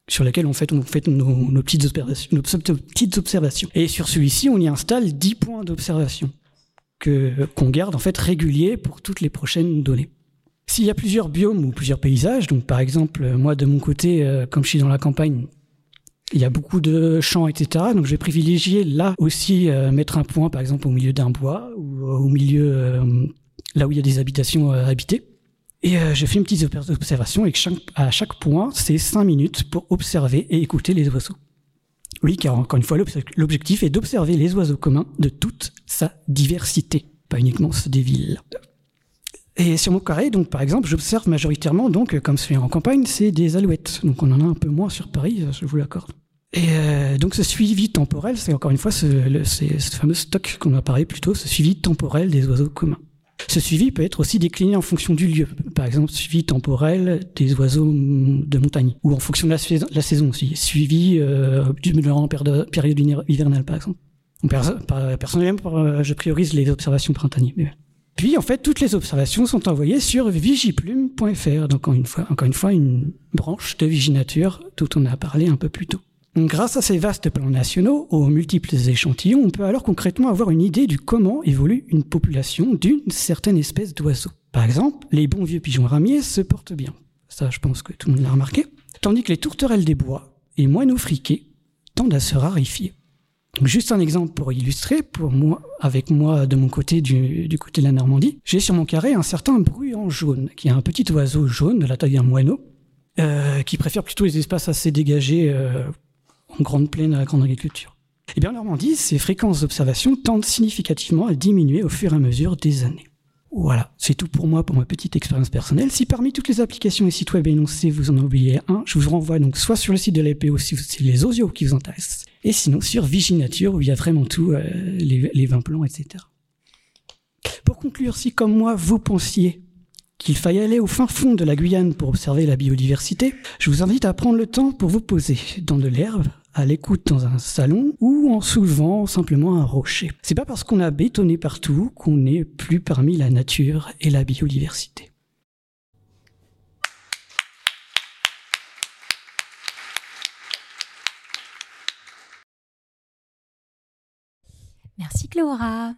sur 0.08 0.22
lequel 0.24 0.46
on 0.46 0.52
fait, 0.52 0.72
on 0.72 0.76
nos, 1.10 1.62
petites 1.62 3.18
observations. 3.18 3.68
Et 3.74 3.88
sur 3.88 4.08
celui-ci, 4.08 4.48
on 4.48 4.58
y 4.58 4.68
installe 4.68 5.12
10 5.12 5.34
points 5.34 5.64
d'observation 5.64 6.30
que 6.98 7.46
qu'on 7.54 7.70
garde 7.70 7.94
en 7.94 7.98
fait 7.98 8.16
réguliers 8.16 8.76
pour 8.76 9.02
toutes 9.02 9.20
les 9.20 9.28
prochaines 9.28 9.82
données. 9.82 10.10
S'il 10.66 10.84
y 10.84 10.90
a 10.90 10.94
plusieurs 10.94 11.28
biomes 11.28 11.64
ou 11.64 11.70
plusieurs 11.70 11.98
paysages, 11.98 12.46
donc 12.46 12.64
par 12.64 12.80
exemple, 12.80 13.26
moi 13.36 13.54
de 13.54 13.66
mon 13.66 13.78
côté, 13.78 14.24
euh, 14.24 14.46
comme 14.46 14.64
je 14.64 14.70
suis 14.70 14.78
dans 14.78 14.88
la 14.88 14.98
campagne, 14.98 15.46
il 16.32 16.40
y 16.40 16.44
a 16.44 16.50
beaucoup 16.50 16.80
de 16.80 17.20
champs, 17.20 17.46
etc. 17.46 17.86
Donc 17.94 18.06
je 18.06 18.10
vais 18.10 18.16
privilégier 18.16 18.82
là 18.82 19.14
aussi 19.18 19.68
euh, 19.68 19.92
mettre 19.92 20.18
un 20.18 20.24
point, 20.24 20.50
par 20.50 20.60
exemple, 20.60 20.88
au 20.88 20.90
milieu 20.90 21.12
d'un 21.12 21.30
bois 21.30 21.70
ou 21.76 22.00
euh, 22.00 22.16
au 22.16 22.28
milieu 22.28 23.02
là 23.74 23.86
où 23.86 23.92
il 23.92 23.96
y 23.96 24.00
a 24.00 24.02
des 24.02 24.18
habitations 24.18 24.70
habitées. 24.70 25.28
Et 25.82 25.96
je 26.14 26.26
fais 26.26 26.38
une 26.38 26.44
petite 26.44 26.64
observation 26.88 27.46
et 27.46 27.52
à 27.94 28.10
chaque 28.10 28.38
point, 28.40 28.70
c'est 28.72 28.98
cinq 28.98 29.24
minutes 29.24 29.70
pour 29.70 29.86
observer 29.90 30.46
et 30.50 30.60
écouter 30.62 30.94
les 30.94 31.08
oiseaux. 31.08 31.36
Oui, 32.22 32.36
car 32.36 32.58
encore 32.58 32.78
une 32.78 32.82
fois, 32.82 32.98
l'objectif 33.36 33.82
est 33.82 33.90
d'observer 33.90 34.36
les 34.36 34.54
oiseaux 34.54 34.76
communs 34.76 35.06
de 35.18 35.28
toute 35.28 35.72
sa 35.84 36.14
diversité, 36.28 37.04
pas 37.28 37.38
uniquement 37.38 37.72
ceux 37.72 37.90
des 37.90 38.00
villes. 38.00 38.40
Et 39.56 39.76
sur 39.76 39.92
mon 39.92 40.00
carré, 40.00 40.30
donc 40.30 40.50
par 40.50 40.60
exemple, 40.60 40.88
j'observe 40.88 41.28
majoritairement, 41.28 41.88
donc 41.88 42.18
comme 42.20 42.36
c'est 42.36 42.56
en 42.56 42.68
campagne, 42.68 43.06
c'est 43.06 43.32
des 43.32 43.56
alouettes. 43.56 44.00
Donc 44.04 44.22
on 44.22 44.30
en 44.30 44.40
a 44.40 44.44
un 44.44 44.54
peu 44.54 44.68
moins 44.68 44.90
sur 44.90 45.08
Paris, 45.08 45.44
je 45.50 45.64
vous 45.64 45.76
l'accorde. 45.76 46.12
Et 46.52 46.64
euh, 46.70 47.18
donc 47.18 47.34
ce 47.34 47.42
suivi 47.42 47.90
temporel, 47.90 48.36
c'est 48.36 48.52
encore 48.52 48.70
une 48.70 48.76
fois 48.76 48.90
ce, 48.90 49.06
ce 49.44 49.96
fameux 49.96 50.14
stock 50.14 50.56
qu'on 50.58 50.74
a 50.74 50.82
parlé 50.82 51.04
plus 51.04 51.20
tôt, 51.20 51.34
ce 51.34 51.48
suivi 51.48 51.76
temporel 51.76 52.30
des 52.30 52.46
oiseaux 52.46 52.68
communs. 52.68 52.98
Ce 53.48 53.60
suivi 53.60 53.90
peut 53.90 54.02
être 54.02 54.20
aussi 54.20 54.38
décliné 54.38 54.76
en 54.76 54.82
fonction 54.82 55.14
du 55.14 55.26
lieu. 55.26 55.48
Par 55.74 55.86
exemple, 55.86 56.10
suivi 56.10 56.44
temporel 56.44 57.20
des 57.36 57.54
oiseaux 57.54 57.90
de 57.92 58.58
montagne, 58.58 58.94
ou 59.02 59.12
en 59.12 59.18
fonction 59.18 59.46
de 59.46 59.52
la, 59.52 60.02
saison 60.02 60.28
aussi. 60.30 60.56
Suivi 60.56 61.18
euh, 61.20 61.64
durant 61.82 62.28
période, 62.28 62.70
période 62.70 62.98
hivernale, 63.28 63.64
par 63.64 63.76
exemple. 63.76 63.98
Personnellement, 65.18 66.02
je 66.02 66.14
priorise 66.14 66.52
les 66.52 66.70
observations 66.70 67.12
printanières. 67.12 67.76
Puis, 68.16 68.38
en 68.38 68.42
fait, 68.42 68.58
toutes 68.58 68.80
les 68.80 68.94
observations 68.94 69.44
sont 69.44 69.68
envoyées 69.68 70.00
sur 70.00 70.30
vigiplume.fr. 70.30 71.68
Donc, 71.68 71.88
encore 71.88 71.94
une 71.94 72.06
fois, 72.06 72.26
encore 72.30 72.46
une 72.46 72.54
fois, 72.54 72.72
une 72.72 73.12
branche 73.34 73.76
de 73.76 73.86
Viginature 73.86 74.62
dont 74.78 74.88
on 74.96 75.04
a 75.04 75.18
parlé 75.18 75.48
un 75.48 75.56
peu 75.56 75.68
plus 75.68 75.86
tôt. 75.86 76.00
Grâce 76.36 76.76
à 76.76 76.82
ces 76.82 76.98
vastes 76.98 77.30
plans 77.30 77.48
nationaux, 77.48 78.08
aux 78.10 78.26
multiples 78.26 78.74
échantillons, 78.74 79.42
on 79.42 79.48
peut 79.48 79.64
alors 79.64 79.82
concrètement 79.82 80.28
avoir 80.28 80.50
une 80.50 80.60
idée 80.60 80.86
du 80.86 80.98
comment 80.98 81.42
évolue 81.44 81.86
une 81.88 82.04
population 82.04 82.74
d'une 82.74 83.00
certaine 83.08 83.56
espèce 83.56 83.94
d'oiseau. 83.94 84.28
Par 84.52 84.62
exemple, 84.62 85.06
les 85.12 85.28
bons 85.28 85.44
vieux 85.44 85.60
pigeons 85.60 85.86
ramiers 85.86 86.20
se 86.20 86.42
portent 86.42 86.74
bien. 86.74 86.92
Ça, 87.30 87.48
je 87.48 87.58
pense 87.58 87.82
que 87.82 87.94
tout 87.94 88.10
le 88.10 88.16
monde 88.16 88.24
l'a 88.24 88.32
remarqué. 88.32 88.66
Tandis 89.00 89.22
que 89.22 89.32
les 89.32 89.38
tourterelles 89.38 89.86
des 89.86 89.94
bois 89.94 90.38
et 90.58 90.66
moineaux 90.66 90.98
friqués 90.98 91.46
tendent 91.94 92.12
à 92.12 92.20
se 92.20 92.36
rarifier. 92.36 92.92
Juste 93.62 93.90
un 93.90 94.00
exemple 94.00 94.34
pour 94.34 94.52
illustrer, 94.52 95.02
pour 95.02 95.32
moi, 95.32 95.62
avec 95.80 96.10
moi 96.10 96.46
de 96.46 96.56
mon 96.56 96.68
côté, 96.68 97.00
du, 97.00 97.48
côté 97.58 97.80
de 97.80 97.86
la 97.86 97.92
Normandie, 97.92 98.40
j'ai 98.44 98.60
sur 98.60 98.74
mon 98.74 98.84
carré 98.84 99.14
un 99.14 99.22
certain 99.22 99.58
bruyant 99.58 100.10
jaune, 100.10 100.50
qui 100.54 100.68
est 100.68 100.72
un 100.72 100.82
petit 100.82 101.10
oiseau 101.12 101.46
jaune 101.46 101.78
de 101.78 101.86
la 101.86 101.96
taille 101.96 102.12
d'un 102.12 102.22
moineau, 102.22 102.60
euh, 103.18 103.62
qui 103.62 103.78
préfère 103.78 104.02
plutôt 104.02 104.26
les 104.26 104.36
espaces 104.36 104.68
assez 104.68 104.90
dégagés 104.90 105.50
euh, 105.50 105.84
en 106.48 106.62
grande 106.62 106.90
plaine 106.90 107.14
à 107.14 107.18
la 107.18 107.24
grande 107.24 107.42
agriculture. 107.42 107.96
Eh 108.36 108.40
bien, 108.40 108.50
en 108.50 108.54
Normandie, 108.54 108.96
ces 108.96 109.18
fréquences 109.18 109.60
d'observation 109.60 110.16
tendent 110.16 110.44
significativement 110.44 111.26
à 111.26 111.34
diminuer 111.34 111.82
au 111.82 111.88
fur 111.88 112.12
et 112.12 112.16
à 112.16 112.18
mesure 112.18 112.56
des 112.56 112.84
années. 112.84 113.06
Voilà, 113.52 113.94
c'est 113.96 114.14
tout 114.14 114.28
pour 114.28 114.46
moi 114.46 114.66
pour 114.66 114.76
ma 114.76 114.84
petite 114.84 115.16
expérience 115.16 115.48
personnelle. 115.48 115.90
Si 115.90 116.04
parmi 116.04 116.32
toutes 116.32 116.48
les 116.48 116.60
applications 116.60 117.06
et 117.06 117.10
sites 117.10 117.32
web 117.32 117.46
énoncés, 117.46 117.90
vous 117.90 118.10
en 118.10 118.18
oubliez 118.18 118.60
un, 118.68 118.82
je 118.84 118.98
vous 118.98 119.08
renvoie 119.08 119.38
donc 119.38 119.56
soit 119.56 119.76
sur 119.76 119.92
le 119.92 119.98
site 119.98 120.14
de 120.14 120.20
l'APO 120.20 120.58
si 120.58 120.76
c'est 120.76 121.00
les 121.00 121.24
osios 121.24 121.48
qui 121.48 121.64
vous 121.64 121.74
intéressent, 121.74 122.26
et 122.44 122.52
sinon 122.52 122.82
sur 122.82 123.04
Viginature 123.04 123.74
où 123.74 123.80
il 123.80 123.88
y 123.88 123.90
a 123.90 123.94
vraiment 123.94 124.26
tout, 124.26 124.52
euh, 124.52 124.62
les, 124.98 125.30
les 125.32 125.46
20 125.46 125.62
plans, 125.62 125.84
etc. 125.84 126.24
Pour 127.64 127.78
conclure, 127.78 128.16
si 128.16 128.32
comme 128.32 128.54
moi 128.54 128.74
vous 128.74 128.98
pensiez 128.98 129.62
qu'il 130.18 130.36
faille 130.36 130.60
aller 130.60 130.80
au 130.80 130.86
fin 130.86 131.06
fond 131.06 131.34
de 131.34 131.44
la 131.44 131.56
Guyane 131.56 131.94
pour 131.94 132.08
observer 132.08 132.46
la 132.46 132.56
biodiversité, 132.56 133.34
je 133.58 133.70
vous 133.70 133.82
invite 133.82 134.04
à 134.04 134.14
prendre 134.14 134.38
le 134.38 134.46
temps 134.46 134.72
pour 134.72 134.88
vous 134.88 135.00
poser 135.00 135.38
dans 135.62 135.78
de 135.78 135.88
l'herbe, 135.88 136.26
à 136.54 136.64
l'écoute 136.64 137.06
dans 137.06 137.26
un 137.26 137.38
salon 137.38 137.94
ou 138.00 138.32
en 138.32 138.40
soulevant 138.40 139.06
simplement 139.06 139.56
un 139.56 139.64
rocher. 139.64 140.10
C'est 140.22 140.34
pas 140.34 140.46
parce 140.46 140.64
qu'on 140.64 140.80
a 140.80 140.90
bétonné 140.90 141.36
partout 141.36 141.90
qu'on 141.94 142.16
n'est 142.16 142.44
plus 142.44 142.80
parmi 142.80 143.16
la 143.16 143.30
nature 143.30 143.90
et 144.00 144.10
la 144.10 144.24
biodiversité. 144.24 145.12
Merci 154.98 155.28
Cléora. 155.28 155.94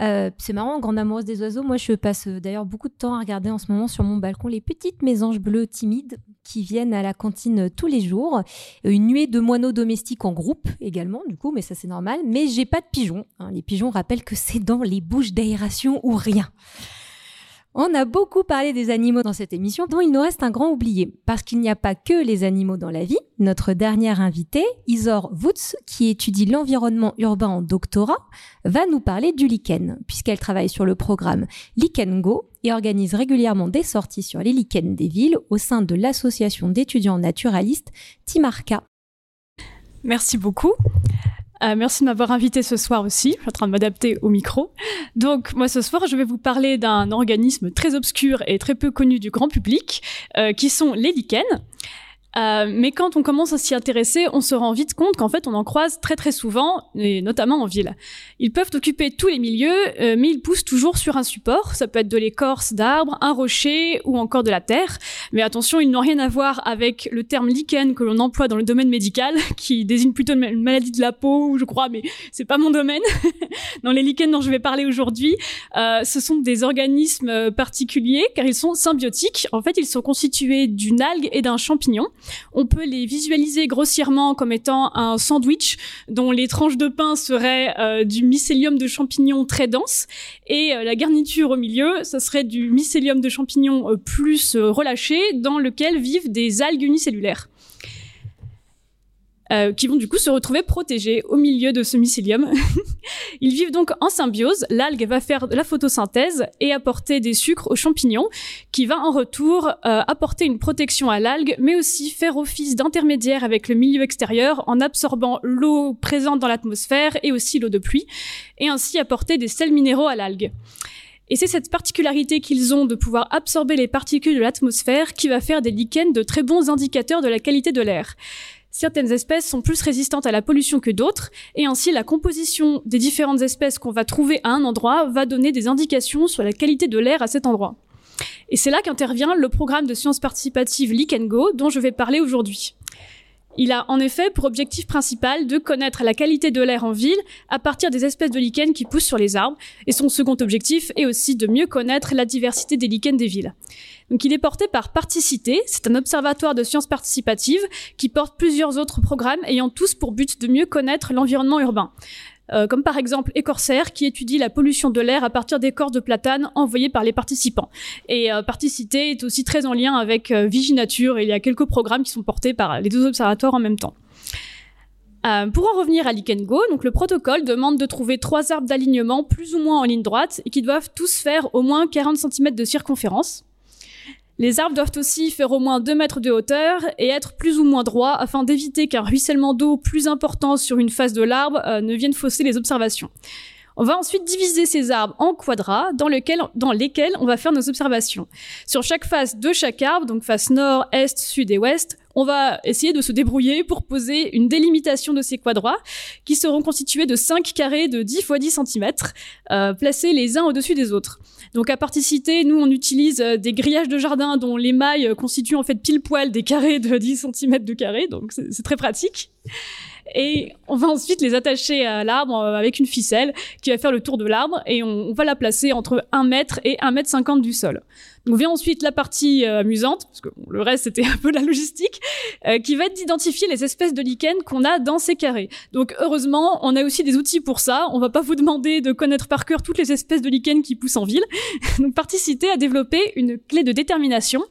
Euh, 0.00 0.30
c'est 0.38 0.54
marrant, 0.54 0.80
grande 0.80 0.98
amoureuse 0.98 1.26
des 1.26 1.42
oiseaux. 1.42 1.62
Moi, 1.62 1.76
je 1.76 1.92
passe 1.92 2.26
euh, 2.26 2.40
d'ailleurs 2.40 2.64
beaucoup 2.64 2.88
de 2.88 2.94
temps 2.94 3.14
à 3.14 3.18
regarder 3.18 3.50
en 3.50 3.58
ce 3.58 3.70
moment 3.70 3.86
sur 3.86 4.02
mon 4.02 4.16
balcon 4.16 4.48
les 4.48 4.62
petites 4.62 5.02
mésanges 5.02 5.38
bleues 5.38 5.66
timides 5.66 6.16
qui 6.42 6.62
viennent 6.62 6.94
à 6.94 7.02
la 7.02 7.12
cantine 7.12 7.68
tous 7.68 7.86
les 7.86 8.00
jours. 8.00 8.42
Une 8.84 9.08
nuée 9.08 9.26
de 9.26 9.40
moineaux 9.40 9.72
domestiques 9.72 10.24
en 10.24 10.32
groupe 10.32 10.68
également, 10.80 11.20
du 11.28 11.36
coup, 11.36 11.52
mais 11.52 11.60
ça 11.60 11.74
c'est 11.74 11.88
normal. 11.88 12.20
Mais 12.24 12.46
j'ai 12.46 12.64
pas 12.64 12.80
de 12.80 12.86
pigeons. 12.90 13.26
Hein. 13.38 13.50
Les 13.52 13.62
pigeons 13.62 13.90
rappellent 13.90 14.24
que 14.24 14.36
c'est 14.36 14.58
dans 14.58 14.82
les 14.82 15.02
bouches 15.02 15.32
d'aération 15.32 16.00
ou 16.02 16.16
rien. 16.16 16.48
On 17.72 17.94
a 17.94 18.04
beaucoup 18.04 18.42
parlé 18.42 18.72
des 18.72 18.90
animaux 18.90 19.22
dans 19.22 19.32
cette 19.32 19.52
émission, 19.52 19.86
dont 19.86 20.00
il 20.00 20.10
nous 20.10 20.20
reste 20.20 20.42
un 20.42 20.50
grand 20.50 20.70
oublié, 20.70 21.14
parce 21.24 21.42
qu'il 21.42 21.60
n'y 21.60 21.70
a 21.70 21.76
pas 21.76 21.94
que 21.94 22.24
les 22.24 22.42
animaux 22.42 22.76
dans 22.76 22.90
la 22.90 23.04
vie. 23.04 23.18
Notre 23.38 23.74
dernière 23.74 24.20
invitée, 24.20 24.64
Isor 24.88 25.30
Woods, 25.40 25.76
qui 25.86 26.08
étudie 26.08 26.46
l'environnement 26.46 27.14
urbain 27.18 27.46
en 27.46 27.62
doctorat, 27.62 28.18
va 28.64 28.80
nous 28.90 28.98
parler 28.98 29.32
du 29.32 29.46
lichen, 29.46 30.00
puisqu'elle 30.08 30.40
travaille 30.40 30.68
sur 30.68 30.84
le 30.84 30.96
programme 30.96 31.46
Lichen 31.76 32.20
Go 32.20 32.50
et 32.64 32.72
organise 32.72 33.14
régulièrement 33.14 33.68
des 33.68 33.84
sorties 33.84 34.24
sur 34.24 34.40
les 34.40 34.52
lichens 34.52 34.96
des 34.96 35.08
villes 35.08 35.38
au 35.48 35.56
sein 35.56 35.80
de 35.80 35.94
l'association 35.94 36.70
d'étudiants 36.70 37.18
naturalistes 37.18 37.92
Timarca. 38.26 38.82
Merci 40.02 40.38
beaucoup. 40.38 40.72
Euh, 41.62 41.74
merci 41.76 42.02
de 42.02 42.06
m'avoir 42.06 42.30
invité 42.30 42.62
ce 42.62 42.76
soir 42.76 43.04
aussi. 43.04 43.34
Je 43.36 43.40
suis 43.40 43.48
en 43.48 43.52
train 43.52 43.66
de 43.66 43.72
m'adapter 43.72 44.18
au 44.22 44.28
micro. 44.28 44.72
Donc, 45.16 45.54
moi, 45.54 45.68
ce 45.68 45.82
soir, 45.82 46.06
je 46.06 46.16
vais 46.16 46.24
vous 46.24 46.38
parler 46.38 46.78
d'un 46.78 47.10
organisme 47.10 47.70
très 47.70 47.94
obscur 47.94 48.42
et 48.46 48.58
très 48.58 48.74
peu 48.74 48.90
connu 48.90 49.18
du 49.18 49.30
grand 49.30 49.48
public, 49.48 50.02
euh, 50.36 50.52
qui 50.52 50.70
sont 50.70 50.94
les 50.94 51.12
lichens. 51.12 51.44
Euh, 52.36 52.66
mais 52.68 52.92
quand 52.92 53.16
on 53.16 53.22
commence 53.22 53.52
à 53.52 53.58
s'y 53.58 53.74
intéresser, 53.74 54.26
on 54.32 54.40
se 54.40 54.54
rend 54.54 54.72
vite 54.72 54.94
compte 54.94 55.16
qu'en 55.16 55.28
fait, 55.28 55.46
on 55.46 55.54
en 55.54 55.64
croise 55.64 56.00
très 56.00 56.16
très 56.16 56.32
souvent, 56.32 56.84
et 56.94 57.22
notamment 57.22 57.62
en 57.62 57.66
ville. 57.66 57.96
Ils 58.38 58.52
peuvent 58.52 58.70
occuper 58.72 59.10
tous 59.10 59.28
les 59.28 59.38
milieux, 59.38 60.00
euh, 60.00 60.14
mais 60.16 60.28
ils 60.28 60.40
poussent 60.40 60.64
toujours 60.64 60.96
sur 60.96 61.16
un 61.16 61.22
support. 61.22 61.74
Ça 61.74 61.88
peut 61.88 61.98
être 61.98 62.08
de 62.08 62.16
l'écorce 62.16 62.72
d'arbres, 62.72 63.18
un 63.20 63.32
rocher 63.32 64.00
ou 64.04 64.18
encore 64.18 64.44
de 64.44 64.50
la 64.50 64.60
terre. 64.60 64.98
Mais 65.32 65.42
attention, 65.42 65.80
ils 65.80 65.90
n'ont 65.90 66.00
rien 66.00 66.18
à 66.18 66.28
voir 66.28 66.66
avec 66.66 67.08
le 67.10 67.24
terme 67.24 67.48
lichen 67.48 67.94
que 67.94 68.04
l'on 68.04 68.18
emploie 68.18 68.48
dans 68.48 68.56
le 68.56 68.62
domaine 68.62 68.88
médical, 68.88 69.34
qui 69.56 69.84
désigne 69.84 70.12
plutôt 70.12 70.34
une 70.34 70.62
maladie 70.62 70.92
de 70.92 71.00
la 71.00 71.12
peau, 71.12 71.58
je 71.58 71.64
crois, 71.64 71.88
mais 71.88 72.02
c'est 72.30 72.44
pas 72.44 72.58
mon 72.58 72.70
domaine. 72.70 73.02
dans 73.82 73.92
les 73.92 74.02
lichens 74.02 74.30
dont 74.30 74.40
je 74.40 74.50
vais 74.50 74.60
parler 74.60 74.84
aujourd'hui, 74.84 75.36
euh, 75.76 76.04
ce 76.04 76.20
sont 76.20 76.36
des 76.36 76.62
organismes 76.62 77.50
particuliers 77.50 78.26
car 78.36 78.44
ils 78.44 78.54
sont 78.54 78.74
symbiotiques. 78.74 79.48
En 79.52 79.62
fait, 79.62 79.76
ils 79.76 79.86
sont 79.86 80.02
constitués 80.02 80.68
d'une 80.68 81.02
algue 81.02 81.28
et 81.32 81.42
d'un 81.42 81.56
champignon. 81.56 82.06
On 82.52 82.66
peut 82.66 82.84
les 82.84 83.06
visualiser 83.06 83.66
grossièrement 83.66 84.34
comme 84.34 84.52
étant 84.52 84.96
un 84.96 85.18
sandwich 85.18 85.76
dont 86.08 86.30
les 86.30 86.48
tranches 86.48 86.76
de 86.76 86.88
pain 86.88 87.16
seraient 87.16 87.74
euh, 87.78 88.04
du 88.04 88.24
mycélium 88.24 88.78
de 88.78 88.86
champignons 88.86 89.44
très 89.44 89.68
dense 89.68 90.06
et 90.46 90.74
euh, 90.74 90.84
la 90.84 90.94
garniture 90.94 91.50
au 91.50 91.56
milieu, 91.56 92.02
ça 92.04 92.20
serait 92.20 92.44
du 92.44 92.70
mycélium 92.70 93.20
de 93.20 93.28
champignons 93.28 93.90
euh, 93.90 93.96
plus 93.96 94.56
relâché 94.56 95.18
dans 95.34 95.58
lequel 95.58 95.98
vivent 95.98 96.30
des 96.30 96.62
algues 96.62 96.82
unicellulaires. 96.82 97.49
Euh, 99.52 99.72
qui 99.72 99.88
vont 99.88 99.96
du 99.96 100.06
coup 100.06 100.18
se 100.18 100.30
retrouver 100.30 100.62
protégés 100.62 101.24
au 101.28 101.36
milieu 101.36 101.72
de 101.72 101.82
ce 101.82 101.96
mycélium. 101.96 102.48
Ils 103.40 103.52
vivent 103.52 103.72
donc 103.72 103.90
en 104.00 104.08
symbiose. 104.08 104.64
L'algue 104.70 105.08
va 105.08 105.20
faire 105.20 105.48
la 105.50 105.64
photosynthèse 105.64 106.46
et 106.60 106.72
apporter 106.72 107.18
des 107.18 107.34
sucres 107.34 107.68
aux 107.68 107.74
champignons, 107.74 108.28
qui 108.70 108.86
va 108.86 109.00
en 109.00 109.10
retour 109.10 109.66
euh, 109.68 110.02
apporter 110.06 110.44
une 110.44 110.60
protection 110.60 111.10
à 111.10 111.18
l'algue, 111.18 111.56
mais 111.58 111.74
aussi 111.74 112.10
faire 112.10 112.36
office 112.36 112.76
d'intermédiaire 112.76 113.42
avec 113.42 113.66
le 113.66 113.74
milieu 113.74 114.02
extérieur 114.02 114.62
en 114.68 114.80
absorbant 114.80 115.40
l'eau 115.42 115.94
présente 115.94 116.38
dans 116.38 116.46
l'atmosphère 116.48 117.16
et 117.24 117.32
aussi 117.32 117.58
l'eau 117.58 117.70
de 117.70 117.78
pluie, 117.78 118.06
et 118.58 118.68
ainsi 118.68 119.00
apporter 119.00 119.36
des 119.36 119.48
sels 119.48 119.72
minéraux 119.72 120.06
à 120.06 120.14
l'algue. 120.14 120.52
Et 121.28 121.36
c'est 121.36 121.48
cette 121.48 121.70
particularité 121.70 122.40
qu'ils 122.40 122.74
ont 122.74 122.86
de 122.86 122.94
pouvoir 122.94 123.26
absorber 123.32 123.76
les 123.76 123.88
particules 123.88 124.34
de 124.34 124.40
l'atmosphère 124.40 125.12
qui 125.12 125.28
va 125.28 125.40
faire 125.40 125.62
des 125.62 125.70
lichens 125.70 126.12
de 126.12 126.22
très 126.22 126.42
bons 126.42 126.68
indicateurs 126.68 127.22
de 127.22 127.28
la 127.28 127.38
qualité 127.40 127.72
de 127.72 127.80
l'air. 127.80 128.16
Certaines 128.70 129.10
espèces 129.10 129.48
sont 129.48 129.62
plus 129.62 129.82
résistantes 129.82 130.26
à 130.26 130.32
la 130.32 130.42
pollution 130.42 130.78
que 130.78 130.90
d'autres, 130.90 131.30
et 131.56 131.66
ainsi 131.66 131.90
la 131.90 132.04
composition 132.04 132.82
des 132.86 132.98
différentes 132.98 133.42
espèces 133.42 133.78
qu'on 133.78 133.90
va 133.90 134.04
trouver 134.04 134.40
à 134.44 134.50
un 134.50 134.64
endroit 134.64 135.06
va 135.06 135.26
donner 135.26 135.50
des 135.50 135.66
indications 135.66 136.28
sur 136.28 136.44
la 136.44 136.52
qualité 136.52 136.86
de 136.86 136.98
l'air 136.98 137.20
à 137.20 137.26
cet 137.26 137.46
endroit. 137.46 137.74
Et 138.48 138.56
c'est 138.56 138.70
là 138.70 138.80
qu'intervient 138.82 139.34
le 139.34 139.48
programme 139.48 139.86
de 139.86 139.94
sciences 139.94 140.20
participatives 140.20 140.92
Leak 140.92 141.14
Go 141.26 141.50
dont 141.52 141.68
je 141.68 141.80
vais 141.80 141.92
parler 141.92 142.20
aujourd'hui. 142.20 142.74
Il 143.56 143.72
a 143.72 143.84
en 143.88 143.98
effet 143.98 144.30
pour 144.30 144.44
objectif 144.44 144.86
principal 144.86 145.46
de 145.46 145.58
connaître 145.58 146.04
la 146.04 146.14
qualité 146.14 146.50
de 146.50 146.62
l'air 146.62 146.84
en 146.84 146.92
ville 146.92 147.18
à 147.48 147.58
partir 147.58 147.90
des 147.90 148.04
espèces 148.04 148.30
de 148.30 148.38
lichens 148.38 148.72
qui 148.72 148.84
poussent 148.84 149.04
sur 149.04 149.18
les 149.18 149.36
arbres, 149.36 149.58
et 149.86 149.92
son 149.92 150.08
second 150.08 150.36
objectif 150.40 150.92
est 150.96 151.04
aussi 151.04 151.34
de 151.34 151.46
mieux 151.46 151.66
connaître 151.66 152.14
la 152.14 152.24
diversité 152.24 152.76
des 152.76 152.86
lichens 152.86 153.16
des 153.16 153.26
villes. 153.26 153.54
Donc 154.10 154.24
il 154.24 154.32
est 154.32 154.38
porté 154.38 154.66
par 154.66 154.90
Particité, 154.92 155.60
c'est 155.66 155.86
un 155.86 155.94
observatoire 155.94 156.54
de 156.54 156.62
sciences 156.64 156.86
participatives 156.86 157.62
qui 157.96 158.08
porte 158.08 158.36
plusieurs 158.38 158.76
autres 158.76 159.00
programmes 159.00 159.40
ayant 159.46 159.68
tous 159.68 159.94
pour 159.94 160.12
but 160.12 160.40
de 160.40 160.48
mieux 160.48 160.66
connaître 160.66 161.12
l'environnement 161.12 161.60
urbain. 161.60 161.92
Euh, 162.52 162.66
comme 162.66 162.82
par 162.82 162.96
exemple 162.96 163.32
Écorsaire, 163.34 163.92
qui 163.92 164.06
étudie 164.06 164.38
la 164.38 164.50
pollution 164.50 164.90
de 164.90 165.00
l'air 165.00 165.24
à 165.24 165.30
partir 165.30 165.58
des 165.60 165.72
corps 165.72 165.90
de 165.90 166.00
platane 166.00 166.50
envoyés 166.54 166.88
par 166.88 167.04
les 167.04 167.12
participants. 167.12 167.70
Et 168.08 168.32
euh, 168.32 168.42
Particité 168.42 169.10
est 169.10 169.22
aussi 169.24 169.44
très 169.44 169.66
en 169.66 169.72
lien 169.72 169.94
avec 169.94 170.30
euh, 170.30 170.46
Viginature, 170.46 171.18
et 171.18 171.22
il 171.22 171.28
y 171.28 171.32
a 171.32 171.40
quelques 171.40 171.66
programmes 171.66 172.02
qui 172.02 172.10
sont 172.10 172.22
portés 172.22 172.54
par 172.54 172.80
les 172.80 172.88
deux 172.88 173.06
observatoires 173.06 173.54
en 173.54 173.60
même 173.60 173.78
temps. 173.78 173.94
Euh, 175.26 175.48
pour 175.48 175.68
en 175.68 175.78
revenir 175.78 176.06
à 176.06 176.12
l'Ikengo, 176.12 176.62
donc 176.70 176.82
le 176.82 176.90
protocole 176.90 177.44
demande 177.44 177.78
de 177.78 177.84
trouver 177.84 178.16
trois 178.16 178.52
arbres 178.52 178.66
d'alignement 178.66 179.22
plus 179.22 179.54
ou 179.54 179.58
moins 179.58 179.80
en 179.80 179.84
ligne 179.84 180.02
droite 180.02 180.40
et 180.46 180.50
qui 180.50 180.62
doivent 180.62 180.88
tous 180.94 181.18
faire 181.18 181.54
au 181.54 181.60
moins 181.60 181.86
40 181.86 182.16
cm 182.16 182.54
de 182.54 182.64
circonférence. 182.64 183.44
Les 184.40 184.58
arbres 184.58 184.74
doivent 184.74 184.92
aussi 184.96 185.30
faire 185.30 185.52
au 185.52 185.58
moins 185.58 185.80
2 185.80 185.94
mètres 185.94 186.18
de 186.18 186.30
hauteur 186.30 186.80
et 186.96 187.08
être 187.08 187.36
plus 187.36 187.58
ou 187.58 187.64
moins 187.64 187.82
droits 187.82 188.16
afin 188.16 188.42
d'éviter 188.42 188.88
qu'un 188.88 189.02
ruissellement 189.02 189.52
d'eau 189.52 189.76
plus 189.76 190.08
important 190.08 190.56
sur 190.56 190.78
une 190.78 190.88
face 190.88 191.12
de 191.12 191.20
l'arbre 191.22 191.60
euh, 191.66 191.82
ne 191.82 191.94
vienne 191.94 192.14
fausser 192.14 192.42
les 192.42 192.56
observations. 192.56 193.10
On 193.76 193.84
va 193.84 193.98
ensuite 193.98 194.24
diviser 194.24 194.64
ces 194.64 194.92
arbres 194.92 195.14
en 195.18 195.34
quadrats 195.34 195.90
dans, 195.92 196.08
lesquels 196.08 197.12
on 197.20 197.26
va 197.26 197.36
faire 197.36 197.52
nos 197.52 197.68
observations. 197.68 198.28
Sur 198.66 198.82
chaque 198.82 199.04
face 199.04 199.36
de 199.36 199.52
chaque 199.52 199.82
arbre, 199.82 200.06
donc 200.06 200.22
face 200.22 200.48
nord, 200.48 200.86
est, 200.90 201.18
sud 201.18 201.50
et 201.50 201.58
ouest, 201.58 201.98
on 202.14 202.24
va 202.24 202.60
essayer 202.64 202.94
de 202.94 203.02
se 203.02 203.12
débrouiller 203.12 203.62
pour 203.62 203.82
poser 203.82 204.34
une 204.34 204.48
délimitation 204.48 205.12
de 205.12 205.20
ces 205.20 205.36
quadrats 205.36 205.78
qui 206.24 206.34
seront 206.34 206.62
constitués 206.62 207.04
de 207.04 207.14
5 207.14 207.52
carrés 207.54 207.88
de 207.88 208.02
10 208.02 208.20
x 208.20 208.32
10 208.40 208.60
cm, 208.64 208.90
placés 209.78 210.14
les 210.14 210.38
uns 210.38 210.44
au-dessus 210.44 210.74
des 210.74 210.92
autres. 210.92 211.20
Donc 211.54 211.68
à 211.68 211.76
participer, 211.76 212.44
nous 212.44 212.56
on 212.56 212.70
utilise 212.70 213.20
euh, 213.20 213.36
des 213.36 213.52
grillages 213.52 213.88
de 213.88 213.98
jardin 213.98 214.36
dont 214.36 214.56
les 214.56 214.72
mailles 214.72 215.08
euh, 215.08 215.14
constituent 215.14 215.56
en 215.56 215.62
fait 215.62 215.76
pile 215.76 216.00
poil 216.00 216.30
des 216.30 216.42
carrés 216.42 216.78
de 216.78 216.96
10 216.96 217.26
cm 217.34 217.58
de 217.58 217.74
carré, 217.74 218.06
donc 218.08 218.32
c'est 218.32 218.62
très 218.62 218.76
pratique. 218.76 219.32
Et 220.14 220.52
on 220.68 220.76
va 220.76 220.88
ensuite 220.88 221.20
les 221.20 221.34
attacher 221.34 221.86
à 221.86 222.04
l'arbre 222.04 222.36
avec 222.36 222.78
une 222.78 222.86
ficelle 222.86 223.34
qui 223.62 223.70
va 223.70 223.78
faire 223.78 223.92
le 223.92 224.00
tour 224.00 224.18
de 224.18 224.26
l'arbre 224.26 224.62
et 224.66 224.82
on, 224.82 225.12
va 225.12 225.24
la 225.24 225.36
placer 225.36 225.72
entre 225.72 226.06
1 226.12 226.24
mètre 226.24 226.60
et 226.64 226.76
1 226.80 226.90
mètre 226.90 227.08
50 227.08 227.42
du 227.42 227.52
sol. 227.52 227.82
Donc 228.26 228.38
vient 228.38 228.50
ensuite 228.50 228.82
la 228.82 228.92
partie 228.92 229.46
euh, 229.46 229.60
amusante, 229.60 230.06
parce 230.06 230.20
que 230.20 230.28
le 230.48 230.60
reste 230.60 230.84
c'était 230.84 231.04
un 231.04 231.16
peu 231.16 231.30
la 231.30 231.40
logistique, 231.40 232.00
euh, 232.46 232.58
qui 232.58 232.76
va 232.76 232.86
être 232.86 232.94
d'identifier 232.94 233.48
les 233.48 233.64
espèces 233.64 233.94
de 233.94 234.02
lichens 234.02 234.42
qu'on 234.44 234.64
a 234.64 234.78
dans 234.78 234.98
ces 234.98 235.16
carrés. 235.16 235.48
Donc 235.72 235.94
heureusement, 236.00 236.60
on 236.62 236.76
a 236.76 236.84
aussi 236.84 237.02
des 237.02 237.16
outils 237.16 237.40
pour 237.40 237.60
ça. 237.60 237.86
On 237.92 237.98
va 237.98 238.10
pas 238.10 238.20
vous 238.20 238.34
demander 238.34 238.80
de 238.82 238.92
connaître 238.92 239.26
par 239.26 239.46
cœur 239.46 239.62
toutes 239.62 239.78
les 239.78 239.90
espèces 239.90 240.22
de 240.22 240.28
lichens 240.28 240.62
qui 240.62 240.76
poussent 240.76 240.96
en 240.96 241.04
ville. 241.04 241.24
Donc 241.78 241.94
participer 241.94 242.50
à 242.50 242.56
développer 242.56 243.12
une 243.16 243.38
clé 243.38 243.64
de 243.64 243.72
détermination 243.72 244.42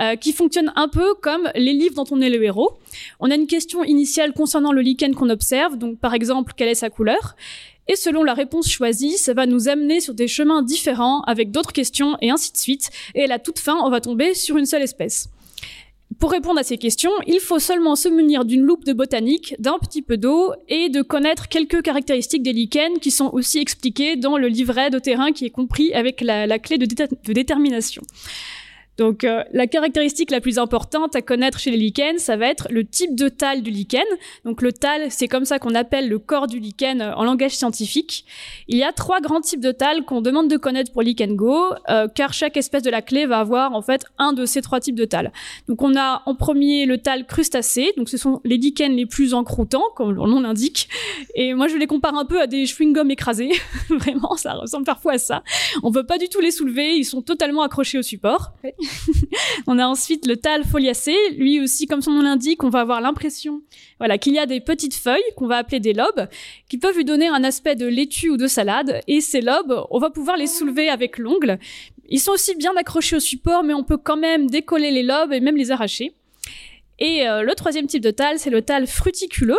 euh, 0.00 0.16
qui 0.16 0.32
fonctionne 0.32 0.72
un 0.76 0.88
peu 0.88 1.14
comme 1.14 1.50
les 1.54 1.72
livres 1.72 1.94
dont 1.94 2.06
on 2.10 2.20
est 2.20 2.30
le 2.30 2.42
héros. 2.42 2.78
On 3.20 3.30
a 3.30 3.34
une 3.34 3.46
question 3.46 3.84
initiale 3.84 4.32
concernant 4.32 4.72
le 4.72 4.80
lichen 4.80 5.14
qu'on 5.14 5.30
observe, 5.30 5.76
donc 5.76 5.98
par 5.98 6.14
exemple 6.14 6.54
quelle 6.56 6.68
est 6.68 6.74
sa 6.74 6.90
couleur, 6.90 7.36
et 7.88 7.96
selon 7.96 8.22
la 8.22 8.34
réponse 8.34 8.68
choisie, 8.68 9.18
ça 9.18 9.34
va 9.34 9.46
nous 9.46 9.68
amener 9.68 10.00
sur 10.00 10.14
des 10.14 10.28
chemins 10.28 10.62
différents 10.62 11.22
avec 11.22 11.50
d'autres 11.50 11.72
questions 11.72 12.16
et 12.20 12.30
ainsi 12.30 12.52
de 12.52 12.56
suite. 12.56 12.90
Et 13.14 13.24
à 13.24 13.26
la 13.26 13.38
toute 13.38 13.58
fin, 13.58 13.76
on 13.84 13.90
va 13.90 14.00
tomber 14.00 14.34
sur 14.34 14.56
une 14.56 14.66
seule 14.66 14.82
espèce. 14.82 15.28
Pour 16.18 16.30
répondre 16.30 16.60
à 16.60 16.62
ces 16.62 16.78
questions, 16.78 17.10
il 17.26 17.40
faut 17.40 17.58
seulement 17.58 17.96
se 17.96 18.08
munir 18.08 18.44
d'une 18.44 18.62
loupe 18.62 18.84
de 18.84 18.92
botanique, 18.92 19.56
d'un 19.58 19.78
petit 19.78 20.02
peu 20.02 20.16
d'eau 20.16 20.52
et 20.68 20.88
de 20.88 21.02
connaître 21.02 21.48
quelques 21.48 21.82
caractéristiques 21.82 22.42
des 22.42 22.52
lichens 22.52 22.98
qui 23.00 23.10
sont 23.10 23.30
aussi 23.32 23.58
expliquées 23.58 24.16
dans 24.16 24.36
le 24.36 24.48
livret 24.48 24.90
de 24.90 24.98
terrain 24.98 25.32
qui 25.32 25.46
est 25.46 25.50
compris 25.50 25.92
avec 25.94 26.20
la, 26.20 26.58
clé 26.58 26.78
de 26.78 27.32
détermination. 27.32 28.02
Donc 28.98 29.24
euh, 29.24 29.42
la 29.52 29.66
caractéristique 29.66 30.30
la 30.30 30.40
plus 30.40 30.58
importante 30.58 31.16
à 31.16 31.22
connaître 31.22 31.58
chez 31.58 31.70
les 31.70 31.78
lichens, 31.78 32.18
ça 32.18 32.36
va 32.36 32.46
être 32.46 32.68
le 32.70 32.84
type 32.84 33.14
de 33.14 33.28
tal 33.28 33.62
du 33.62 33.70
lichen. 33.70 34.04
Donc 34.44 34.60
le 34.60 34.72
tal, 34.72 35.10
c'est 35.10 35.28
comme 35.28 35.44
ça 35.44 35.58
qu'on 35.58 35.74
appelle 35.74 36.08
le 36.08 36.18
corps 36.18 36.46
du 36.46 36.58
lichen 36.58 37.00
euh, 37.00 37.14
en 37.14 37.24
langage 37.24 37.52
scientifique. 37.52 38.26
Il 38.68 38.76
y 38.76 38.82
a 38.82 38.92
trois 38.92 39.20
grands 39.20 39.40
types 39.40 39.60
de 39.60 39.72
tal 39.72 40.04
qu'on 40.04 40.20
demande 40.20 40.48
de 40.48 40.56
connaître 40.58 40.92
pour 40.92 41.02
Lichen 41.02 41.36
Go, 41.36 41.58
euh, 41.88 42.06
car 42.14 42.34
chaque 42.34 42.56
espèce 42.56 42.82
de 42.82 42.90
la 42.90 43.00
clé 43.00 43.24
va 43.24 43.38
avoir 43.38 43.74
en 43.74 43.80
fait 43.80 44.04
un 44.18 44.34
de 44.34 44.44
ces 44.44 44.60
trois 44.60 44.80
types 44.80 44.94
de 44.94 45.06
tal. 45.06 45.32
Donc 45.68 45.80
on 45.82 45.96
a 45.96 46.22
en 46.26 46.34
premier 46.34 46.84
le 46.84 46.98
tal 46.98 47.26
crustacé, 47.26 47.92
donc 47.96 48.10
ce 48.10 48.18
sont 48.18 48.40
les 48.44 48.58
lichens 48.58 48.94
les 48.94 49.06
plus 49.06 49.32
encroûtants, 49.32 49.84
comme 49.96 50.12
leur 50.12 50.26
nom 50.26 50.40
l'indique. 50.40 50.88
Et 51.34 51.54
moi 51.54 51.66
je 51.68 51.76
les 51.76 51.86
compare 51.86 52.14
un 52.14 52.26
peu 52.26 52.40
à 52.40 52.46
des 52.46 52.66
chewing-gums 52.66 53.10
écrasés. 53.10 53.52
Vraiment, 53.88 54.36
ça 54.36 54.52
ressemble 54.52 54.84
parfois 54.84 55.14
à 55.14 55.18
ça. 55.18 55.42
On 55.82 55.92
peut 55.92 56.04
pas 56.04 56.18
du 56.18 56.28
tout 56.28 56.40
les 56.40 56.50
soulever, 56.50 56.96
ils 56.96 57.04
sont 57.04 57.22
totalement 57.22 57.62
accrochés 57.62 57.98
au 57.98 58.02
support. 58.02 58.52
on 59.66 59.78
a 59.78 59.86
ensuite 59.86 60.26
le 60.26 60.36
tal 60.36 60.64
foliacé. 60.64 61.14
Lui 61.36 61.60
aussi, 61.60 61.86
comme 61.86 62.02
son 62.02 62.12
nom 62.12 62.22
l'indique, 62.22 62.64
on 62.64 62.70
va 62.70 62.80
avoir 62.80 63.00
l'impression 63.00 63.62
voilà, 63.98 64.18
qu'il 64.18 64.34
y 64.34 64.38
a 64.38 64.46
des 64.46 64.60
petites 64.60 64.94
feuilles 64.94 65.22
qu'on 65.36 65.46
va 65.46 65.56
appeler 65.58 65.80
des 65.80 65.92
lobes 65.92 66.28
qui 66.68 66.78
peuvent 66.78 66.96
lui 66.96 67.04
donner 67.04 67.28
un 67.28 67.44
aspect 67.44 67.76
de 67.76 67.86
laitue 67.86 68.30
ou 68.30 68.36
de 68.36 68.46
salade. 68.46 69.00
Et 69.06 69.20
ces 69.20 69.40
lobes, 69.40 69.84
on 69.90 69.98
va 69.98 70.10
pouvoir 70.10 70.36
les 70.36 70.46
soulever 70.46 70.88
avec 70.88 71.18
l'ongle. 71.18 71.58
Ils 72.08 72.20
sont 72.20 72.32
aussi 72.32 72.54
bien 72.56 72.72
accrochés 72.76 73.16
au 73.16 73.20
support, 73.20 73.62
mais 73.64 73.74
on 73.74 73.84
peut 73.84 73.96
quand 73.96 74.16
même 74.16 74.48
décoller 74.48 74.90
les 74.90 75.02
lobes 75.02 75.32
et 75.32 75.40
même 75.40 75.56
les 75.56 75.70
arracher. 75.70 76.14
Et 77.02 77.26
euh, 77.26 77.42
le 77.42 77.52
troisième 77.56 77.88
type 77.88 78.00
de 78.00 78.12
tal, 78.12 78.38
c'est 78.38 78.48
le 78.48 78.62
tal 78.62 78.86
fruticuleux. 78.86 79.58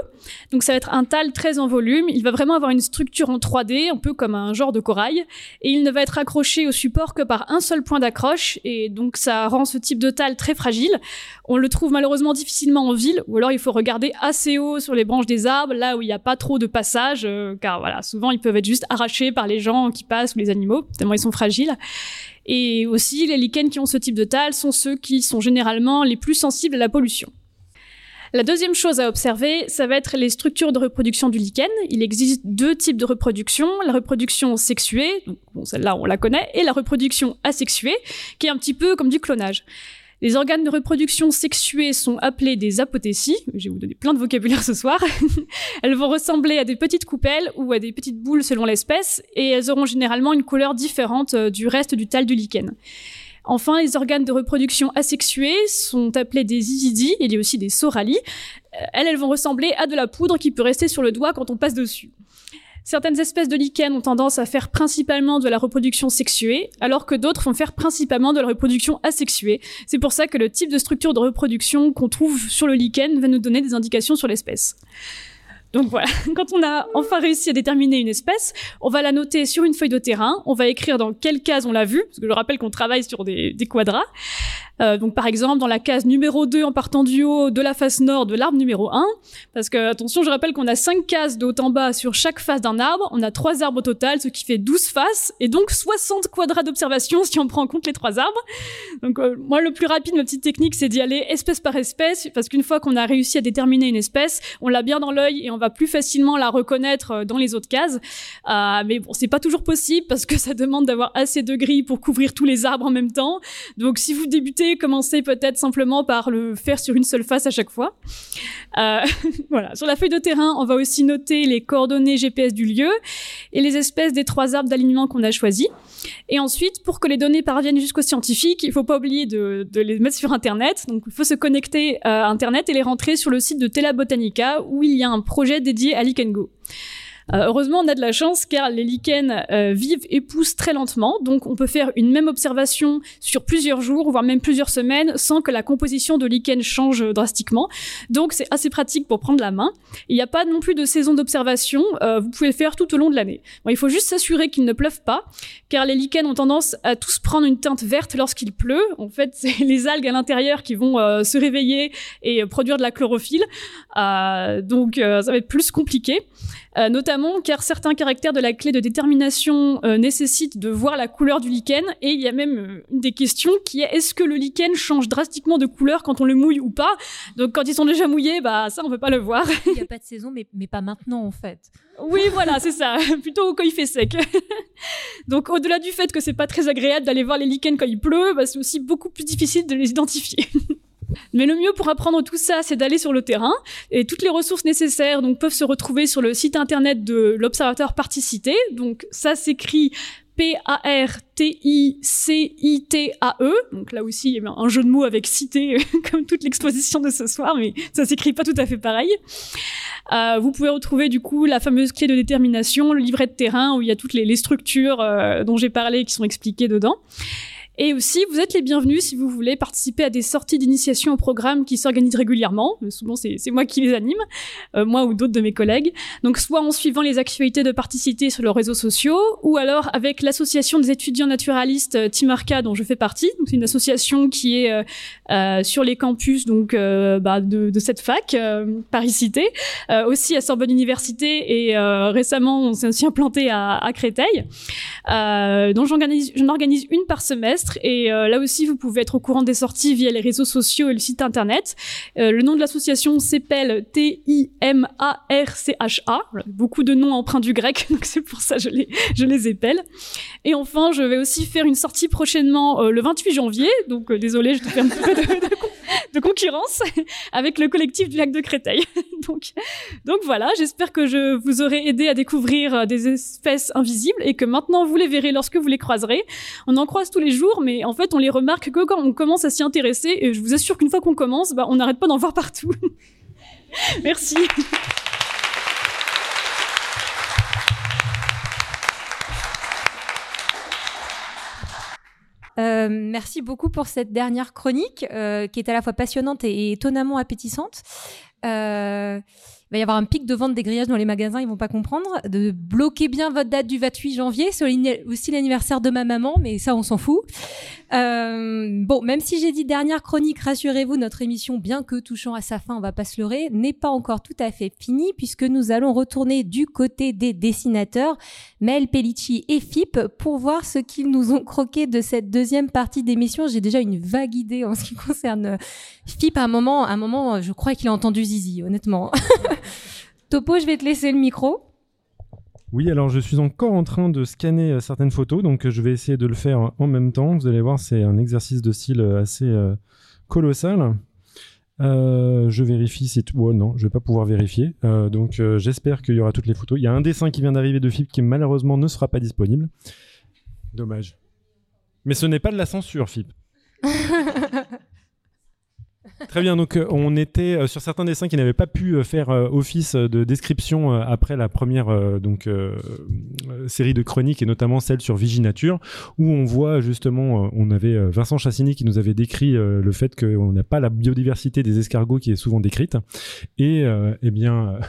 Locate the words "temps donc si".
113.12-114.14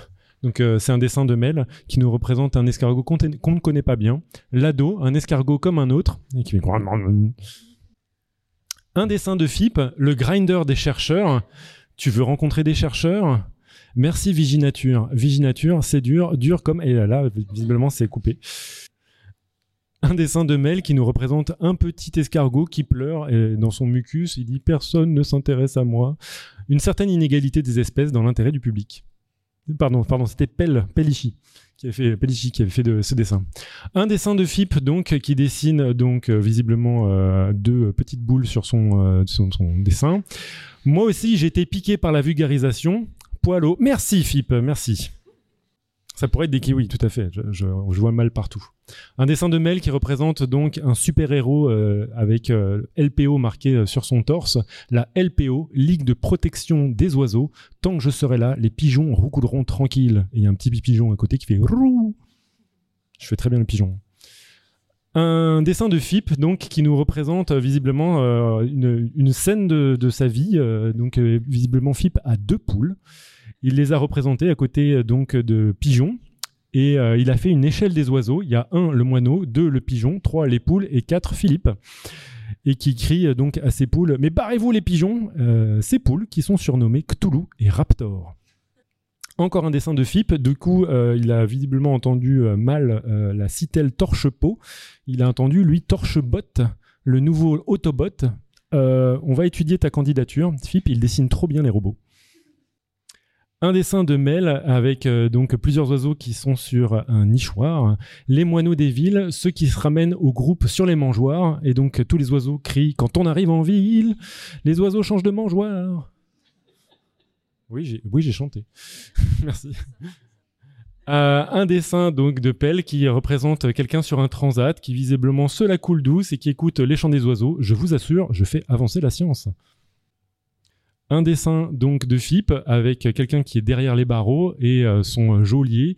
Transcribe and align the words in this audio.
donc 0.43 0.62
c'est 0.79 0.93
un 0.93 0.99
dessin 0.99 1.25
de 1.25 1.35
Mel 1.35 1.66
qui 1.89 1.99
nous 1.99 2.11
représente 2.11 2.57
un 2.57 2.66
escargot 2.66 3.03
qu'on 3.03 3.16
ne 3.16 3.61
connaît 3.61 3.83
pas 3.83 3.97
bien, 3.97 4.22
l'ado, 4.53 4.99
un 5.03 5.14
escargot 5.14 5.59
comme 5.59 5.79
un 5.79 5.91
autre 5.91 6.20
et 6.37 6.43
qui 6.43 6.53
fait 6.53 6.61
un 8.95 9.07
dessin 9.07 9.36
de 9.36 9.47
FIP, 9.47 9.80
le 9.97 10.14
grinder 10.14 10.62
des 10.66 10.76
chercheurs. 10.76 11.42
Tu 11.97 12.11
veux 12.11 12.22
rencontrer 12.22 12.64
des 12.64 12.74
chercheurs? 12.74 13.45
Merci 13.97 14.32
Viginature. 14.32 15.09
Viginature, 15.12 15.82
c'est 15.84 16.01
dur, 16.01 16.36
dur 16.36 16.62
comme... 16.62 16.82
Et 16.82 16.92
là, 16.92 17.07
là 17.07 17.28
visiblement, 17.53 17.90
c'est 17.90 18.09
coupé. 18.09 18.38
Un 20.03 20.14
dessin 20.14 20.45
de 20.45 20.57
Mel 20.57 20.82
qui 20.82 20.95
nous 20.95 21.05
représente 21.05 21.53
un 21.61 21.74
petit 21.74 22.12
escargot 22.18 22.66
qui 22.66 22.84
pleure 22.84 23.30
et 23.30 23.57
dans 23.57 23.70
son 23.70 23.86
mucus, 23.86 24.36
il 24.36 24.45
dit 24.45 24.61
Personne 24.61 25.14
ne 25.14 25.22
s'intéresse 25.22 25.76
à 25.76 25.84
moi. 25.84 26.16
Une 26.68 26.80
certaine 26.80 27.09
inégalité 27.09 27.62
des 27.62 27.80
espèces 27.80 28.12
dans 28.12 28.22
l'intérêt 28.22 28.53
du 28.53 28.61
public. 28.61 29.05
pardon, 29.78 30.05
pardon, 30.05 30.26
c'était 30.26 30.47
Pel, 30.47 30.86
Pellicci 30.95 31.38
qui 31.77 32.62
avait 32.62 32.70
fait 32.70 33.03
ce 33.03 33.14
dessin. 33.14 33.45
Un 33.95 34.07
dessin 34.07 34.35
de 34.35 34.45
Phip 34.45 34.79
donc 34.79 35.18
qui 35.18 35.35
dessine 35.35 35.93
donc 35.93 36.29
euh, 36.29 36.39
visiblement 36.39 37.11
euh, 37.11 37.53
deux 37.53 37.93
petites 37.93 38.22
boules 38.22 38.47
sur 38.47 38.64
son, 38.64 39.01
euh, 39.05 39.25
son, 39.27 39.49
dessin. 39.79 40.22
Moi 40.85 41.05
aussi 41.05 41.37
j'ai 41.37 41.47
été 41.47 41.66
piqué 41.66 41.97
par 41.97 42.12
la 42.12 42.20
vulgarisation. 42.20 43.09
Poilot, 43.43 43.77
merci 43.81 44.22
Phip, 44.25 44.53
merci. 44.53 45.11
Ça 46.14 46.29
pourrait 46.29 46.45
être 46.45 46.53
des 46.53 46.61
kiwis, 46.61 46.89
tout 46.89 47.05
à 47.05 47.09
fait. 47.09 47.31
Je, 47.51 47.66
vois 47.66 48.12
mal 48.12 48.31
partout. 48.31 48.64
Un 49.16 49.26
dessin 49.26 49.49
de 49.49 49.59
Mel 49.59 49.80
qui 49.80 49.91
représente 49.91 50.43
donc 50.43 50.78
un 50.82 50.95
super-héros 50.95 51.70
euh, 51.70 52.09
avec 52.14 52.51
euh, 52.51 52.82
LPO 52.97 53.39
marqué 53.39 53.74
euh, 53.74 53.87
sur 53.87 54.05
son 54.05 54.22
torse. 54.22 54.59
La 54.91 55.09
LPO, 55.16 55.70
Ligue 55.72 56.05
de 56.05 56.14
protection 56.14 56.89
des 56.89 57.14
oiseaux. 57.14 57.51
Tant 57.80 57.97
que 57.97 58.03
je 58.03 58.11
serai 58.11 58.37
là, 58.37 58.57
les 58.59 58.70
pigeons 58.70 59.14
roucouleront 59.14 59.64
tranquilles. 59.64 60.26
Et 60.32 60.39
il 60.39 60.43
y 60.43 60.47
a 60.47 60.51
un 60.51 60.55
petit 60.55 60.70
pigeon 60.70 61.12
à 61.12 61.16
côté 61.16 61.39
qui 61.39 61.47
fait 61.47 61.59
rou. 61.59 62.14
Je 63.18 63.26
fais 63.26 63.37
très 63.37 63.49
bien 63.49 63.59
le 63.59 63.64
pigeon. 63.64 63.99
Un 65.14 65.62
dessin 65.62 65.89
de 65.89 65.99
Phip, 65.99 66.39
donc, 66.41 66.59
qui 66.59 66.82
nous 66.82 66.97
représente 66.97 67.53
visiblement 67.53 68.61
une, 68.62 69.32
scène 69.32 69.68
de, 69.68 70.11
sa 70.11 70.26
vie. 70.26 70.59
Donc, 70.93 71.18
visiblement, 71.18 71.95
Phip 71.95 72.18
a 72.24 72.37
deux 72.37 72.59
poules. 72.59 72.97
Il 73.62 73.76
les 73.76 73.93
a 73.93 73.97
représentés 73.97 74.51
à 74.51 74.57
côté 74.57 75.05
donc 75.05 75.37
de 75.37 75.72
pigeons. 75.78 76.18
Et 76.75 76.99
euh, 76.99 77.16
il 77.16 77.31
a 77.31 77.37
fait 77.37 77.51
une 77.51 77.64
échelle 77.64 77.95
des 77.95 78.11
oiseaux. 78.11 78.43
Il 78.43 78.49
y 78.49 78.57
a 78.57 78.66
un, 78.72 78.91
le 78.91 79.05
moineau, 79.05 79.47
deux, 79.47 79.68
le 79.68 79.81
pigeon, 79.81 80.18
trois, 80.18 80.49
les 80.49 80.59
poules 80.59 80.89
et 80.91 81.03
quatre, 81.03 81.35
Philippe. 81.35 81.70
Et 82.66 82.75
qui 82.75 82.95
crie 82.95 83.33
donc 83.35 83.59
à 83.59 83.70
ses 83.70 83.87
poules 83.87 84.16
Mais 84.18 84.31
barrez-vous 84.31 84.70
les 84.72 84.81
pigeons 84.81 85.31
euh, 85.39 85.81
Ces 85.81 85.99
poules 85.99 86.27
qui 86.27 86.43
sont 86.43 86.57
surnommées 86.57 87.03
Cthulhu 87.03 87.45
et 87.61 87.70
Raptor. 87.70 88.35
Encore 89.39 89.64
un 89.64 89.70
dessin 89.70 89.95
de 89.95 90.03
Phip. 90.03 90.35
Du 90.35 90.57
coup, 90.57 90.85
euh, 90.85 91.16
il 91.16 91.31
a 91.31 91.47
visiblement 91.47 91.95
entendu 91.95 92.41
mal 92.57 93.03
la 93.07 93.49
citelle 93.49 93.93
Torche-Peau. 93.93 94.59
Il 95.07 95.22
a 95.22 95.29
entendu, 95.29 95.62
lui, 95.62 95.81
Torche-Bot, 95.81 96.61
le 97.05 97.20
nouveau 97.20 97.62
Autobot. 97.68 98.25
on 98.72 99.35
va 99.35 99.47
étudier 99.47 99.79
ta 99.79 99.91
candidature. 99.91 100.53
Phip, 100.64 100.89
il 100.89 100.99
dessine 100.99 101.29
trop 101.29 101.47
bien 101.47 101.62
les 101.62 101.70
robots 101.70 101.97
un 103.61 103.73
dessin 103.73 104.05
de 104.05 104.17
Mel 104.17 104.49
avec 104.67 105.07
euh, 105.07 105.29
donc 105.29 105.57
plusieurs 105.57 105.91
oiseaux 105.91 106.15
qui 106.15 106.35
sont 106.35 106.57
sur 106.57 107.05
un 107.09 107.27
nichoir, 107.27 107.97
les 108.29 108.45
moineaux 108.45 108.75
des 108.75 108.91
villes, 108.91 109.29
ceux 109.31 109.51
qui 109.51 109.69
se 109.69 109.79
ramènent 109.79 110.15
au 110.15 110.33
groupe 110.33 110.67
sur 110.67 110.87
les 110.87 110.97
mangeoires, 110.97 111.61
et 111.63 111.73
donc 111.73 112.07
tous 112.07 112.19
les 112.19 112.31
oiseaux 112.31 112.59
crient 112.59 112.95
quand 112.95 113.17
on 113.17 113.27
arrive 113.27 113.51
en 113.51 113.63
ville, 113.63 114.17
les 114.65 114.81
oiseaux 114.81 115.03
changent 115.03 115.23
de 115.23 115.31
mangeoire. 115.31 116.13
Oui, 117.71 118.01
j'ai 118.19 118.33
chanté. 118.33 118.65
Merci. 119.43 119.71
Euh, 121.09 121.45
un 121.51 121.67
dessin 121.67 122.13
donc 122.13 122.41
de 122.41 122.53
Pelle 122.53 122.83
qui 122.83 123.09
représente 123.09 123.73
quelqu'un 123.73 124.01
sur 124.01 124.21
un 124.21 124.29
transat 124.29 124.81
qui 124.81 124.95
visiblement 124.95 125.49
se 125.49 125.65
la 125.65 125.77
coule 125.77 126.03
douce 126.03 126.33
et 126.33 126.39
qui 126.39 126.49
écoute 126.49 126.81
les 126.81 126.97
chants 126.97 127.11
des 127.11 127.27
oiseaux. 127.27 127.57
Je 127.61 127.75
vous 127.75 127.93
assure, 127.95 128.33
je 128.33 128.45
fais 128.45 128.63
avancer 128.69 129.01
la 129.01 129.11
science 129.11 129.49
un 131.11 131.23
dessin 131.23 131.69
donc 131.73 132.07
de 132.07 132.17
Phip 132.17 132.53
avec 132.67 133.01
quelqu'un 133.01 133.43
qui 133.43 133.59
est 133.59 133.63
derrière 133.63 133.95
les 133.95 134.05
barreaux 134.05 134.55
et 134.59 134.85
euh, 134.85 135.03
son 135.03 135.45
geôlier. 135.45 135.97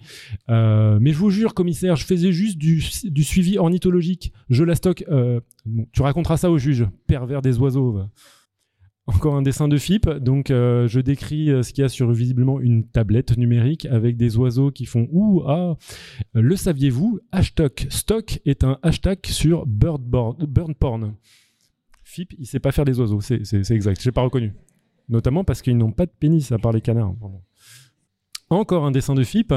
Euh, 0.48 0.98
mais 1.00 1.12
je 1.12 1.18
vous 1.18 1.30
jure, 1.30 1.54
commissaire, 1.54 1.96
je 1.96 2.04
faisais 2.04 2.32
juste 2.32 2.58
du, 2.58 2.80
suivi 2.80 3.58
ornithologique. 3.58 4.32
Je 4.48 4.64
la 4.64 4.74
stocke. 4.74 5.04
Euh, 5.08 5.40
tu 5.92 6.02
raconteras 6.02 6.36
ça 6.36 6.50
au 6.50 6.58
juge, 6.58 6.86
pervers 7.06 7.42
des 7.42 7.58
oiseaux. 7.58 8.00
Encore 9.06 9.36
un 9.36 9.42
dessin 9.42 9.68
de 9.68 9.78
Phip. 9.78 10.08
Donc, 10.08 10.48
je 10.48 11.00
décris 11.00 11.46
ce 11.62 11.72
qu'il 11.72 11.82
y 11.82 11.84
a 11.84 11.88
sur 11.88 12.10
visiblement 12.10 12.60
une 12.60 12.84
tablette 12.88 13.36
numérique 13.36 13.86
avec 13.86 14.16
des 14.16 14.36
oiseaux 14.36 14.72
qui 14.72 14.84
font 14.84 15.08
ouh 15.12 15.42
ah. 15.46 15.76
Le 16.34 16.56
saviez-vous? 16.56 17.20
Hashtag 17.30 17.86
stock 17.88 18.40
est 18.44 18.64
un 18.64 18.78
hashtag 18.82 19.24
sur 19.26 19.64
bird, 19.66 20.02
bird 20.02 20.74
porn. 20.74 21.14
Phip, 22.02 22.34
il 22.36 22.46
sait 22.46 22.58
pas 22.58 22.72
faire 22.72 22.84
des 22.84 22.98
oiseaux. 22.98 23.20
C'est 23.20 23.70
exact. 23.70 24.00
J'ai 24.02 24.12
pas 24.12 24.22
reconnu 24.22 24.52
notamment 25.08 25.44
parce 25.44 25.62
qu'ils 25.62 25.76
n'ont 25.76 25.92
pas 25.92 26.06
de 26.06 26.12
pénis 26.18 26.52
à 26.52 26.58
part 26.58 26.72
les 26.72 26.80
canards. 26.80 27.14
Encore 28.48 28.84
un 28.84 28.92
dessin 28.92 29.14
de 29.14 29.24
Phip, 29.24 29.52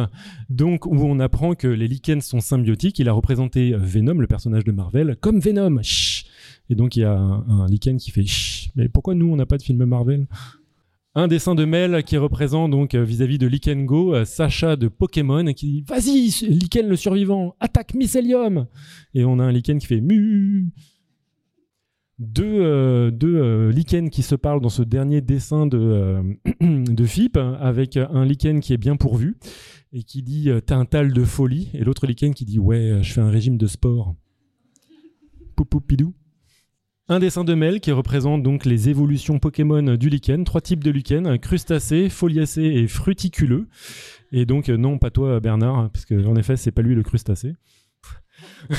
donc 0.49 0.87
où 0.87 0.95
on 0.95 1.19
apprend 1.19 1.53
que 1.53 1.67
les 1.67 1.87
lichens 1.87 2.21
sont 2.21 2.41
symbiotiques. 2.41 2.97
Il 2.97 3.07
a 3.07 3.13
représenté 3.13 3.73
Venom, 3.77 4.15
le 4.15 4.25
personnage 4.25 4.63
de 4.63 4.71
Marvel, 4.71 5.15
comme 5.21 5.39
Venom. 5.39 5.79
Et 6.71 6.75
donc 6.75 6.95
il 6.95 7.01
y 7.01 7.03
a 7.03 7.13
un, 7.13 7.67
lichen 7.67 7.97
qui 7.97 8.11
fait 8.11 8.25
Chut 8.25 8.71
mais 8.75 8.87
pourquoi 8.87 9.15
nous 9.15 9.27
on 9.27 9.35
n'a 9.35 9.45
pas 9.45 9.57
de 9.57 9.63
film 9.63 9.83
Marvel? 9.85 10.27
Un 11.15 11.27
dessin 11.27 11.55
de 11.55 11.65
Mel 11.65 12.03
qui 12.03 12.17
représente 12.17 12.71
donc 12.71 12.95
vis-à-vis 12.95 13.39
de 13.39 13.47
Lichen 13.47 13.85
Go, 13.85 14.13
euh, 14.13 14.25
Sacha 14.25 14.75
de 14.75 14.87
Pokémon 14.87 15.53
qui 15.53 15.65
dit 15.65 15.83
Vas-y, 15.87 16.29
Lichen 16.47 16.87
le 16.87 16.95
survivant, 16.95 17.55
attaque 17.59 17.93
Mycelium 17.95 18.67
Et 19.13 19.25
on 19.25 19.39
a 19.39 19.43
un 19.43 19.51
Lichen 19.51 19.79
qui 19.79 19.87
fait 19.87 20.01
Mu 20.01 20.71
deux, 22.19 22.61
euh, 22.61 23.11
euh, 23.23 23.71
lichens 23.71 24.09
qui 24.09 24.23
se 24.23 24.35
parlent 24.35 24.59
dans 24.61 24.69
ce 24.69 24.83
dernier 24.83 25.21
dessin 25.21 25.65
de, 25.65 25.77
euh, 25.79 27.05
FIP, 27.05 27.37
avec 27.37 27.95
un 27.97 28.25
lichen 28.25 28.59
qui 28.59 28.73
est 28.73 28.77
bien 28.77 28.97
pourvu 28.97 29.37
et 29.93 30.03
qui 30.03 30.21
dit 30.21 30.49
T'as 30.65 30.75
un 30.75 30.85
tal 30.85 31.13
de 31.13 31.23
folie, 31.23 31.69
et 31.73 31.83
l'autre 31.83 32.05
lichen 32.05 32.33
qui 32.33 32.45
dit 32.45 32.59
Ouais, 32.59 32.99
je 33.01 33.13
fais 33.13 33.21
un 33.21 33.29
régime 33.29 33.57
de 33.57 33.67
sport. 33.67 34.15
Poupou 35.55 35.79
pidou. 35.79 36.13
Un 37.07 37.19
dessin 37.19 37.43
de 37.43 37.55
Mel 37.55 37.79
qui 37.79 37.91
représente 37.91 38.43
donc 38.43 38.65
les 38.65 38.89
évolutions 38.89 39.39
Pokémon 39.39 39.95
du 39.95 40.09
lichen, 40.09 40.43
trois 40.43 40.61
types 40.61 40.83
de 40.83 40.91
lichen, 40.91 41.39
crustacé, 41.39 42.07
foliacé 42.09 42.61
et 42.61 42.87
fruticuleux. 42.87 43.67
Et 44.31 44.45
donc, 44.45 44.69
non, 44.69 44.99
pas 44.99 45.09
toi, 45.09 45.39
Bernard, 45.39 45.89
parce 45.91 46.05
que 46.05 46.23
en 46.23 46.35
effet, 46.35 46.55
c'est 46.55 46.71
pas 46.71 46.83
lui 46.83 46.93
le 46.93 47.01
crustacé. 47.01 47.53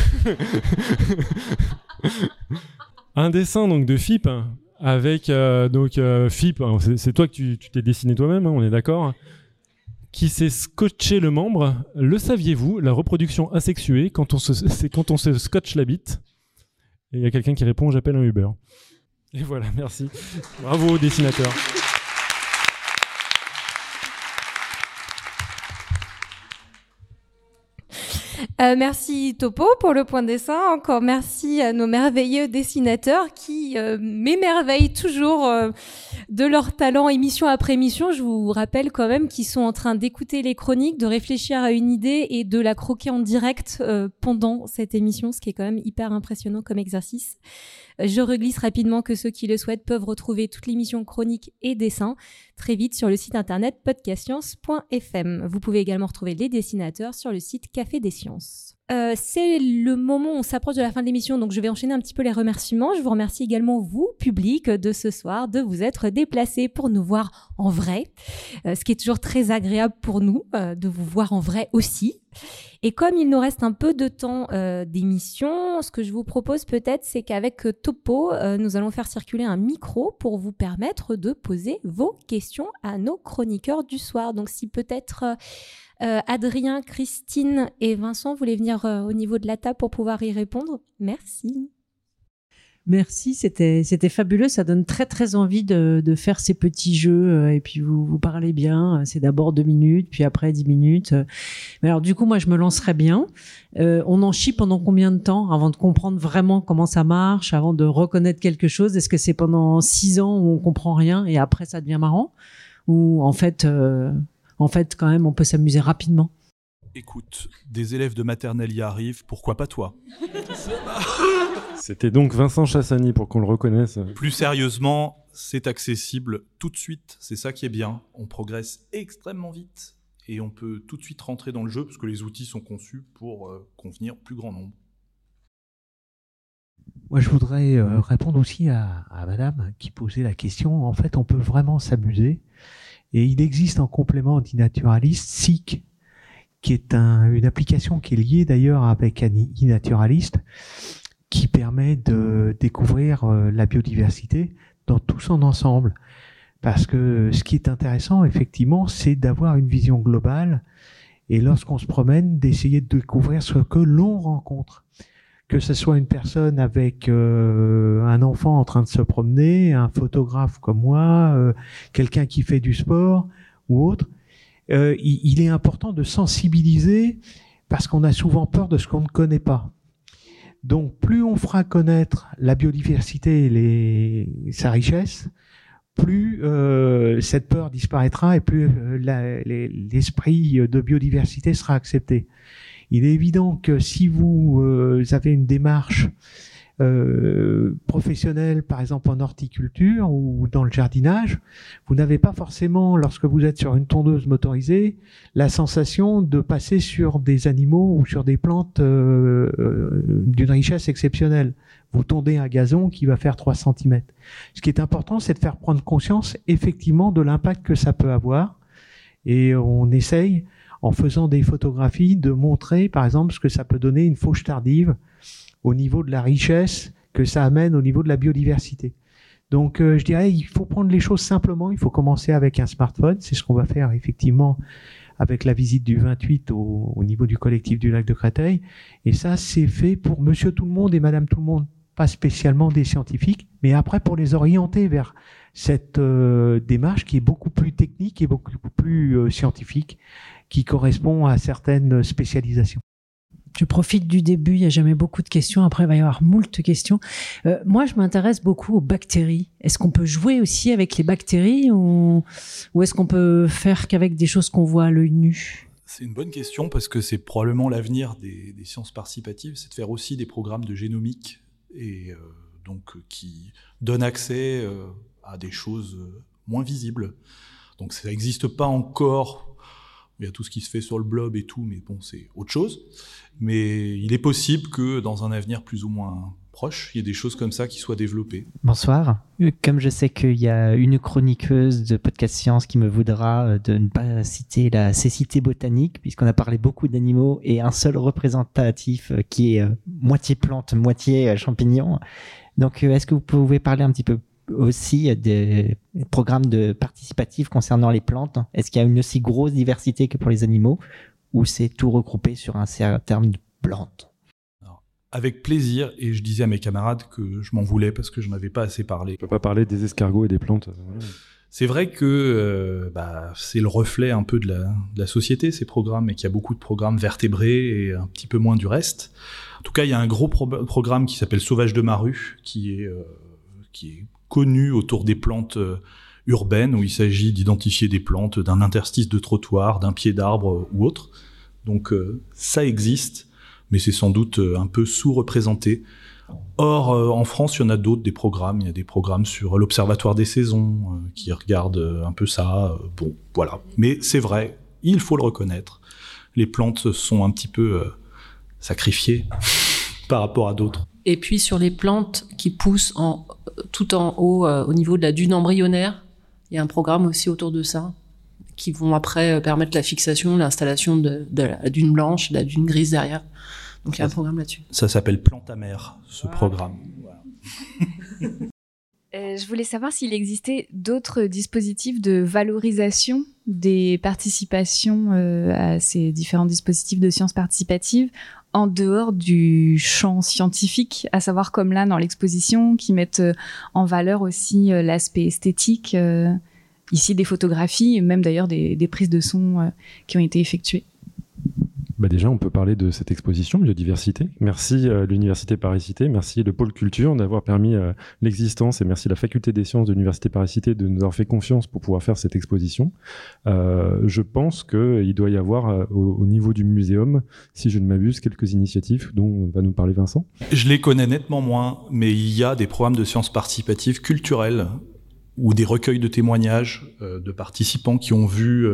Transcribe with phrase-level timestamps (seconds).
[3.16, 4.28] un dessin donc de FIP
[4.78, 6.62] avec euh, donc euh, FIP,
[6.96, 9.12] c'est toi que tu t'es dessiné toi-même, hein, on est d'accord
[10.12, 11.74] qui s'est scotché le membre.
[11.94, 16.20] Le saviez-vous La reproduction asexuée, quand on se, c'est quand on se scotche la bite?
[17.12, 18.48] Et il y a quelqu'un qui répond J'appelle un Uber.
[19.32, 20.08] Et voilà, merci.
[20.62, 21.52] Bravo, dessinateur.
[28.60, 30.58] Euh, merci Topo pour le point de dessin.
[30.72, 35.70] Encore merci à nos merveilleux dessinateurs qui euh, m'émerveillent toujours euh,
[36.28, 38.12] de leur talent émission après émission.
[38.12, 41.72] Je vous rappelle quand même qu'ils sont en train d'écouter les chroniques, de réfléchir à
[41.72, 45.52] une idée et de la croquer en direct euh, pendant cette émission, ce qui est
[45.52, 47.38] quand même hyper impressionnant comme exercice.
[47.98, 52.16] Je reglisse rapidement que ceux qui le souhaitent peuvent retrouver toute l'émission chronique et dessin
[52.56, 55.46] très vite sur le site internet podcastscience.fm.
[55.46, 58.76] Vous pouvez également retrouver les dessinateurs sur le site Café des Sciences.
[58.90, 61.68] Euh, c'est le moment où on s'approche de la fin de l'émission, donc je vais
[61.68, 62.92] enchaîner un petit peu les remerciements.
[62.96, 67.02] Je vous remercie également, vous, public, de ce soir, de vous être déplacés pour nous
[67.02, 68.08] voir en vrai,
[68.66, 71.68] euh, ce qui est toujours très agréable pour nous, euh, de vous voir en vrai
[71.72, 72.20] aussi.
[72.82, 74.46] Et comme il nous reste un peu de temps
[74.86, 79.56] d'émission, ce que je vous propose peut-être, c'est qu'avec Topo, nous allons faire circuler un
[79.56, 84.32] micro pour vous permettre de poser vos questions à nos chroniqueurs du soir.
[84.32, 85.36] Donc si peut-être
[86.02, 90.32] euh, Adrien, Christine et Vincent voulaient venir au niveau de la table pour pouvoir y
[90.32, 91.70] répondre, merci.
[92.86, 94.48] Merci, c'était fabuleux.
[94.48, 97.28] Ça donne très très envie de, de faire ces petits jeux.
[97.28, 99.02] Euh, et puis vous vous parlez bien.
[99.04, 101.14] C'est d'abord deux minutes, puis après dix minutes.
[101.82, 103.26] Mais alors du coup, moi je me lancerai bien.
[103.78, 107.54] Euh, on en chie pendant combien de temps avant de comprendre vraiment comment ça marche,
[107.54, 108.96] avant de reconnaître quelque chose?
[108.96, 112.32] Est-ce que c'est pendant six ans où on comprend rien et après ça devient marrant?
[112.88, 114.10] Ou en fait, euh,
[114.60, 116.30] en fait, quand même, on peut s'amuser rapidement.
[116.94, 119.94] Écoute, des élèves de maternelle y arrivent, pourquoi pas toi?
[121.76, 123.98] C'était donc Vincent Chassani pour qu'on le reconnaisse.
[124.14, 128.02] Plus sérieusement, c'est accessible tout de suite, c'est ça qui est bien.
[128.14, 129.96] On progresse extrêmement vite
[130.28, 132.60] et on peut tout de suite rentrer dans le jeu parce que les outils sont
[132.60, 134.72] conçus pour euh, convenir au plus grand nombre.
[137.10, 140.86] Moi, je voudrais euh, répondre aussi à, Madame qui posait la question.
[140.86, 142.40] En fait, on peut vraiment s'amuser.
[143.12, 145.82] Et il existe en complément d'e-naturalist SIC,
[146.62, 150.38] qui est une application qui est liée d'ailleurs avec un e-naturalist,
[151.30, 154.52] qui permet de découvrir euh, la biodiversité
[154.86, 155.94] dans tout son ensemble.
[156.60, 160.62] Parce que ce qui est intéressant, effectivement, c'est d'avoir une vision globale
[161.30, 164.84] et lorsqu'on se promène, d'essayer de découvrir ce que l'on rencontre
[165.50, 169.88] que ce soit une personne avec euh, un enfant en train de se promener, un
[169.88, 171.52] photographe comme moi, euh,
[171.92, 173.28] quelqu'un qui fait du sport
[173.68, 174.08] ou autre,
[174.70, 177.18] euh, il, est important de sensibiliser
[177.68, 179.72] parce qu'on a souvent peur de ce qu'on ne connaît pas.
[180.62, 185.28] Donc plus on fera connaître la biodiversité et les, sa richesse,
[185.96, 186.42] plus
[187.20, 188.70] cette peur disparaîtra et plus
[189.44, 192.28] l'esprit de biodiversité sera accepté.
[192.90, 196.08] Il est évident que si vous euh, avez une démarche
[196.80, 201.38] euh, professionnelle, par exemple en horticulture ou dans le jardinage,
[201.86, 204.96] vous n'avez pas forcément, lorsque vous êtes sur une tondeuse motorisée,
[205.34, 211.52] la sensation de passer sur des animaux ou sur des plantes euh, d'une richesse exceptionnelle.
[211.92, 214.00] Vous tondez un gazon qui va faire 3 cm.
[214.54, 218.10] Ce qui est important, c'est de faire prendre conscience effectivement de l'impact que ça peut
[218.10, 218.58] avoir.
[219.26, 220.44] Et on essaye
[220.82, 224.44] en faisant des photographies, de montrer, par exemple, ce que ça peut donner une fauche
[224.44, 224.94] tardive
[225.62, 228.94] au niveau de la richesse que ça amène au niveau de la biodiversité.
[229.50, 231.72] Donc, euh, je dirais, il faut prendre les choses simplement.
[231.72, 233.16] Il faut commencer avec un smartphone.
[233.20, 234.58] C'est ce qu'on va faire effectivement
[235.18, 238.62] avec la visite du 28 au, au, niveau du collectif du lac de Créteil.
[239.04, 241.66] Et ça, c'est fait pour Monsieur Tout le Monde et Madame Tout le Monde,
[241.96, 245.14] pas spécialement des scientifiques, mais après pour les orienter vers
[245.52, 249.98] cette euh, démarche qui est beaucoup plus technique et beaucoup plus euh, scientifique
[250.50, 252.80] qui correspond à certaines spécialisations.
[253.58, 256.00] Je profite du début, il n'y a jamais beaucoup de questions, après il va y
[256.00, 257.00] avoir moult questions.
[257.46, 259.50] Euh, moi, je m'intéresse beaucoup aux bactéries.
[259.60, 262.24] Est-ce qu'on peut jouer aussi avec les bactéries ou,
[262.74, 265.68] ou est-ce qu'on peut faire qu'avec des choses qu'on voit à l'œil nu?
[265.84, 269.74] C'est une bonne question parce que c'est probablement l'avenir des, des, sciences participatives, c'est de
[269.74, 271.40] faire aussi des programmes de génomique
[271.74, 272.16] et euh,
[272.64, 274.86] donc qui donnent accès euh,
[275.24, 275.98] à des choses
[276.46, 277.14] moins visibles.
[277.78, 279.49] Donc ça n'existe pas encore
[280.20, 281.98] il y a tout ce qui se fait sur le blob et tout, mais bon,
[282.00, 282.82] c'est autre chose.
[283.40, 287.04] Mais il est possible que dans un avenir plus ou moins proche, il y ait
[287.04, 288.46] des choses comme ça qui soient développées.
[288.62, 289.24] Bonsoir.
[289.62, 293.58] Comme je sais qu'il y a une chroniqueuse de Podcast Science qui me voudra euh,
[293.58, 297.96] de ne pas citer la cécité botanique, puisqu'on a parlé beaucoup d'animaux et un seul
[297.96, 301.98] représentatif euh, qui est euh, moitié plante, moitié champignon.
[302.58, 304.18] Donc, est-ce que vous pouvez parler un petit peu
[304.50, 305.76] aussi des
[306.10, 310.18] programmes de participatifs concernant les plantes Est-ce qu'il y a une aussi grosse diversité que
[310.18, 310.78] pour les animaux
[311.32, 314.10] ou c'est tout regroupé sur un certain de plantes
[315.12, 318.28] avec plaisir, et je disais à mes camarades que je m'en voulais parce que je
[318.28, 319.14] n'avais pas assez parlé.
[319.14, 320.68] Je peux pas parler des escargots et des plantes.
[321.52, 324.58] C'est vrai que euh, bah, c'est le reflet un peu de la,
[324.94, 328.06] de la société, ces programmes, et qu'il y a beaucoup de programmes vertébrés et un
[328.06, 329.12] petit peu moins du reste.
[329.58, 332.74] En tout cas, il y a un gros programme qui s'appelle Sauvage de Maru, qui
[332.74, 333.02] est, euh,
[333.72, 335.76] qui est connu autour des plantes euh,
[336.26, 340.68] urbaines, où il s'agit d'identifier des plantes d'un interstice de trottoir, d'un pied d'arbre euh,
[340.72, 341.10] ou autre.
[341.66, 343.28] Donc euh, ça existe,
[343.70, 345.82] mais c'est sans doute un peu sous-représenté.
[346.58, 348.60] Or, en France, il y en a d'autres, des programmes.
[348.60, 352.78] Il y a des programmes sur l'Observatoire des saisons qui regardent un peu ça.
[352.96, 353.60] bon, voilà.
[353.76, 355.80] Mais c'est vrai, il faut le reconnaître.
[356.36, 357.82] Les plantes sont un petit peu
[358.60, 359.26] sacrifiées
[360.08, 360.86] par rapport à d'autres.
[361.10, 363.26] Et puis sur les plantes qui poussent en,
[363.72, 366.04] tout en haut, euh, au niveau de la dune embryonnaire,
[366.50, 367.92] il y a un programme aussi autour de ça,
[368.54, 372.64] qui vont après euh, permettre la fixation, l'installation de, la dune blanche, de la dune
[372.64, 373.24] grise derrière.
[373.84, 374.62] Donc il y a un programme là-dessus.
[374.70, 376.76] Ça s'appelle Plante Mère, ce programme.
[379.12, 385.10] Euh, je voulais savoir s'il existait d'autres dispositifs de valorisation des participations
[385.52, 388.10] à ces différents dispositifs de sciences participatives
[388.52, 393.32] en dehors du champ scientifique, à savoir comme là dans l'exposition, qui mettent euh,
[393.74, 396.32] en valeur aussi euh, l'aspect esthétique, euh,
[396.90, 399.70] ici des photographies et même d'ailleurs des, prises de son
[400.08, 400.82] qui ont été effectuées.
[402.00, 404.26] Bah déjà, on peut parler de cette exposition biodiversité.
[404.40, 409.16] Merci euh, l'Université Paris-Cité, merci le pôle culture d'avoir permis euh, l'existence et merci la
[409.16, 412.34] faculté des sciences de l'Université Paris-Cité de nous avoir fait confiance pour pouvoir faire cette
[412.34, 412.90] exposition.
[413.46, 417.20] Euh, je pense qu'il doit y avoir euh, au, au, niveau du muséum,
[417.52, 420.24] si je ne m'abuse, quelques initiatives dont va nous parler Vincent.
[420.52, 424.68] Je les connais nettement moins, mais il y a des programmes de sciences participatives culturelles
[425.36, 428.66] ou des recueils de témoignages de participants qui ont vu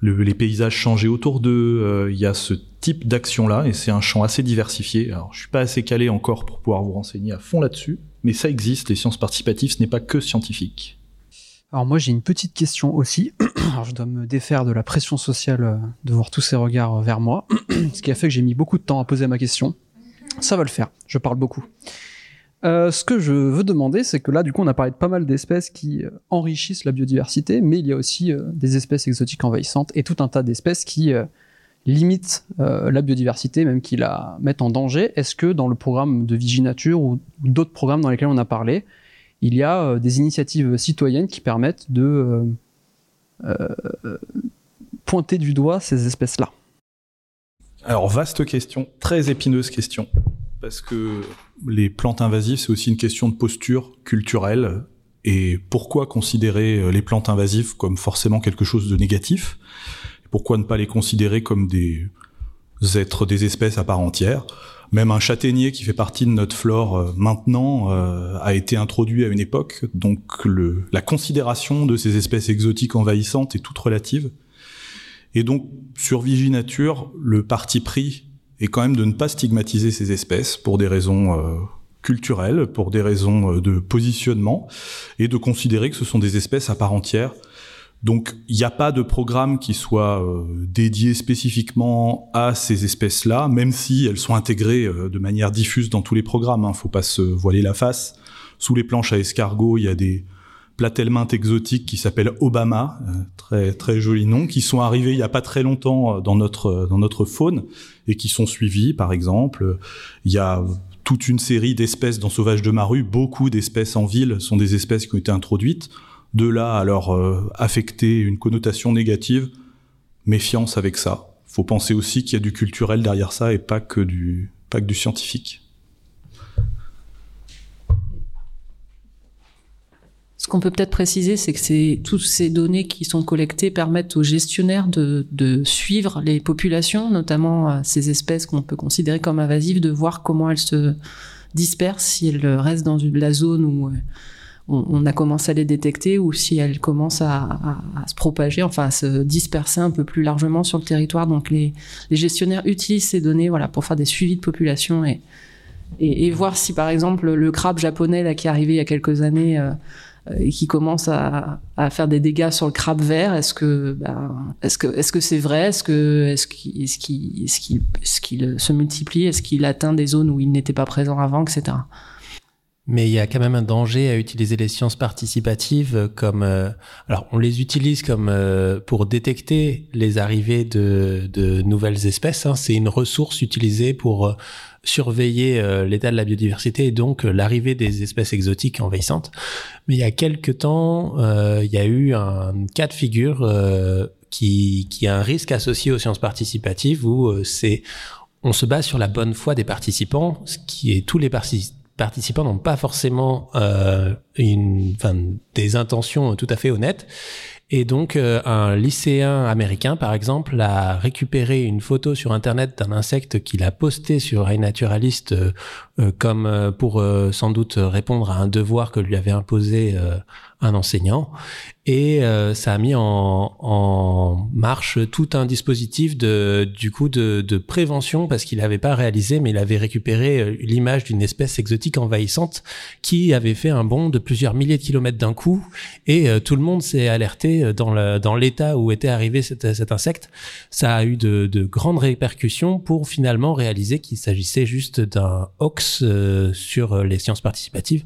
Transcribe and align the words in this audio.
le, 0.00 0.22
les 0.22 0.34
paysages 0.34 0.74
changer 0.74 1.08
autour 1.08 1.40
d'eux. 1.40 1.82
Euh, 1.82 2.12
il 2.12 2.18
y 2.18 2.26
a 2.26 2.34
ce 2.34 2.54
type 2.80 3.06
d'action-là 3.06 3.66
et 3.66 3.72
c'est 3.72 3.90
un 3.90 4.00
champ 4.00 4.22
assez 4.22 4.42
diversifié. 4.42 5.12
Alors, 5.12 5.32
je 5.32 5.40
suis 5.40 5.48
pas 5.48 5.60
assez 5.60 5.82
calé 5.82 6.08
encore 6.08 6.44
pour 6.44 6.60
pouvoir 6.60 6.82
vous 6.82 6.92
renseigner 6.92 7.32
à 7.32 7.38
fond 7.38 7.60
là-dessus, 7.60 7.98
mais 8.22 8.32
ça 8.32 8.48
existe. 8.48 8.88
Les 8.88 8.96
sciences 8.96 9.18
participatives, 9.18 9.72
ce 9.72 9.80
n'est 9.80 9.88
pas 9.88 10.00
que 10.00 10.20
scientifique. 10.20 10.98
Alors 11.72 11.84
moi 11.84 11.98
j'ai 11.98 12.12
une 12.12 12.22
petite 12.22 12.54
question 12.54 12.94
aussi. 12.94 13.32
Alors 13.72 13.84
je 13.84 13.92
dois 13.92 14.06
me 14.06 14.26
défaire 14.26 14.64
de 14.64 14.72
la 14.72 14.82
pression 14.82 15.16
sociale 15.16 15.64
euh, 15.64 15.76
de 16.04 16.14
voir 16.14 16.30
tous 16.30 16.40
ces 16.40 16.56
regards 16.56 17.02
vers 17.02 17.20
moi, 17.20 17.46
ce 17.92 18.02
qui 18.02 18.10
a 18.10 18.14
fait 18.14 18.28
que 18.28 18.32
j'ai 18.32 18.42
mis 18.42 18.54
beaucoup 18.54 18.78
de 18.78 18.84
temps 18.84 19.00
à 19.00 19.04
poser 19.04 19.26
ma 19.26 19.36
question. 19.36 19.74
Ça 20.40 20.56
va 20.56 20.62
le 20.62 20.68
faire, 20.68 20.88
je 21.06 21.18
parle 21.18 21.36
beaucoup. 21.36 21.64
Euh, 22.66 22.90
ce 22.90 23.04
que 23.04 23.20
je 23.20 23.32
veux 23.32 23.62
demander, 23.62 24.02
c'est 24.02 24.18
que 24.18 24.32
là, 24.32 24.42
du 24.42 24.52
coup, 24.52 24.60
on 24.62 24.66
a 24.66 24.74
parlé 24.74 24.90
de 24.90 24.96
pas 24.96 25.06
mal 25.06 25.24
d'espèces 25.24 25.70
qui 25.70 26.04
euh, 26.04 26.10
enrichissent 26.30 26.84
la 26.84 26.90
biodiversité, 26.90 27.60
mais 27.60 27.78
il 27.78 27.86
y 27.86 27.92
a 27.92 27.96
aussi 27.96 28.32
euh, 28.32 28.42
des 28.52 28.76
espèces 28.76 29.06
exotiques 29.06 29.44
envahissantes 29.44 29.92
et 29.94 30.02
tout 30.02 30.16
un 30.18 30.26
tas 30.26 30.42
d'espèces 30.42 30.84
qui 30.84 31.12
limitent 31.84 32.44
la 32.58 33.00
biodiversité, 33.00 33.64
même 33.64 33.80
qui 33.80 33.96
la 33.96 34.36
mettent 34.40 34.62
en 34.62 34.70
danger. 34.70 35.12
Est-ce 35.14 35.36
que 35.36 35.52
dans 35.52 35.68
le 35.68 35.76
programme 35.76 36.26
de 36.26 36.34
Viginature 36.34 37.00
ou 37.00 37.20
d'autres 37.44 37.70
programmes 37.70 38.00
dans 38.00 38.10
lesquels 38.10 38.28
on 38.28 38.38
a 38.38 38.44
parlé, 38.44 38.84
il 39.40 39.54
y 39.54 39.62
a 39.62 39.96
des 40.00 40.18
initiatives 40.18 40.76
citoyennes 40.76 41.28
qui 41.28 41.40
permettent 41.40 41.90
de 41.92 42.44
pointer 45.04 45.38
du 45.38 45.54
doigt 45.54 45.78
ces 45.78 46.08
espèces-là? 46.08 46.50
Alors, 47.84 48.08
vaste 48.08 48.44
question, 48.44 48.88
très 48.98 49.30
épineuse 49.30 49.70
question, 49.70 50.08
parce 50.66 50.80
que 50.80 51.20
les 51.68 51.88
plantes 51.88 52.20
invasives, 52.20 52.58
c'est 52.58 52.70
aussi 52.70 52.90
une 52.90 52.96
question 52.96 53.28
de 53.28 53.36
posture 53.36 53.92
culturelle. 54.02 54.82
Et 55.24 55.60
pourquoi 55.70 56.06
considérer 56.06 56.80
euh, 56.80 56.90
les 56.90 57.02
plantes 57.02 57.28
invasives 57.28 57.76
comme 57.76 57.96
forcément 57.96 58.40
quelque 58.40 58.64
chose 58.64 58.90
de 58.90 58.96
négatif? 58.96 59.60
Pourquoi 60.32 60.58
ne 60.58 60.64
pas 60.64 60.76
les 60.76 60.88
considérer 60.88 61.40
comme 61.44 61.68
des 61.68 62.08
êtres, 62.96 63.26
des 63.26 63.44
espèces 63.44 63.78
à 63.78 63.84
part 63.84 64.00
entière? 64.00 64.44
Même 64.90 65.12
un 65.12 65.20
châtaignier 65.20 65.70
qui 65.70 65.84
fait 65.84 65.92
partie 65.92 66.26
de 66.26 66.32
notre 66.32 66.56
flore 66.56 66.96
euh, 66.96 67.12
maintenant 67.16 67.92
euh, 67.92 68.36
a 68.40 68.52
été 68.54 68.76
introduit 68.76 69.24
à 69.24 69.28
une 69.28 69.38
époque, 69.38 69.84
donc 69.94 70.18
la 70.90 71.00
considération 71.00 71.86
de 71.86 71.96
ces 71.96 72.16
espèces 72.16 72.48
exotiques 72.48 72.96
envahissantes 72.96 73.54
est 73.54 73.60
toute 73.60 73.78
relative. 73.78 74.32
Et 75.36 75.44
donc, 75.44 75.70
sur 75.96 76.22
Viginature, 76.22 77.12
le 77.22 77.46
parti 77.46 77.78
pris 77.78 78.25
et 78.60 78.68
quand 78.68 78.82
même 78.82 78.96
de 78.96 79.04
ne 79.04 79.12
pas 79.12 79.28
stigmatiser 79.28 79.90
ces 79.90 80.12
espèces 80.12 80.56
pour 80.56 80.78
des 80.78 80.88
raisons 80.88 81.38
euh, 81.38 81.58
culturelles, 82.02 82.66
pour 82.66 82.90
des 82.90 83.02
raisons 83.02 83.54
euh, 83.54 83.60
de 83.60 83.78
positionnement, 83.78 84.68
et 85.18 85.28
de 85.28 85.36
considérer 85.36 85.90
que 85.90 85.96
ce 85.96 86.04
sont 86.04 86.18
des 86.18 86.36
espèces 86.36 86.70
à 86.70 86.74
part 86.74 86.92
entière. 86.92 87.32
Donc 88.02 88.34
il 88.48 88.56
n'y 88.56 88.64
a 88.64 88.70
pas 88.70 88.92
de 88.92 89.02
programme 89.02 89.58
qui 89.58 89.74
soit 89.74 90.22
euh, 90.22 90.44
dédié 90.68 91.14
spécifiquement 91.14 92.30
à 92.34 92.54
ces 92.54 92.84
espèces-là, 92.84 93.48
même 93.48 93.72
si 93.72 94.06
elles 94.06 94.18
sont 94.18 94.34
intégrées 94.34 94.84
de 94.86 95.18
manière 95.18 95.50
diffuse 95.50 95.90
dans 95.90 96.02
tous 96.02 96.14
les 96.14 96.22
programmes. 96.22 96.64
Hein, 96.64 96.72
faut 96.72 96.88
pas 96.88 97.02
se 97.02 97.22
voiler 97.22 97.62
la 97.62 97.74
face. 97.74 98.14
Sous 98.58 98.74
les 98.74 98.84
planches 98.84 99.12
à 99.12 99.18
escargot, 99.18 99.76
il 99.76 99.84
y 99.84 99.88
a 99.88 99.94
des 99.94 100.24
platelmintes 100.76 101.32
exotiques 101.32 101.86
qui 101.86 101.96
s'appellent 101.96 102.32
Obama, 102.40 102.98
euh, 103.08 103.12
très 103.36 103.72
très 103.72 104.00
joli 104.00 104.26
nom, 104.26 104.46
qui 104.46 104.60
sont 104.60 104.80
arrivés 104.80 105.12
il 105.12 105.18
y 105.18 105.22
a 105.22 105.28
pas 105.28 105.40
très 105.40 105.62
longtemps 105.62 106.16
euh, 106.16 106.20
dans 106.20 106.36
notre 106.36 106.66
euh, 106.66 106.86
dans 106.86 106.98
notre 106.98 107.24
faune 107.24 107.64
et 108.06 108.16
qui 108.16 108.28
sont 108.28 108.46
suivis. 108.46 108.92
Par 108.92 109.12
exemple, 109.12 109.78
il 110.24 110.32
y 110.32 110.38
a 110.38 110.64
toute 111.04 111.28
une 111.28 111.38
série 111.38 111.74
d'espèces 111.74 112.18
dans 112.18 112.28
Sauvage 112.28 112.62
de 112.62 112.70
Maru. 112.70 113.02
Beaucoup 113.02 113.50
d'espèces 113.50 113.96
en 113.96 114.06
ville 114.06 114.36
sont 114.40 114.56
des 114.56 114.74
espèces 114.74 115.06
qui 115.06 115.14
ont 115.14 115.18
été 115.18 115.32
introduites. 115.32 115.88
De 116.34 116.46
là 116.46 116.76
à 116.76 116.84
leur 116.84 117.10
affecter 117.54 118.18
une 118.18 118.36
connotation 118.36 118.92
négative, 118.92 119.48
méfiance 120.26 120.76
avec 120.76 120.98
ça. 120.98 121.28
Faut 121.46 121.64
penser 121.64 121.94
aussi 121.94 122.24
qu'il 122.24 122.34
y 122.34 122.36
a 122.36 122.40
du 122.40 122.52
culturel 122.52 123.02
derrière 123.02 123.32
ça 123.32 123.54
et 123.54 123.58
pas 123.58 123.80
que 123.80 124.00
du 124.00 124.52
pas 124.68 124.80
que 124.80 124.86
du 124.86 124.94
scientifique. 124.94 125.65
Ce 130.46 130.48
qu'on 130.48 130.60
peut 130.60 130.70
peut-être 130.70 130.90
préciser, 130.90 131.36
c'est 131.36 131.52
que 131.52 131.96
toutes 132.02 132.20
ces 132.20 132.50
données 132.50 132.86
qui 132.86 133.04
sont 133.04 133.24
collectées 133.24 133.72
permettent 133.72 134.16
aux 134.16 134.22
gestionnaires 134.22 134.86
de, 134.86 135.62
suivre 135.64 136.22
les 136.24 136.38
populations, 136.38 137.10
notamment 137.10 137.68
euh, 137.68 137.80
ces 137.82 138.10
espèces 138.10 138.46
qu'on 138.46 138.62
peut 138.62 138.76
considérer 138.76 139.18
comme 139.18 139.40
invasives, 139.40 139.80
de 139.80 139.90
voir 139.90 140.22
comment 140.22 140.48
elles 140.48 140.58
se 140.58 140.94
dispersent, 141.54 142.04
si 142.04 142.28
elles 142.28 142.46
restent 142.46 142.86
dans 142.86 142.96
la 143.12 143.32
zone 143.32 143.64
où 143.64 143.88
euh, 143.88 143.90
on, 144.68 145.04
a 145.04 145.12
commencé 145.12 145.50
à 145.50 145.54
les 145.54 145.64
détecter 145.64 146.16
ou 146.16 146.32
si 146.32 146.58
elles 146.58 146.78
commencent 146.78 147.22
à, 147.22 147.82
se 148.06 148.14
propager, 148.14 148.62
enfin 148.62 148.84
à 148.84 148.90
se 148.92 149.24
disperser 149.24 149.80
un 149.80 149.90
peu 149.90 150.04
plus 150.04 150.22
largement 150.22 150.62
sur 150.62 150.78
le 150.78 150.84
territoire. 150.84 151.26
Donc 151.26 151.50
les, 151.50 151.72
gestionnaires 152.12 152.62
utilisent 152.66 153.08
ces 153.08 153.20
données 153.20 153.48
voilà, 153.48 153.66
pour 153.66 153.84
faire 153.84 153.96
des 153.96 154.04
suivis 154.04 154.36
de 154.36 154.42
population 154.42 155.04
et, 155.04 156.30
voir 156.30 156.56
si 156.56 156.72
par 156.72 156.88
exemple 156.88 157.32
le 157.32 157.50
crabe 157.50 157.78
japonais 157.78 158.22
là, 158.22 158.36
qui 158.36 158.46
est 158.46 158.50
arrivé 158.50 158.74
il 158.74 158.76
y 158.76 158.80
a 158.80 158.84
quelques 158.84 159.22
années 159.22 159.58
euh, 159.58 159.72
et 160.38 160.50
qui 160.50 160.66
commence 160.66 161.08
à, 161.08 161.60
faire 161.90 162.08
des 162.08 162.20
dégâts 162.20 162.50
sur 162.50 162.66
le 162.66 162.72
crabe 162.72 163.00
vert. 163.00 163.34
Est-ce 163.34 163.54
que, 163.54 163.96
ben, 163.98 164.54
est-ce 164.62 164.78
que, 164.78 164.88
est-ce 164.96 165.12
que 165.12 165.20
c'est 165.20 165.38
vrai? 165.38 165.68
Est-ce 165.68 165.82
que, 165.84 166.26
est-ce 166.28 166.46
qu'il, 166.46 166.82
est-ce 166.82 166.98
qu'il, 166.98 167.44
est-ce 167.44 167.60
qu'il, 167.60 167.82
qu'il 168.22 168.60
se 168.60 168.72
multiplie? 168.72 169.26
Est-ce 169.26 169.42
qu'il 169.42 169.64
atteint 169.64 169.92
des 169.92 170.06
zones 170.06 170.30
où 170.30 170.40
il 170.40 170.50
n'était 170.50 170.72
pas 170.72 170.84
présent 170.84 171.18
avant, 171.18 171.42
etc. 171.42 171.76
Mais 172.88 173.08
il 173.08 173.12
y 173.12 173.18
a 173.18 173.26
quand 173.26 173.40
même 173.40 173.56
un 173.56 173.62
danger 173.62 174.10
à 174.10 174.16
utiliser 174.16 174.56
les 174.56 174.68
sciences 174.68 174.94
participatives 174.94 176.08
comme, 176.14 176.44
euh, 176.44 176.70
alors 177.08 177.26
on 177.32 177.38
les 177.38 177.60
utilise 177.60 178.02
comme 178.02 178.28
euh, 178.28 178.78
pour 178.78 179.06
détecter 179.06 179.88
les 179.92 180.18
arrivées 180.18 180.64
de, 180.64 181.62
nouvelles 181.62 182.06
espèces. 182.06 182.46
Hein. 182.46 182.54
C'est 182.54 182.74
une 182.74 182.88
ressource 182.88 183.42
utilisée 183.42 183.92
pour 183.92 184.26
euh, 184.26 184.34
surveiller 184.88 185.60
euh, 185.60 185.84
l'état 185.84 186.10
de 186.10 186.16
la 186.16 186.24
biodiversité 186.24 186.86
et 186.86 186.90
donc 186.90 187.24
euh, 187.24 187.32
l'arrivée 187.32 187.74
des 187.74 188.02
espèces 188.02 188.32
exotiques 188.32 188.80
envahissantes. 188.80 189.30
Mais 189.86 189.94
il 189.94 189.98
y 189.98 190.04
a 190.04 190.10
quelques 190.10 190.58
temps, 190.58 191.18
euh, 191.18 191.64
il 191.64 191.70
y 191.70 191.78
a 191.78 191.84
eu 191.84 192.14
un 192.14 192.54
cas 192.74 192.86
de 192.86 192.92
figure 192.92 193.46
qui, 194.30 194.88
qui 194.90 195.06
a 195.06 195.16
un 195.16 195.22
risque 195.22 195.52
associé 195.52 195.92
aux 195.92 195.98
sciences 195.98 196.18
participatives 196.18 197.06
où 197.06 197.44
c'est 197.44 197.82
on 198.42 198.52
se 198.52 198.66
base 198.66 198.86
sur 198.86 198.98
la 198.98 199.08
bonne 199.08 199.34
foi 199.34 199.54
des 199.54 199.64
participants, 199.64 200.40
ce 200.44 200.58
qui 200.66 200.92
est 200.92 201.06
tous 201.06 201.18
les 201.18 201.30
participants 201.30 201.76
participants 201.96 202.44
n'ont 202.44 202.58
pas 202.58 202.76
forcément 202.76 203.48
euh, 203.54 204.14
une, 204.36 204.96
des 205.54 205.76
intentions 205.76 206.36
tout 206.36 206.46
à 206.50 206.56
fait 206.56 206.70
honnêtes. 206.70 207.06
Et 207.68 207.84
donc, 207.84 208.14
euh, 208.14 208.40
un 208.44 208.76
lycéen 208.76 209.44
américain, 209.44 209.96
par 209.96 210.14
exemple, 210.14 210.60
a 210.60 210.98
récupéré 210.98 211.64
une 211.64 211.80
photo 211.80 212.14
sur 212.14 212.30
Internet 212.30 212.78
d'un 212.78 212.92
insecte 212.92 213.42
qu'il 213.42 213.64
a 213.64 213.72
posté 213.72 214.20
sur 214.20 214.48
iNaturalist 214.52 215.32
euh, 215.32 215.50
euh, 215.98 216.12
comme 216.16 216.72
pour 216.78 217.02
sans 217.32 217.50
doute 217.50 217.74
répondre 217.78 218.30
à 218.30 218.36
un 218.36 218.46
devoir 218.46 218.92
que 218.92 219.00
lui 219.00 219.16
avait 219.16 219.32
imposé 219.32 219.96
un 220.60 220.74
enseignant. 220.74 221.30
Et 221.86 222.20
ça 222.54 222.74
a 222.74 222.78
mis 222.78 222.94
en, 222.94 223.56
en, 223.58 224.48
marche 224.52 224.98
tout 225.10 225.30
un 225.34 225.46
dispositif 225.46 226.16
de, 226.16 226.64
du 226.64 226.90
coup, 226.90 227.08
de, 227.08 227.44
de 227.46 227.58
prévention 227.58 228.26
parce 228.26 228.44
qu'il 228.44 228.58
n'avait 228.58 228.78
pas 228.78 228.94
réalisé, 228.94 229.38
mais 229.40 229.50
il 229.50 229.58
avait 229.58 229.76
récupéré 229.76 230.56
l'image 230.60 231.04
d'une 231.04 231.22
espèce 231.22 231.58
exotique 231.58 231.98
envahissante 231.98 232.64
qui 233.02 233.32
avait 233.34 233.54
fait 233.54 233.70
un 233.70 233.84
bond 233.84 234.08
de 234.08 234.18
plusieurs 234.18 234.54
milliers 234.54 234.78
de 234.78 234.82
kilomètres 234.82 235.18
d'un 235.18 235.32
coup. 235.32 235.64
Et 236.06 236.28
tout 236.44 236.56
le 236.56 236.62
monde 236.62 236.82
s'est 236.82 237.08
alerté 237.08 237.72
dans 237.72 237.92
le, 237.92 238.18
dans 238.18 238.34
l'état 238.34 238.76
où 238.76 238.90
était 238.90 239.08
arrivé 239.08 239.42
cet, 239.42 239.74
cet 239.74 239.92
insecte. 239.92 240.30
Ça 240.70 240.96
a 240.96 241.04
eu 241.04 241.16
de, 241.16 241.46
de 241.46 241.64
grandes 241.64 241.98
répercussions 241.98 242.78
pour 242.78 243.08
finalement 243.08 243.54
réaliser 243.54 243.98
qu'il 243.98 244.18
s'agissait 244.18 244.66
juste 244.66 245.00
d'un 245.00 245.48
hoax 245.58 246.02
euh, 246.02 246.52
sur 246.52 247.02
les 247.02 247.18
sciences 247.18 247.40
participatives. 247.40 248.04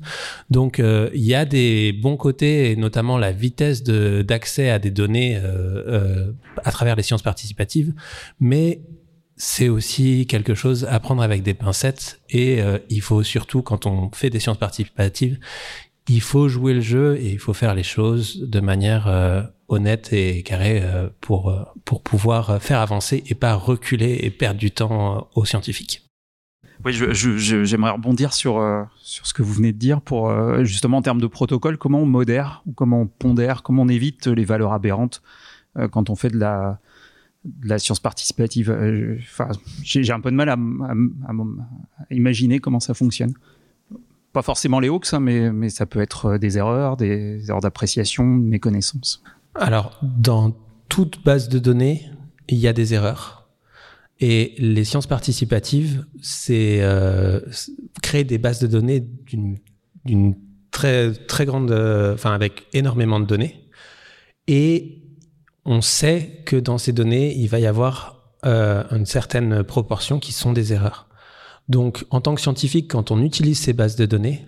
Donc, 0.51 0.81
euh, 0.81 1.11
il 1.15 1.25
y 1.25 1.35
a 1.35 1.45
des 1.45 1.93
bons 1.93 2.17
côtés 2.17 2.71
et 2.71 2.77
notamment 2.77 3.19
la 3.19 3.33
vitesse 3.33 3.70
d'accès 3.73 4.71
à 4.71 4.79
des 4.79 4.91
données 4.91 5.37
euh, 5.37 5.43
euh, 5.45 6.33
à 6.65 6.71
travers 6.71 6.97
les 6.97 7.03
sciences 7.03 7.23
participatives, 7.23 7.93
mais 8.39 8.81
c'est 9.37 9.69
aussi 9.69 10.27
quelque 10.27 10.55
chose 10.55 10.85
à 10.85 11.01
prendre 11.01 11.23
avec 11.23 11.43
des 11.43 11.55
pincettes 11.55 12.21
et 12.29 12.61
euh, 12.61 12.79
il 12.91 13.01
faut 13.01 13.23
surtout, 13.23 13.63
quand 13.63 13.87
on 13.87 14.11
fait 14.13 14.31
des 14.31 14.41
sciences 14.41 14.59
participatives, 14.59 15.39
il 16.09 16.21
faut 16.21 16.49
jouer 16.49 16.75
le 16.75 16.81
jeu 16.81 17.17
et 17.21 17.31
il 17.31 17.39
faut 17.39 17.55
faire 17.55 17.75
les 17.75 17.83
choses 17.85 18.41
de 18.41 18.61
manière 18.61 19.53
honnête 19.69 20.13
et 20.13 20.43
carrée 20.43 20.83
pour, 21.21 21.55
pour 21.85 22.03
pouvoir 22.03 22.61
faire 22.61 22.81
avancer 22.81 23.23
et 23.29 23.37
pas 23.37 23.55
reculer 23.55 24.19
et 24.23 24.31
perdre 24.31 24.59
du 24.59 24.73
temps 24.73 25.29
aux 25.37 25.45
scientifiques. 25.45 26.10
Oui, 26.85 26.93
j'aimerais 26.93 27.15
je, 27.15 27.37
je, 27.37 27.93
rebondir 27.93 28.33
sur, 28.33 28.87
sur 28.97 29.27
ce 29.27 29.35
que 29.35 29.43
vous 29.43 29.53
venez 29.53 29.73
de 29.73 29.79
dire 29.79 30.01
pour 30.01 30.33
justement 30.65 30.99
en 30.99 31.03
termes 31.03 31.21
de 31.21 31.27
protocole, 31.27 31.77
comment 31.77 32.01
on 32.01 32.07
modère 32.07 32.63
ou 32.67 32.73
comment 32.73 33.03
on 33.03 33.07
pondère, 33.07 33.63
comment 33.63 33.83
on 33.83 33.89
évite 33.89 34.27
les 34.27 34.45
valeurs 34.45 34.73
aberrantes 34.73 35.23
quand 35.93 36.11
on 36.11 36.17
fait 36.17 36.31
de 36.31 36.39
la, 36.39 36.81
de 37.45 37.69
la 37.69 37.79
science 37.79 38.01
participative. 38.01 38.71
Enfin, 39.21 39.49
j'ai 39.83 40.13
un 40.13 40.21
peu 40.21 40.31
de 40.31 40.37
mal 40.37 40.49
à, 40.49 40.55
à, 40.55 41.33
à 41.33 42.15
imaginer 42.15 42.61
comment 42.61 42.81
ça 42.81 42.95
fonctionne 42.95 43.35
pas 44.33 44.43
forcément 44.43 44.81
les 44.81 44.89
hawks, 44.89 45.13
hein, 45.13 45.21
mais, 45.21 45.51
mais 45.53 45.71
ça 45.71 45.87
peut 45.87 46.01
être 46.01 46.27
euh, 46.27 46.39
des 46.39 46.59
erreurs, 46.59 46.97
des 46.97 47.49
erreurs 47.49 47.61
d'appréciation, 47.61 48.25
méconnaissance. 48.25 49.23
Alors, 49.55 49.99
dans 50.03 50.55
toute 50.89 51.25
base 51.25 51.49
de 51.49 51.59
données, 51.59 52.09
il 52.49 52.59
y 52.59 52.69
a 52.69 52.73
des 52.73 52.95
erreurs. 52.95 53.40
Et 54.21 54.55
les 54.59 54.85
sciences 54.85 55.07
participatives, 55.07 56.05
c'est 56.21 56.81
euh, 56.83 57.41
créer 58.03 58.25
des 58.25 58.39
bases 58.39 58.61
de 58.61 58.67
données 58.67 59.01
d'une 60.05 60.37
très 60.71 61.13
très 61.13 61.47
grande, 61.47 61.71
euh, 61.71 62.15
enfin 62.15 62.33
avec 62.33 62.67
énormément 62.75 63.19
de 63.19 63.25
données. 63.25 63.69
Et 64.47 65.03
on 65.65 65.81
sait 65.81 66.43
que 66.45 66.57
dans 66.57 66.77
ces 66.77 66.93
données, 66.93 67.35
il 67.37 67.49
va 67.49 67.61
y 67.61 67.67
avoir 67.67 68.35
euh, 68.45 68.85
une 68.91 69.07
certaine 69.07 69.63
proportion 69.63 70.19
qui 70.19 70.33
sont 70.33 70.53
des 70.53 70.73
erreurs. 70.73 71.09
Donc, 71.69 72.05
en 72.11 72.21
tant 72.21 72.35
que 72.35 72.41
scientifique, 72.41 72.91
quand 72.91 73.11
on 73.11 73.23
utilise 73.23 73.59
ces 73.59 73.73
bases 73.73 73.97
de 73.97 74.05
données, 74.05 74.47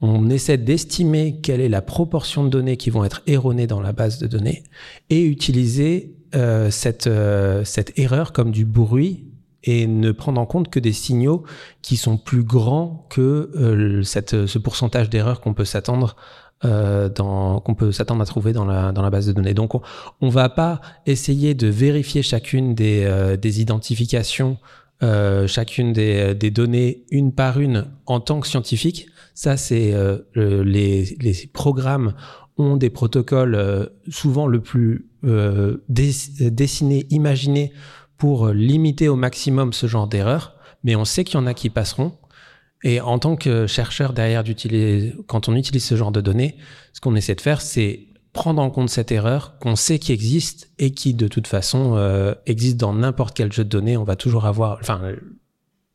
on 0.00 0.30
essaie 0.30 0.58
d'estimer 0.58 1.40
quelle 1.40 1.60
est 1.60 1.68
la 1.68 1.82
proportion 1.82 2.44
de 2.44 2.48
données 2.48 2.76
qui 2.76 2.90
vont 2.90 3.04
être 3.04 3.22
erronées 3.26 3.66
dans 3.66 3.80
la 3.80 3.92
base 3.92 4.18
de 4.18 4.26
données 4.26 4.64
et 5.10 5.22
utiliser 5.24 6.16
euh, 6.34 6.70
cette, 6.70 7.06
euh, 7.06 7.64
cette 7.64 7.98
erreur 7.98 8.32
comme 8.32 8.50
du 8.50 8.64
bruit 8.64 9.26
et 9.62 9.86
ne 9.86 10.10
prendre 10.10 10.40
en 10.40 10.46
compte 10.46 10.68
que 10.68 10.80
des 10.80 10.92
signaux 10.92 11.44
qui 11.80 11.96
sont 11.96 12.16
plus 12.16 12.42
grands 12.42 13.06
que 13.08 13.50
euh, 13.54 14.02
cette, 14.02 14.46
ce 14.46 14.58
pourcentage 14.58 15.10
d'erreurs 15.10 15.40
qu'on 15.40 15.54
peut 15.54 15.64
s'attendre 15.64 16.16
qu'on 16.62 17.74
peut 17.76 17.92
s'attendre 17.92 18.22
à 18.22 18.24
trouver 18.24 18.54
dans 18.54 18.64
la, 18.64 18.90
dans 18.92 19.02
la 19.02 19.10
base 19.10 19.26
de 19.26 19.32
données. 19.32 19.52
Donc 19.52 19.74
on, 19.74 19.82
on 20.22 20.30
va 20.30 20.48
pas 20.48 20.80
essayer 21.04 21.52
de 21.52 21.66
vérifier 21.66 22.22
chacune 22.22 22.74
des, 22.74 23.36
des 23.38 23.60
identifications 23.60 24.56
chacune 25.46 25.92
des, 25.92 26.34
des, 26.34 26.50
données 26.50 27.04
une 27.10 27.34
par 27.34 27.60
une 27.60 27.88
en 28.06 28.18
tant 28.18 28.40
que 28.40 28.48
scientifique. 28.48 29.08
Ça, 29.34 29.58
c'est 29.58 29.92
les, 30.34 31.16
les, 31.20 31.50
programmes 31.52 32.14
ont 32.56 32.76
des 32.76 32.90
protocoles 32.90 33.54
euh, 33.54 33.86
souvent 34.08 34.46
le 34.46 34.60
plus 34.60 35.08
euh, 35.24 35.78
dessinés, 35.88 37.06
imaginés 37.10 37.72
pour 38.16 38.48
limiter 38.48 39.08
au 39.08 39.16
maximum 39.16 39.72
ce 39.72 39.86
genre 39.86 40.06
d'erreurs. 40.06 40.54
Mais 40.84 40.96
on 40.96 41.04
sait 41.04 41.24
qu'il 41.24 41.34
y 41.34 41.42
en 41.42 41.46
a 41.46 41.54
qui 41.54 41.70
passeront. 41.70 42.12
Et 42.84 43.00
en 43.00 43.18
tant 43.18 43.36
que 43.36 43.66
chercheur 43.66 44.12
derrière 44.12 44.44
quand 45.26 45.48
on 45.48 45.56
utilise 45.56 45.84
ce 45.84 45.96
genre 45.96 46.12
de 46.12 46.20
données, 46.20 46.56
ce 46.92 47.00
qu'on 47.00 47.16
essaie 47.16 47.34
de 47.34 47.40
faire, 47.40 47.62
c'est 47.62 48.08
prendre 48.34 48.60
en 48.60 48.68
compte 48.68 48.90
cette 48.90 49.10
erreur 49.10 49.58
qu'on 49.58 49.76
sait 49.76 49.98
qui 49.98 50.12
existe 50.12 50.70
et 50.78 50.90
qui 50.90 51.14
de 51.14 51.28
toute 51.28 51.46
façon 51.46 51.94
euh, 51.96 52.34
existe 52.46 52.76
dans 52.76 52.92
n'importe 52.92 53.34
quel 53.34 53.50
jeu 53.52 53.64
de 53.64 53.70
données. 53.70 53.96
On 53.96 54.04
va 54.04 54.16
toujours 54.16 54.44
avoir, 54.44 54.78
enfin, 54.80 55.00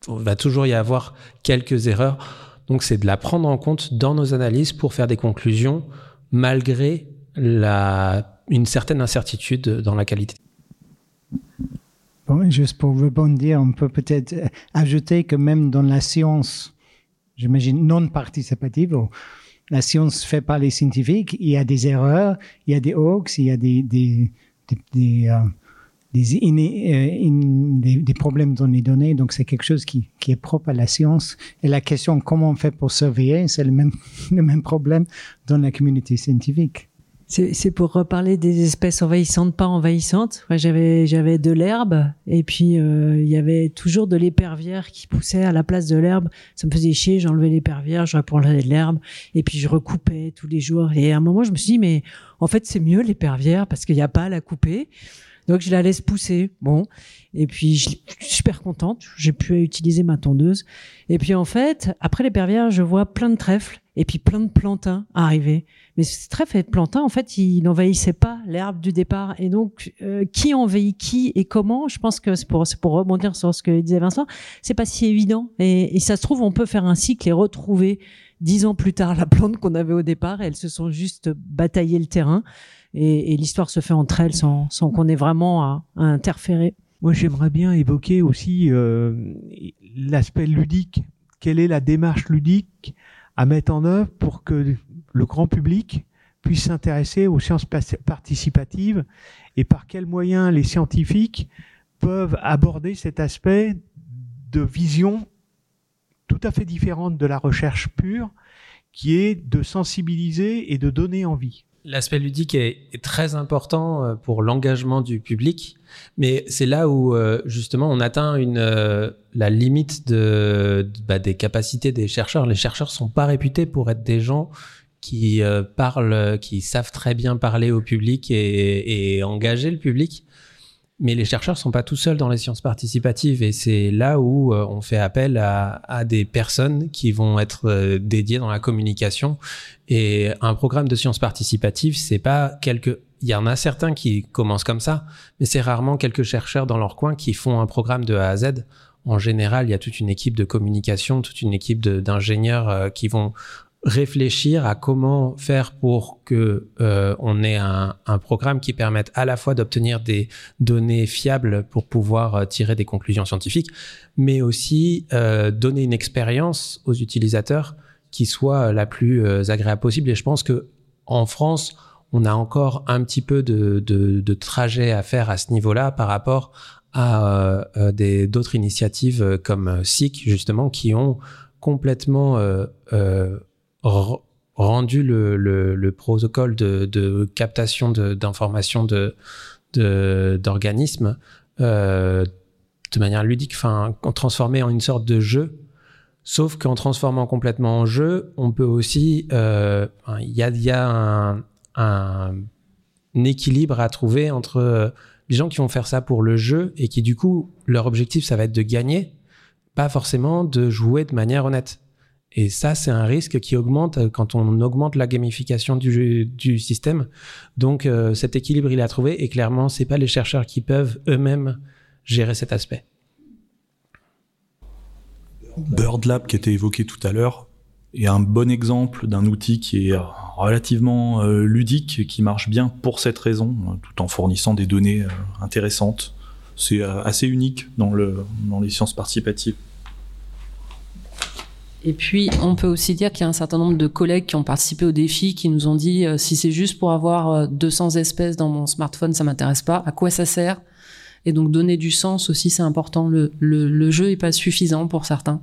on 0.08 0.16
va 0.16 0.34
toujours 0.34 0.66
y 0.66 0.72
avoir 0.72 1.14
quelques 1.44 1.86
erreurs. 1.86 2.18
Donc 2.66 2.82
c'est 2.82 2.98
de 2.98 3.06
la 3.06 3.16
prendre 3.16 3.48
en 3.48 3.58
compte 3.58 3.94
dans 3.94 4.14
nos 4.14 4.34
analyses 4.34 4.72
pour 4.72 4.94
faire 4.94 5.06
des 5.06 5.16
conclusions 5.16 5.84
malgré 6.32 7.06
la, 7.34 8.42
une 8.48 8.66
certaine 8.66 9.00
incertitude 9.00 9.68
dans 9.80 9.94
la 9.94 10.04
qualité. 10.04 10.36
Bon, 12.26 12.48
juste 12.50 12.78
pour 12.78 12.98
rebondir, 12.98 13.60
on 13.60 13.72
peut 13.72 13.88
peut-être 13.88 14.34
ajouter 14.74 15.24
que 15.24 15.36
même 15.36 15.70
dans 15.70 15.82
la 15.82 16.00
science, 16.00 16.76
j'imagine 17.36 17.86
non 17.86 18.08
participative, 18.08 18.96
la 19.70 19.82
science 19.82 20.24
fait 20.24 20.40
par 20.40 20.58
les 20.58 20.70
scientifiques, 20.70 21.36
il 21.40 21.48
y 21.48 21.56
a 21.56 21.64
des 21.64 21.86
erreurs, 21.86 22.38
il 22.66 22.74
y 22.74 22.76
a 22.76 22.80
des 22.80 22.94
hoax, 22.94 23.38
il 23.38 23.44
y 23.46 23.50
a 23.50 23.56
des, 23.56 23.82
des, 23.82 25.28
euh, 25.28 25.40
des, 26.12 26.38
in, 26.42 27.80
des, 27.80 28.14
problèmes 28.14 28.54
dans 28.54 28.66
les 28.66 28.82
données. 28.82 29.14
Donc, 29.14 29.32
c'est 29.32 29.44
quelque 29.44 29.62
chose 29.62 29.84
qui, 29.84 30.08
qui, 30.18 30.32
est 30.32 30.36
propre 30.36 30.70
à 30.70 30.72
la 30.72 30.86
science. 30.86 31.36
Et 31.62 31.68
la 31.68 31.80
question 31.80 32.20
comment 32.20 32.50
on 32.50 32.56
fait 32.56 32.72
pour 32.72 32.90
surveiller, 32.90 33.46
c'est 33.48 33.64
le 33.64 33.72
même, 33.72 33.92
le 34.30 34.42
même 34.42 34.62
problème 34.62 35.04
dans 35.46 35.58
la 35.58 35.70
communauté 35.70 36.16
scientifique. 36.16 36.90
C'est 37.30 37.70
pour 37.70 37.92
reparler 37.92 38.36
des 38.36 38.64
espèces 38.64 39.02
envahissantes, 39.02 39.54
pas 39.54 39.68
envahissantes. 39.68 40.44
J'avais 40.50 41.06
j'avais 41.06 41.38
de 41.38 41.52
l'herbe 41.52 42.12
et 42.26 42.42
puis 42.42 42.76
euh, 42.76 43.22
il 43.22 43.28
y 43.28 43.36
avait 43.36 43.68
toujours 43.68 44.08
de 44.08 44.16
l'épervière 44.16 44.90
qui 44.90 45.06
poussait 45.06 45.44
à 45.44 45.52
la 45.52 45.62
place 45.62 45.86
de 45.86 45.96
l'herbe. 45.96 46.28
Ça 46.56 46.66
me 46.66 46.72
faisait 46.72 46.92
chier. 46.92 47.20
J'enlevais 47.20 47.48
l'épervière, 47.48 48.04
je 48.04 48.16
répondais 48.16 48.60
de 48.60 48.68
l'herbe 48.68 48.98
et 49.36 49.44
puis 49.44 49.58
je 49.58 49.68
recoupais 49.68 50.32
tous 50.34 50.48
les 50.48 50.58
jours. 50.58 50.90
Et 50.92 51.12
à 51.12 51.18
un 51.18 51.20
moment, 51.20 51.44
je 51.44 51.52
me 51.52 51.56
suis 51.56 51.74
dit 51.74 51.78
mais 51.78 52.02
en 52.40 52.48
fait 52.48 52.66
c'est 52.66 52.80
mieux 52.80 53.00
l'épervière 53.00 53.68
parce 53.68 53.84
qu'il 53.84 53.94
n'y 53.94 54.02
a 54.02 54.08
pas 54.08 54.24
à 54.24 54.28
la 54.28 54.40
couper. 54.40 54.88
Donc 55.50 55.62
je 55.62 55.70
la 55.72 55.82
laisse 55.82 56.00
pousser. 56.00 56.52
Bon. 56.60 56.86
Et 57.34 57.48
puis 57.48 57.74
je 57.74 57.88
suis 57.88 58.02
super 58.20 58.62
contente. 58.62 59.02
J'ai 59.16 59.32
pu 59.32 59.60
utiliser 59.60 60.04
ma 60.04 60.16
tondeuse. 60.16 60.64
Et 61.08 61.18
puis 61.18 61.34
en 61.34 61.44
fait, 61.44 61.90
après 61.98 62.22
l'épervière, 62.22 62.70
je 62.70 62.82
vois 62.82 63.12
plein 63.12 63.30
de 63.30 63.34
trèfles 63.34 63.80
et 63.96 64.04
puis 64.04 64.20
plein 64.20 64.38
de 64.38 64.48
plantains 64.48 65.06
arriver. 65.12 65.66
Mais 65.96 66.04
ce 66.04 66.28
trèfle 66.28 66.56
et 66.56 66.62
plantain, 66.62 67.02
en 67.02 67.08
fait, 67.08 67.36
il 67.36 67.62
n'envahissait 67.62 68.12
pas 68.12 68.38
l'herbe 68.46 68.80
du 68.80 68.92
départ. 68.92 69.34
Et 69.38 69.48
donc, 69.48 69.92
euh, 70.02 70.24
qui 70.24 70.54
envahit 70.54 70.96
qui 70.96 71.32
et 71.34 71.44
comment 71.44 71.88
Je 71.88 71.98
pense 71.98 72.20
que 72.20 72.36
c'est 72.36 72.46
pour, 72.46 72.62
pour 72.80 72.92
rebondir 72.92 73.34
sur 73.34 73.52
ce 73.52 73.64
que 73.64 73.80
disait 73.80 73.98
Vincent, 73.98 74.26
c'est 74.62 74.74
pas 74.74 74.86
si 74.86 75.06
évident. 75.06 75.50
Et, 75.58 75.96
et, 75.96 75.98
ça 75.98 76.16
se 76.16 76.22
trouve, 76.22 76.42
on 76.42 76.52
peut 76.52 76.64
faire 76.64 76.84
un 76.84 76.94
cycle 76.94 77.28
et 77.28 77.32
retrouver 77.32 77.98
dix 78.40 78.66
ans 78.66 78.76
plus 78.76 78.94
tard 78.94 79.16
la 79.16 79.26
plante 79.26 79.56
qu'on 79.56 79.74
avait 79.74 79.94
au 79.94 80.02
départ. 80.02 80.42
Et 80.42 80.46
elles 80.46 80.54
se 80.54 80.68
sont 80.68 80.90
juste 80.90 81.28
bataillées 81.34 81.98
le 81.98 82.06
terrain. 82.06 82.44
Et, 82.94 83.36
l'histoire 83.36 83.70
se 83.70 83.80
fait 83.80 83.94
entre 83.94 84.20
elles 84.20 84.34
sans, 84.34 84.68
qu'on 84.80 85.08
ait 85.08 85.16
vraiment 85.16 85.62
à, 85.62 85.84
à, 85.96 86.02
interférer. 86.02 86.74
Moi, 87.02 87.12
j'aimerais 87.12 87.50
bien 87.50 87.72
évoquer 87.72 88.20
aussi 88.20 88.70
euh, 88.70 89.34
l'aspect 89.96 90.46
ludique. 90.46 91.02
Quelle 91.38 91.58
est 91.58 91.68
la 91.68 91.80
démarche 91.80 92.28
ludique 92.28 92.94
à 93.36 93.46
mettre 93.46 93.72
en 93.72 93.84
œuvre 93.84 94.10
pour 94.18 94.44
que 94.44 94.76
le 95.12 95.26
grand 95.26 95.46
public 95.46 96.04
puisse 96.42 96.64
s'intéresser 96.64 97.26
aux 97.26 97.38
sciences 97.38 97.66
participatives 98.04 99.04
et 99.56 99.64
par 99.64 99.86
quels 99.86 100.06
moyens 100.06 100.52
les 100.52 100.62
scientifiques 100.62 101.48
peuvent 101.98 102.36
aborder 102.42 102.94
cet 102.94 103.20
aspect 103.20 103.76
de 104.50 104.60
vision 104.60 105.26
tout 106.26 106.40
à 106.44 106.52
fait 106.52 106.64
différente 106.64 107.16
de 107.18 107.26
la 107.26 107.38
recherche 107.38 107.88
pure, 107.88 108.30
qui 108.92 109.16
est 109.16 109.34
de 109.34 109.62
sensibiliser 109.62 110.72
et 110.72 110.78
de 110.78 110.88
donner 110.88 111.24
envie. 111.24 111.64
L'aspect 111.84 112.18
ludique 112.18 112.54
est, 112.54 113.00
très 113.02 113.34
important 113.34 114.04
euh, 114.04 114.14
pour 114.14 114.42
l'engagement 114.42 115.00
du 115.00 115.18
public, 115.18 115.76
mais 116.18 116.44
c'est 116.46 116.66
là 116.66 116.90
où 116.90 117.14
euh, 117.14 117.40
justement 117.46 117.90
on 117.90 118.00
atteint 118.00 118.36
une, 118.36 118.58
euh, 118.58 119.10
la 119.34 119.48
limite 119.48 120.06
de, 120.06 120.90
bah, 121.08 121.18
des 121.18 121.34
capacités 121.34 121.90
des 121.90 122.06
chercheurs. 122.06 122.44
Les 122.44 122.54
chercheurs 122.54 122.90
sont 122.90 123.08
pas 123.08 123.24
réputés 123.24 123.64
pour 123.64 123.90
être 123.90 124.02
des 124.02 124.20
gens 124.20 124.50
qui 125.00 125.40
parlent, 125.76 126.38
qui 126.40 126.60
savent 126.60 126.92
très 126.92 127.14
bien 127.14 127.38
parler 127.38 127.70
au 127.70 127.80
public 127.80 128.30
et, 128.30 129.16
et 129.16 129.22
engager 129.22 129.70
le 129.70 129.78
public. 129.78 130.26
Mais 131.00 131.14
les 131.14 131.24
chercheurs 131.24 131.56
sont 131.56 131.70
pas 131.70 131.82
tout 131.82 131.96
seuls 131.96 132.18
dans 132.18 132.28
les 132.28 132.36
sciences 132.36 132.60
participatives 132.60 133.42
et 133.42 133.52
c'est 133.52 133.90
là 133.90 134.20
où 134.20 134.52
euh, 134.52 134.66
on 134.68 134.82
fait 134.82 134.98
appel 134.98 135.38
à, 135.38 135.80
à, 135.88 136.04
des 136.04 136.26
personnes 136.26 136.90
qui 136.90 137.10
vont 137.10 137.38
être 137.38 137.70
euh, 137.70 137.98
dédiées 137.98 138.38
dans 138.38 138.50
la 138.50 138.58
communication. 138.58 139.38
Et 139.88 140.30
un 140.42 140.54
programme 140.54 140.88
de 140.88 140.94
sciences 140.94 141.18
participatives, 141.18 141.96
c'est 141.96 142.18
pas 142.18 142.52
quelques 142.60 142.98
il 143.22 143.28
y 143.28 143.34
en 143.34 143.46
a 143.46 143.56
certains 143.56 143.92
qui 143.92 144.22
commencent 144.32 144.64
comme 144.64 144.80
ça, 144.80 145.04
mais 145.38 145.46
c'est 145.46 145.60
rarement 145.60 145.96
quelques 145.96 146.22
chercheurs 146.22 146.66
dans 146.66 146.78
leur 146.78 146.96
coin 146.96 147.14
qui 147.14 147.34
font 147.34 147.60
un 147.60 147.66
programme 147.66 148.04
de 148.04 148.14
A 148.14 148.30
à 148.30 148.36
Z. 148.36 148.64
En 149.06 149.18
général, 149.18 149.66
il 149.66 149.70
y 149.70 149.74
a 149.74 149.78
toute 149.78 150.00
une 150.00 150.08
équipe 150.08 150.36
de 150.36 150.44
communication, 150.44 151.22
toute 151.22 151.42
une 151.42 151.52
équipe 151.52 151.80
d'ingénieurs 151.80 152.68
euh, 152.68 152.88
qui 152.90 153.08
vont 153.08 153.32
réfléchir 153.82 154.66
à 154.66 154.74
comment 154.74 155.36
faire 155.38 155.72
pour 155.72 156.20
que 156.24 156.68
euh, 156.80 157.16
on 157.18 157.42
ait 157.42 157.56
un, 157.56 157.96
un, 158.06 158.18
programme 158.18 158.60
qui 158.60 158.74
permette 158.74 159.10
à 159.14 159.24
la 159.24 159.38
fois 159.38 159.54
d'obtenir 159.54 160.00
des 160.00 160.28
données 160.58 161.06
fiables 161.06 161.64
pour 161.70 161.86
pouvoir 161.86 162.34
euh, 162.34 162.44
tirer 162.44 162.74
des 162.74 162.84
conclusions 162.84 163.24
scientifiques, 163.24 163.70
mais 164.18 164.42
aussi 164.42 165.06
euh, 165.14 165.50
donner 165.50 165.82
une 165.82 165.94
expérience 165.94 166.82
aux 166.84 166.92
utilisateurs 166.92 167.74
qui 168.10 168.26
soit 168.26 168.72
la 168.72 168.84
plus 168.84 169.24
euh, 169.24 169.50
agréable 169.50 169.80
possible. 169.80 170.10
Et 170.10 170.14
je 170.14 170.24
pense 170.24 170.42
que 170.42 170.66
en 171.06 171.24
France, 171.24 171.74
on 172.12 172.26
a 172.26 172.34
encore 172.34 172.84
un 172.86 173.02
petit 173.02 173.22
peu 173.22 173.42
de, 173.42 173.80
de, 173.80 174.20
de 174.20 174.34
trajet 174.34 174.92
à 174.92 175.02
faire 175.02 175.30
à 175.30 175.38
ce 175.38 175.52
niveau-là 175.52 175.90
par 175.90 176.08
rapport 176.08 176.52
à 176.92 177.66
euh, 177.78 177.92
des 177.92 178.26
d'autres 178.26 178.56
initiatives 178.56 179.38
comme 179.42 179.84
SIC 179.84 180.22
justement 180.24 180.70
qui 180.70 180.92
ont 180.94 181.18
complètement 181.60 182.38
rendu 183.82 185.02
le, 185.02 185.36
le, 185.36 185.74
le 185.74 185.92
protocole 185.92 186.54
de, 186.54 187.24
captation 187.34 187.90
d'informations 187.90 188.86
d'organismes 189.74 191.16
euh, 191.60 192.24
de 192.92 192.98
manière 192.98 193.22
ludique, 193.22 193.52
enfin, 193.54 193.94
transformé 194.14 194.62
en 194.62 194.68
une 194.68 194.80
sorte 194.80 195.04
de 195.04 195.20
jeu. 195.20 195.60
Sauf 196.24 196.56
qu'en 196.56 196.74
transformant 196.74 197.26
complètement 197.26 197.78
en 197.80 197.86
jeu, 197.86 198.32
on 198.36 198.50
peut 198.50 198.64
aussi, 198.64 199.28
euh, 199.32 199.86
il 200.20 200.32
y 200.32 200.70
a, 200.70 201.36
un, 201.76 202.34
équilibre 203.14 203.80
à 203.80 203.88
trouver 203.88 204.30
entre 204.30 204.56
euh, 204.56 204.90
les 205.28 205.36
gens 205.36 205.48
qui 205.48 205.58
vont 205.58 205.68
faire 205.68 205.86
ça 205.86 206.00
pour 206.00 206.22
le 206.22 206.36
jeu 206.36 206.72
et 206.76 206.88
qui 206.88 207.02
du 207.02 207.16
coup 207.16 207.50
leur 207.66 207.86
objectif 207.86 208.24
ça 208.24 208.36
va 208.36 208.44
être 208.44 208.52
de 208.52 208.62
gagner, 208.62 209.12
pas 209.74 209.88
forcément 209.88 210.44
de 210.44 210.68
jouer 210.68 211.04
de 211.04 211.14
manière 211.14 211.44
honnête. 211.44 211.78
Et 212.32 212.48
ça, 212.48 212.74
c'est 212.74 212.90
un 212.90 213.04
risque 213.04 213.40
qui 213.40 213.56
augmente 213.56 213.98
euh, 213.98 214.08
quand 214.08 214.34
on 214.34 214.60
augmente 214.60 214.94
la 214.94 215.06
gamification 215.06 215.76
du, 215.76 216.58
système. 216.58 217.08
Donc, 217.56 217.86
euh, 217.86 218.14
cet 218.14 218.36
équilibre, 218.36 218.70
il 218.70 218.80
à 218.80 218.88
trouver. 218.88 219.22
Et 219.22 219.28
clairement, 219.28 219.68
c'est 219.68 219.84
pas 219.84 219.98
les 219.98 220.06
chercheurs 220.06 220.46
qui 220.46 220.60
peuvent 220.60 221.00
eux-mêmes 221.08 221.58
gérer 222.04 222.34
cet 222.34 222.52
aspect. 222.52 222.84
BirdLab, 225.56 226.26
qui 226.26 226.36
était 226.36 226.52
évoqué 226.52 226.84
tout 226.84 227.04
à 227.04 227.12
l'heure, 227.12 227.48
est 227.94 228.06
un 228.06 228.20
bon 228.20 228.48
exemple 228.48 229.08
d'un 229.08 229.26
outil 229.26 229.58
qui 229.58 229.88
est 229.88 229.98
relativement 230.36 231.22
euh, 231.22 231.42
ludique, 231.42 232.06
qui 232.06 232.22
marche 232.22 232.48
bien 232.48 232.68
pour 232.68 233.00
cette 233.00 233.18
raison, 233.18 233.56
tout 233.82 234.00
en 234.00 234.06
fournissant 234.06 234.54
des 234.54 234.66
données 234.66 235.04
intéressantes. 235.40 236.14
C'est 236.54 236.82
assez 236.82 237.26
unique 237.26 237.66
dans 237.78 237.90
les 238.60 238.70
sciences 238.70 238.94
participatives. 238.94 239.56
Et 241.82 241.94
puis, 241.94 242.28
on 242.42 242.54
peut 242.56 242.66
aussi 242.66 242.94
dire 242.94 243.10
qu'il 243.10 243.22
y 243.22 243.24
a 243.24 243.28
un 243.28 243.32
certain 243.32 243.56
nombre 243.56 243.78
de 243.78 243.86
collègues 243.86 244.26
qui 244.26 244.36
ont 244.36 244.42
participé 244.42 244.84
au 244.84 244.92
défi, 244.92 245.34
qui 245.34 245.48
nous 245.48 245.66
ont 245.66 245.76
dit 245.76 246.04
euh, 246.04 246.18
si 246.18 246.36
c'est 246.36 246.50
juste 246.50 246.78
pour 246.78 246.92
avoir 246.92 247.48
200 247.48 247.96
euh, 247.96 248.00
espèces 248.00 248.36
dans 248.36 248.50
mon 248.50 248.66
smartphone, 248.66 249.14
ça 249.14 249.24
m'intéresse 249.24 249.62
pas. 249.62 249.82
À 249.86 249.92
quoi 249.92 250.10
ça 250.10 250.26
sert? 250.26 250.60
Et 251.26 251.32
donc, 251.32 251.50
donner 251.50 251.76
du 251.76 251.90
sens 251.90 252.30
aussi, 252.30 252.50
c'est 252.50 252.62
important. 252.62 253.08
Le, 253.08 253.32
le, 253.40 253.68
le, 253.68 253.90
jeu 253.90 254.10
est 254.10 254.16
pas 254.16 254.32
suffisant 254.32 254.86
pour 254.88 255.04
certains. 255.04 255.40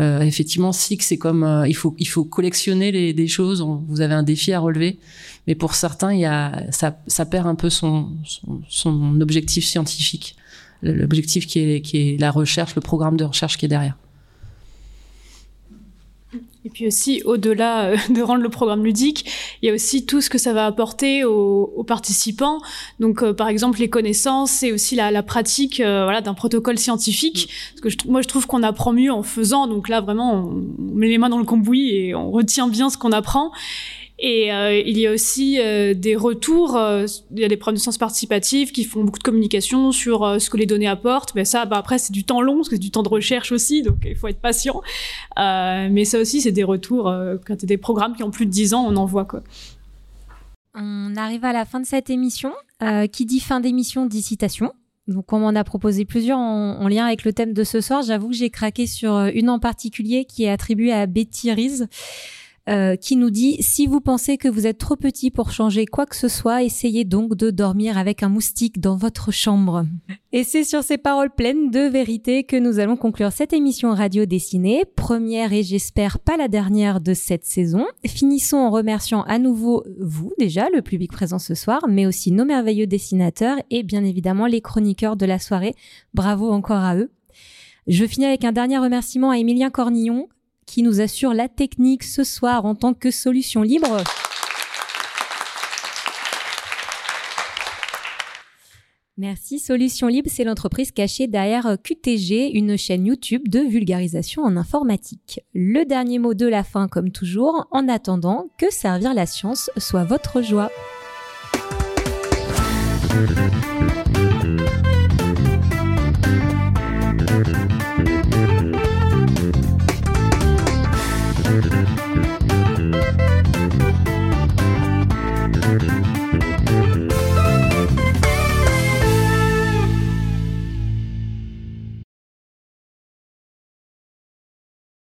Euh, 0.00 0.20
effectivement, 0.22 0.72
SIC, 0.72 1.02
c'est 1.02 1.18
comme 1.18 1.44
euh, 1.44 1.68
il 1.68 1.74
faut 1.74 1.94
il 1.98 2.08
faut 2.08 2.24
collectionner 2.24 2.90
les, 2.90 3.12
des 3.12 3.28
choses. 3.28 3.62
vous 3.62 4.00
avez 4.00 4.14
un 4.14 4.24
défi 4.24 4.52
à 4.52 4.58
relever, 4.58 4.98
mais 5.46 5.54
pour 5.54 5.74
certains, 5.76 6.12
il 6.12 6.20
y 6.20 6.24
a 6.24 6.64
ça, 6.72 6.98
ça 7.06 7.26
perd 7.26 7.46
un 7.46 7.54
peu 7.54 7.70
son, 7.70 8.08
son, 8.24 8.60
son 8.68 9.20
objectif 9.20 9.64
scientifique, 9.64 10.34
l'objectif 10.82 11.46
qui 11.46 11.60
est 11.60 11.80
qui 11.80 11.98
est 11.98 12.20
la 12.20 12.32
recherche, 12.32 12.74
le 12.74 12.80
programme 12.80 13.16
de 13.16 13.24
recherche 13.24 13.56
qui 13.56 13.66
est 13.66 13.68
derrière. 13.68 13.96
Et 16.66 16.70
puis 16.70 16.86
aussi, 16.86 17.20
au-delà 17.24 17.90
euh, 17.90 17.96
de 18.10 18.22
rendre 18.22 18.42
le 18.42 18.48
programme 18.48 18.84
ludique, 18.84 19.30
il 19.60 19.66
y 19.66 19.70
a 19.70 19.74
aussi 19.74 20.06
tout 20.06 20.20
ce 20.20 20.30
que 20.30 20.38
ça 20.38 20.54
va 20.54 20.64
apporter 20.66 21.24
aux, 21.24 21.72
aux 21.76 21.84
participants. 21.84 22.60
Donc, 23.00 23.22
euh, 23.22 23.34
par 23.34 23.48
exemple, 23.48 23.78
les 23.78 23.90
connaissances 23.90 24.62
et 24.62 24.72
aussi 24.72 24.96
la, 24.96 25.10
la 25.10 25.22
pratique 25.22 25.80
euh, 25.80 26.04
voilà, 26.04 26.22
d'un 26.22 26.34
protocole 26.34 26.78
scientifique. 26.78 27.50
Parce 27.70 27.80
que 27.82 27.90
je, 27.90 27.96
moi, 28.08 28.22
je 28.22 28.28
trouve 28.28 28.46
qu'on 28.46 28.62
apprend 28.62 28.92
mieux 28.92 29.12
en 29.12 29.22
faisant. 29.22 29.66
Donc 29.66 29.90
là, 29.90 30.00
vraiment, 30.00 30.32
on, 30.32 30.64
on 30.78 30.94
met 30.94 31.08
les 31.08 31.18
mains 31.18 31.28
dans 31.28 31.38
le 31.38 31.44
cambouis 31.44 31.90
et 31.90 32.14
on 32.14 32.30
retient 32.30 32.68
bien 32.68 32.88
ce 32.88 32.96
qu'on 32.96 33.12
apprend. 33.12 33.52
Et 34.18 34.52
euh, 34.52 34.78
il 34.78 34.96
y 34.96 35.08
a 35.08 35.12
aussi 35.12 35.58
euh, 35.58 35.92
des 35.92 36.14
retours, 36.14 36.76
euh, 36.76 37.06
il 37.32 37.40
y 37.40 37.44
a 37.44 37.48
des 37.48 37.56
programmes 37.56 37.74
de 37.74 37.80
sciences 37.80 37.98
participatives 37.98 38.70
qui 38.70 38.84
font 38.84 39.02
beaucoup 39.02 39.18
de 39.18 39.24
communication 39.24 39.90
sur 39.90 40.40
ce 40.40 40.48
que 40.50 40.56
les 40.56 40.66
données 40.66 40.86
apportent. 40.86 41.34
Mais 41.34 41.44
ça, 41.44 41.64
bah, 41.64 41.78
après, 41.78 41.98
c'est 41.98 42.12
du 42.12 42.22
temps 42.22 42.40
long, 42.40 42.56
parce 42.56 42.68
que 42.68 42.76
c'est 42.76 42.80
du 42.80 42.92
temps 42.92 43.02
de 43.02 43.08
recherche 43.08 43.50
aussi, 43.50 43.82
donc 43.82 43.96
il 44.04 44.14
faut 44.14 44.28
être 44.28 44.40
patient. 44.40 44.82
mais 45.36 46.04
ça 46.04 46.20
aussi, 46.20 46.40
c'est 46.40 46.52
des 46.52 46.64
retours, 46.64 47.12
quand 47.44 47.54
il 47.54 47.62
y 47.62 47.64
a 47.64 47.66
des 47.66 47.78
programmes 47.78 48.14
qui 48.14 48.22
ont 48.22 48.30
plus 48.30 48.46
de 48.46 48.50
10 48.50 48.74
ans, 48.74 48.86
on 48.86 48.96
en 48.96 49.04
voit 49.04 49.24
quoi. 49.24 49.42
On 50.76 51.14
arrive 51.16 51.44
à 51.44 51.52
la 51.52 51.64
fin 51.64 51.80
de 51.80 51.86
cette 51.86 52.10
émission. 52.10 52.52
qui 53.12 53.26
dit 53.26 53.40
fin 53.40 53.60
d'émission 53.60 54.06
dit 54.06 54.22
citation. 54.22 54.72
Donc 55.06 55.32
on 55.34 55.40
m'en 55.40 55.54
a 55.54 55.64
proposé 55.64 56.06
plusieurs 56.06 56.38
en, 56.38 56.80
en, 56.80 56.88
lien 56.88 57.04
avec 57.04 57.24
le 57.24 57.32
thème 57.32 57.52
de 57.52 57.62
ce 57.62 57.80
soir. 57.80 58.02
J'avoue 58.02 58.28
que 58.28 58.34
j'ai 58.34 58.48
craqué 58.48 58.86
sur 58.86 59.18
une 59.34 59.50
en 59.50 59.58
particulier 59.58 60.24
qui 60.24 60.44
est 60.44 60.50
attribuée 60.50 60.92
à 60.92 61.06
Betty 61.06 61.52
Rees. 61.52 61.86
Euh, 62.70 62.96
qui 62.96 63.16
nous 63.16 63.28
dit 63.28 63.58
si 63.60 63.86
vous 63.86 64.00
pensez 64.00 64.38
que 64.38 64.48
vous 64.48 64.66
êtes 64.66 64.78
trop 64.78 64.96
petit 64.96 65.30
pour 65.30 65.52
changer 65.52 65.84
quoi 65.84 66.06
que 66.06 66.16
ce 66.16 66.28
soit, 66.28 66.62
essayez 66.62 67.04
donc 67.04 67.34
de 67.34 67.50
dormir 67.50 67.98
avec 67.98 68.22
un 68.22 68.30
moustique 68.30 68.80
dans 68.80 68.96
votre 68.96 69.30
chambre. 69.30 69.84
Et 70.32 70.44
c'est 70.44 70.64
sur 70.64 70.82
ces 70.82 70.96
paroles 70.96 71.28
pleines 71.28 71.70
de 71.70 71.80
vérité 71.80 72.42
que 72.42 72.56
nous 72.56 72.78
allons 72.78 72.96
conclure 72.96 73.32
cette 73.32 73.52
émission 73.52 73.92
radio 73.92 74.24
dessinée, 74.24 74.84
première 74.96 75.52
et 75.52 75.62
j'espère 75.62 76.18
pas 76.18 76.38
la 76.38 76.48
dernière 76.48 77.02
de 77.02 77.12
cette 77.12 77.44
saison. 77.44 77.84
Finissons 78.06 78.56
en 78.56 78.70
remerciant 78.70 79.24
à 79.24 79.38
nouveau 79.38 79.84
vous 80.00 80.32
déjà, 80.38 80.70
le 80.74 80.80
public 80.80 81.12
présent 81.12 81.38
ce 81.38 81.54
soir, 81.54 81.84
mais 81.86 82.06
aussi 82.06 82.32
nos 82.32 82.46
merveilleux 82.46 82.86
dessinateurs 82.86 83.58
et 83.70 83.82
bien 83.82 84.04
évidemment 84.04 84.46
les 84.46 84.62
chroniqueurs 84.62 85.16
de 85.16 85.26
la 85.26 85.38
soirée. 85.38 85.74
Bravo 86.14 86.50
encore 86.50 86.82
à 86.82 86.96
eux. 86.96 87.10
Je 87.86 88.06
finis 88.06 88.24
avec 88.24 88.44
un 88.44 88.52
dernier 88.52 88.78
remerciement 88.78 89.30
à 89.30 89.36
Emilien 89.36 89.68
Cornillon, 89.68 90.28
qui 90.66 90.82
nous 90.82 91.00
assure 91.00 91.34
la 91.34 91.48
technique 91.48 92.02
ce 92.02 92.24
soir 92.24 92.64
en 92.64 92.74
tant 92.74 92.94
que 92.94 93.10
solution 93.10 93.62
libre. 93.62 94.02
Merci. 99.16 99.60
Solution 99.60 100.08
Libre, 100.08 100.28
c'est 100.28 100.42
l'entreprise 100.42 100.90
cachée 100.90 101.28
derrière 101.28 101.76
QTG, 101.80 102.50
une 102.52 102.76
chaîne 102.76 103.06
YouTube 103.06 103.46
de 103.48 103.60
vulgarisation 103.60 104.42
en 104.42 104.56
informatique. 104.56 105.40
Le 105.54 105.84
dernier 105.84 106.18
mot 106.18 106.34
de 106.34 106.46
la 106.46 106.64
fin, 106.64 106.88
comme 106.88 107.12
toujours, 107.12 107.68
en 107.70 107.88
attendant 107.88 108.48
que 108.58 108.72
servir 108.72 109.14
la 109.14 109.26
science 109.26 109.70
soit 109.78 110.02
votre 110.02 110.42
joie. 110.42 110.70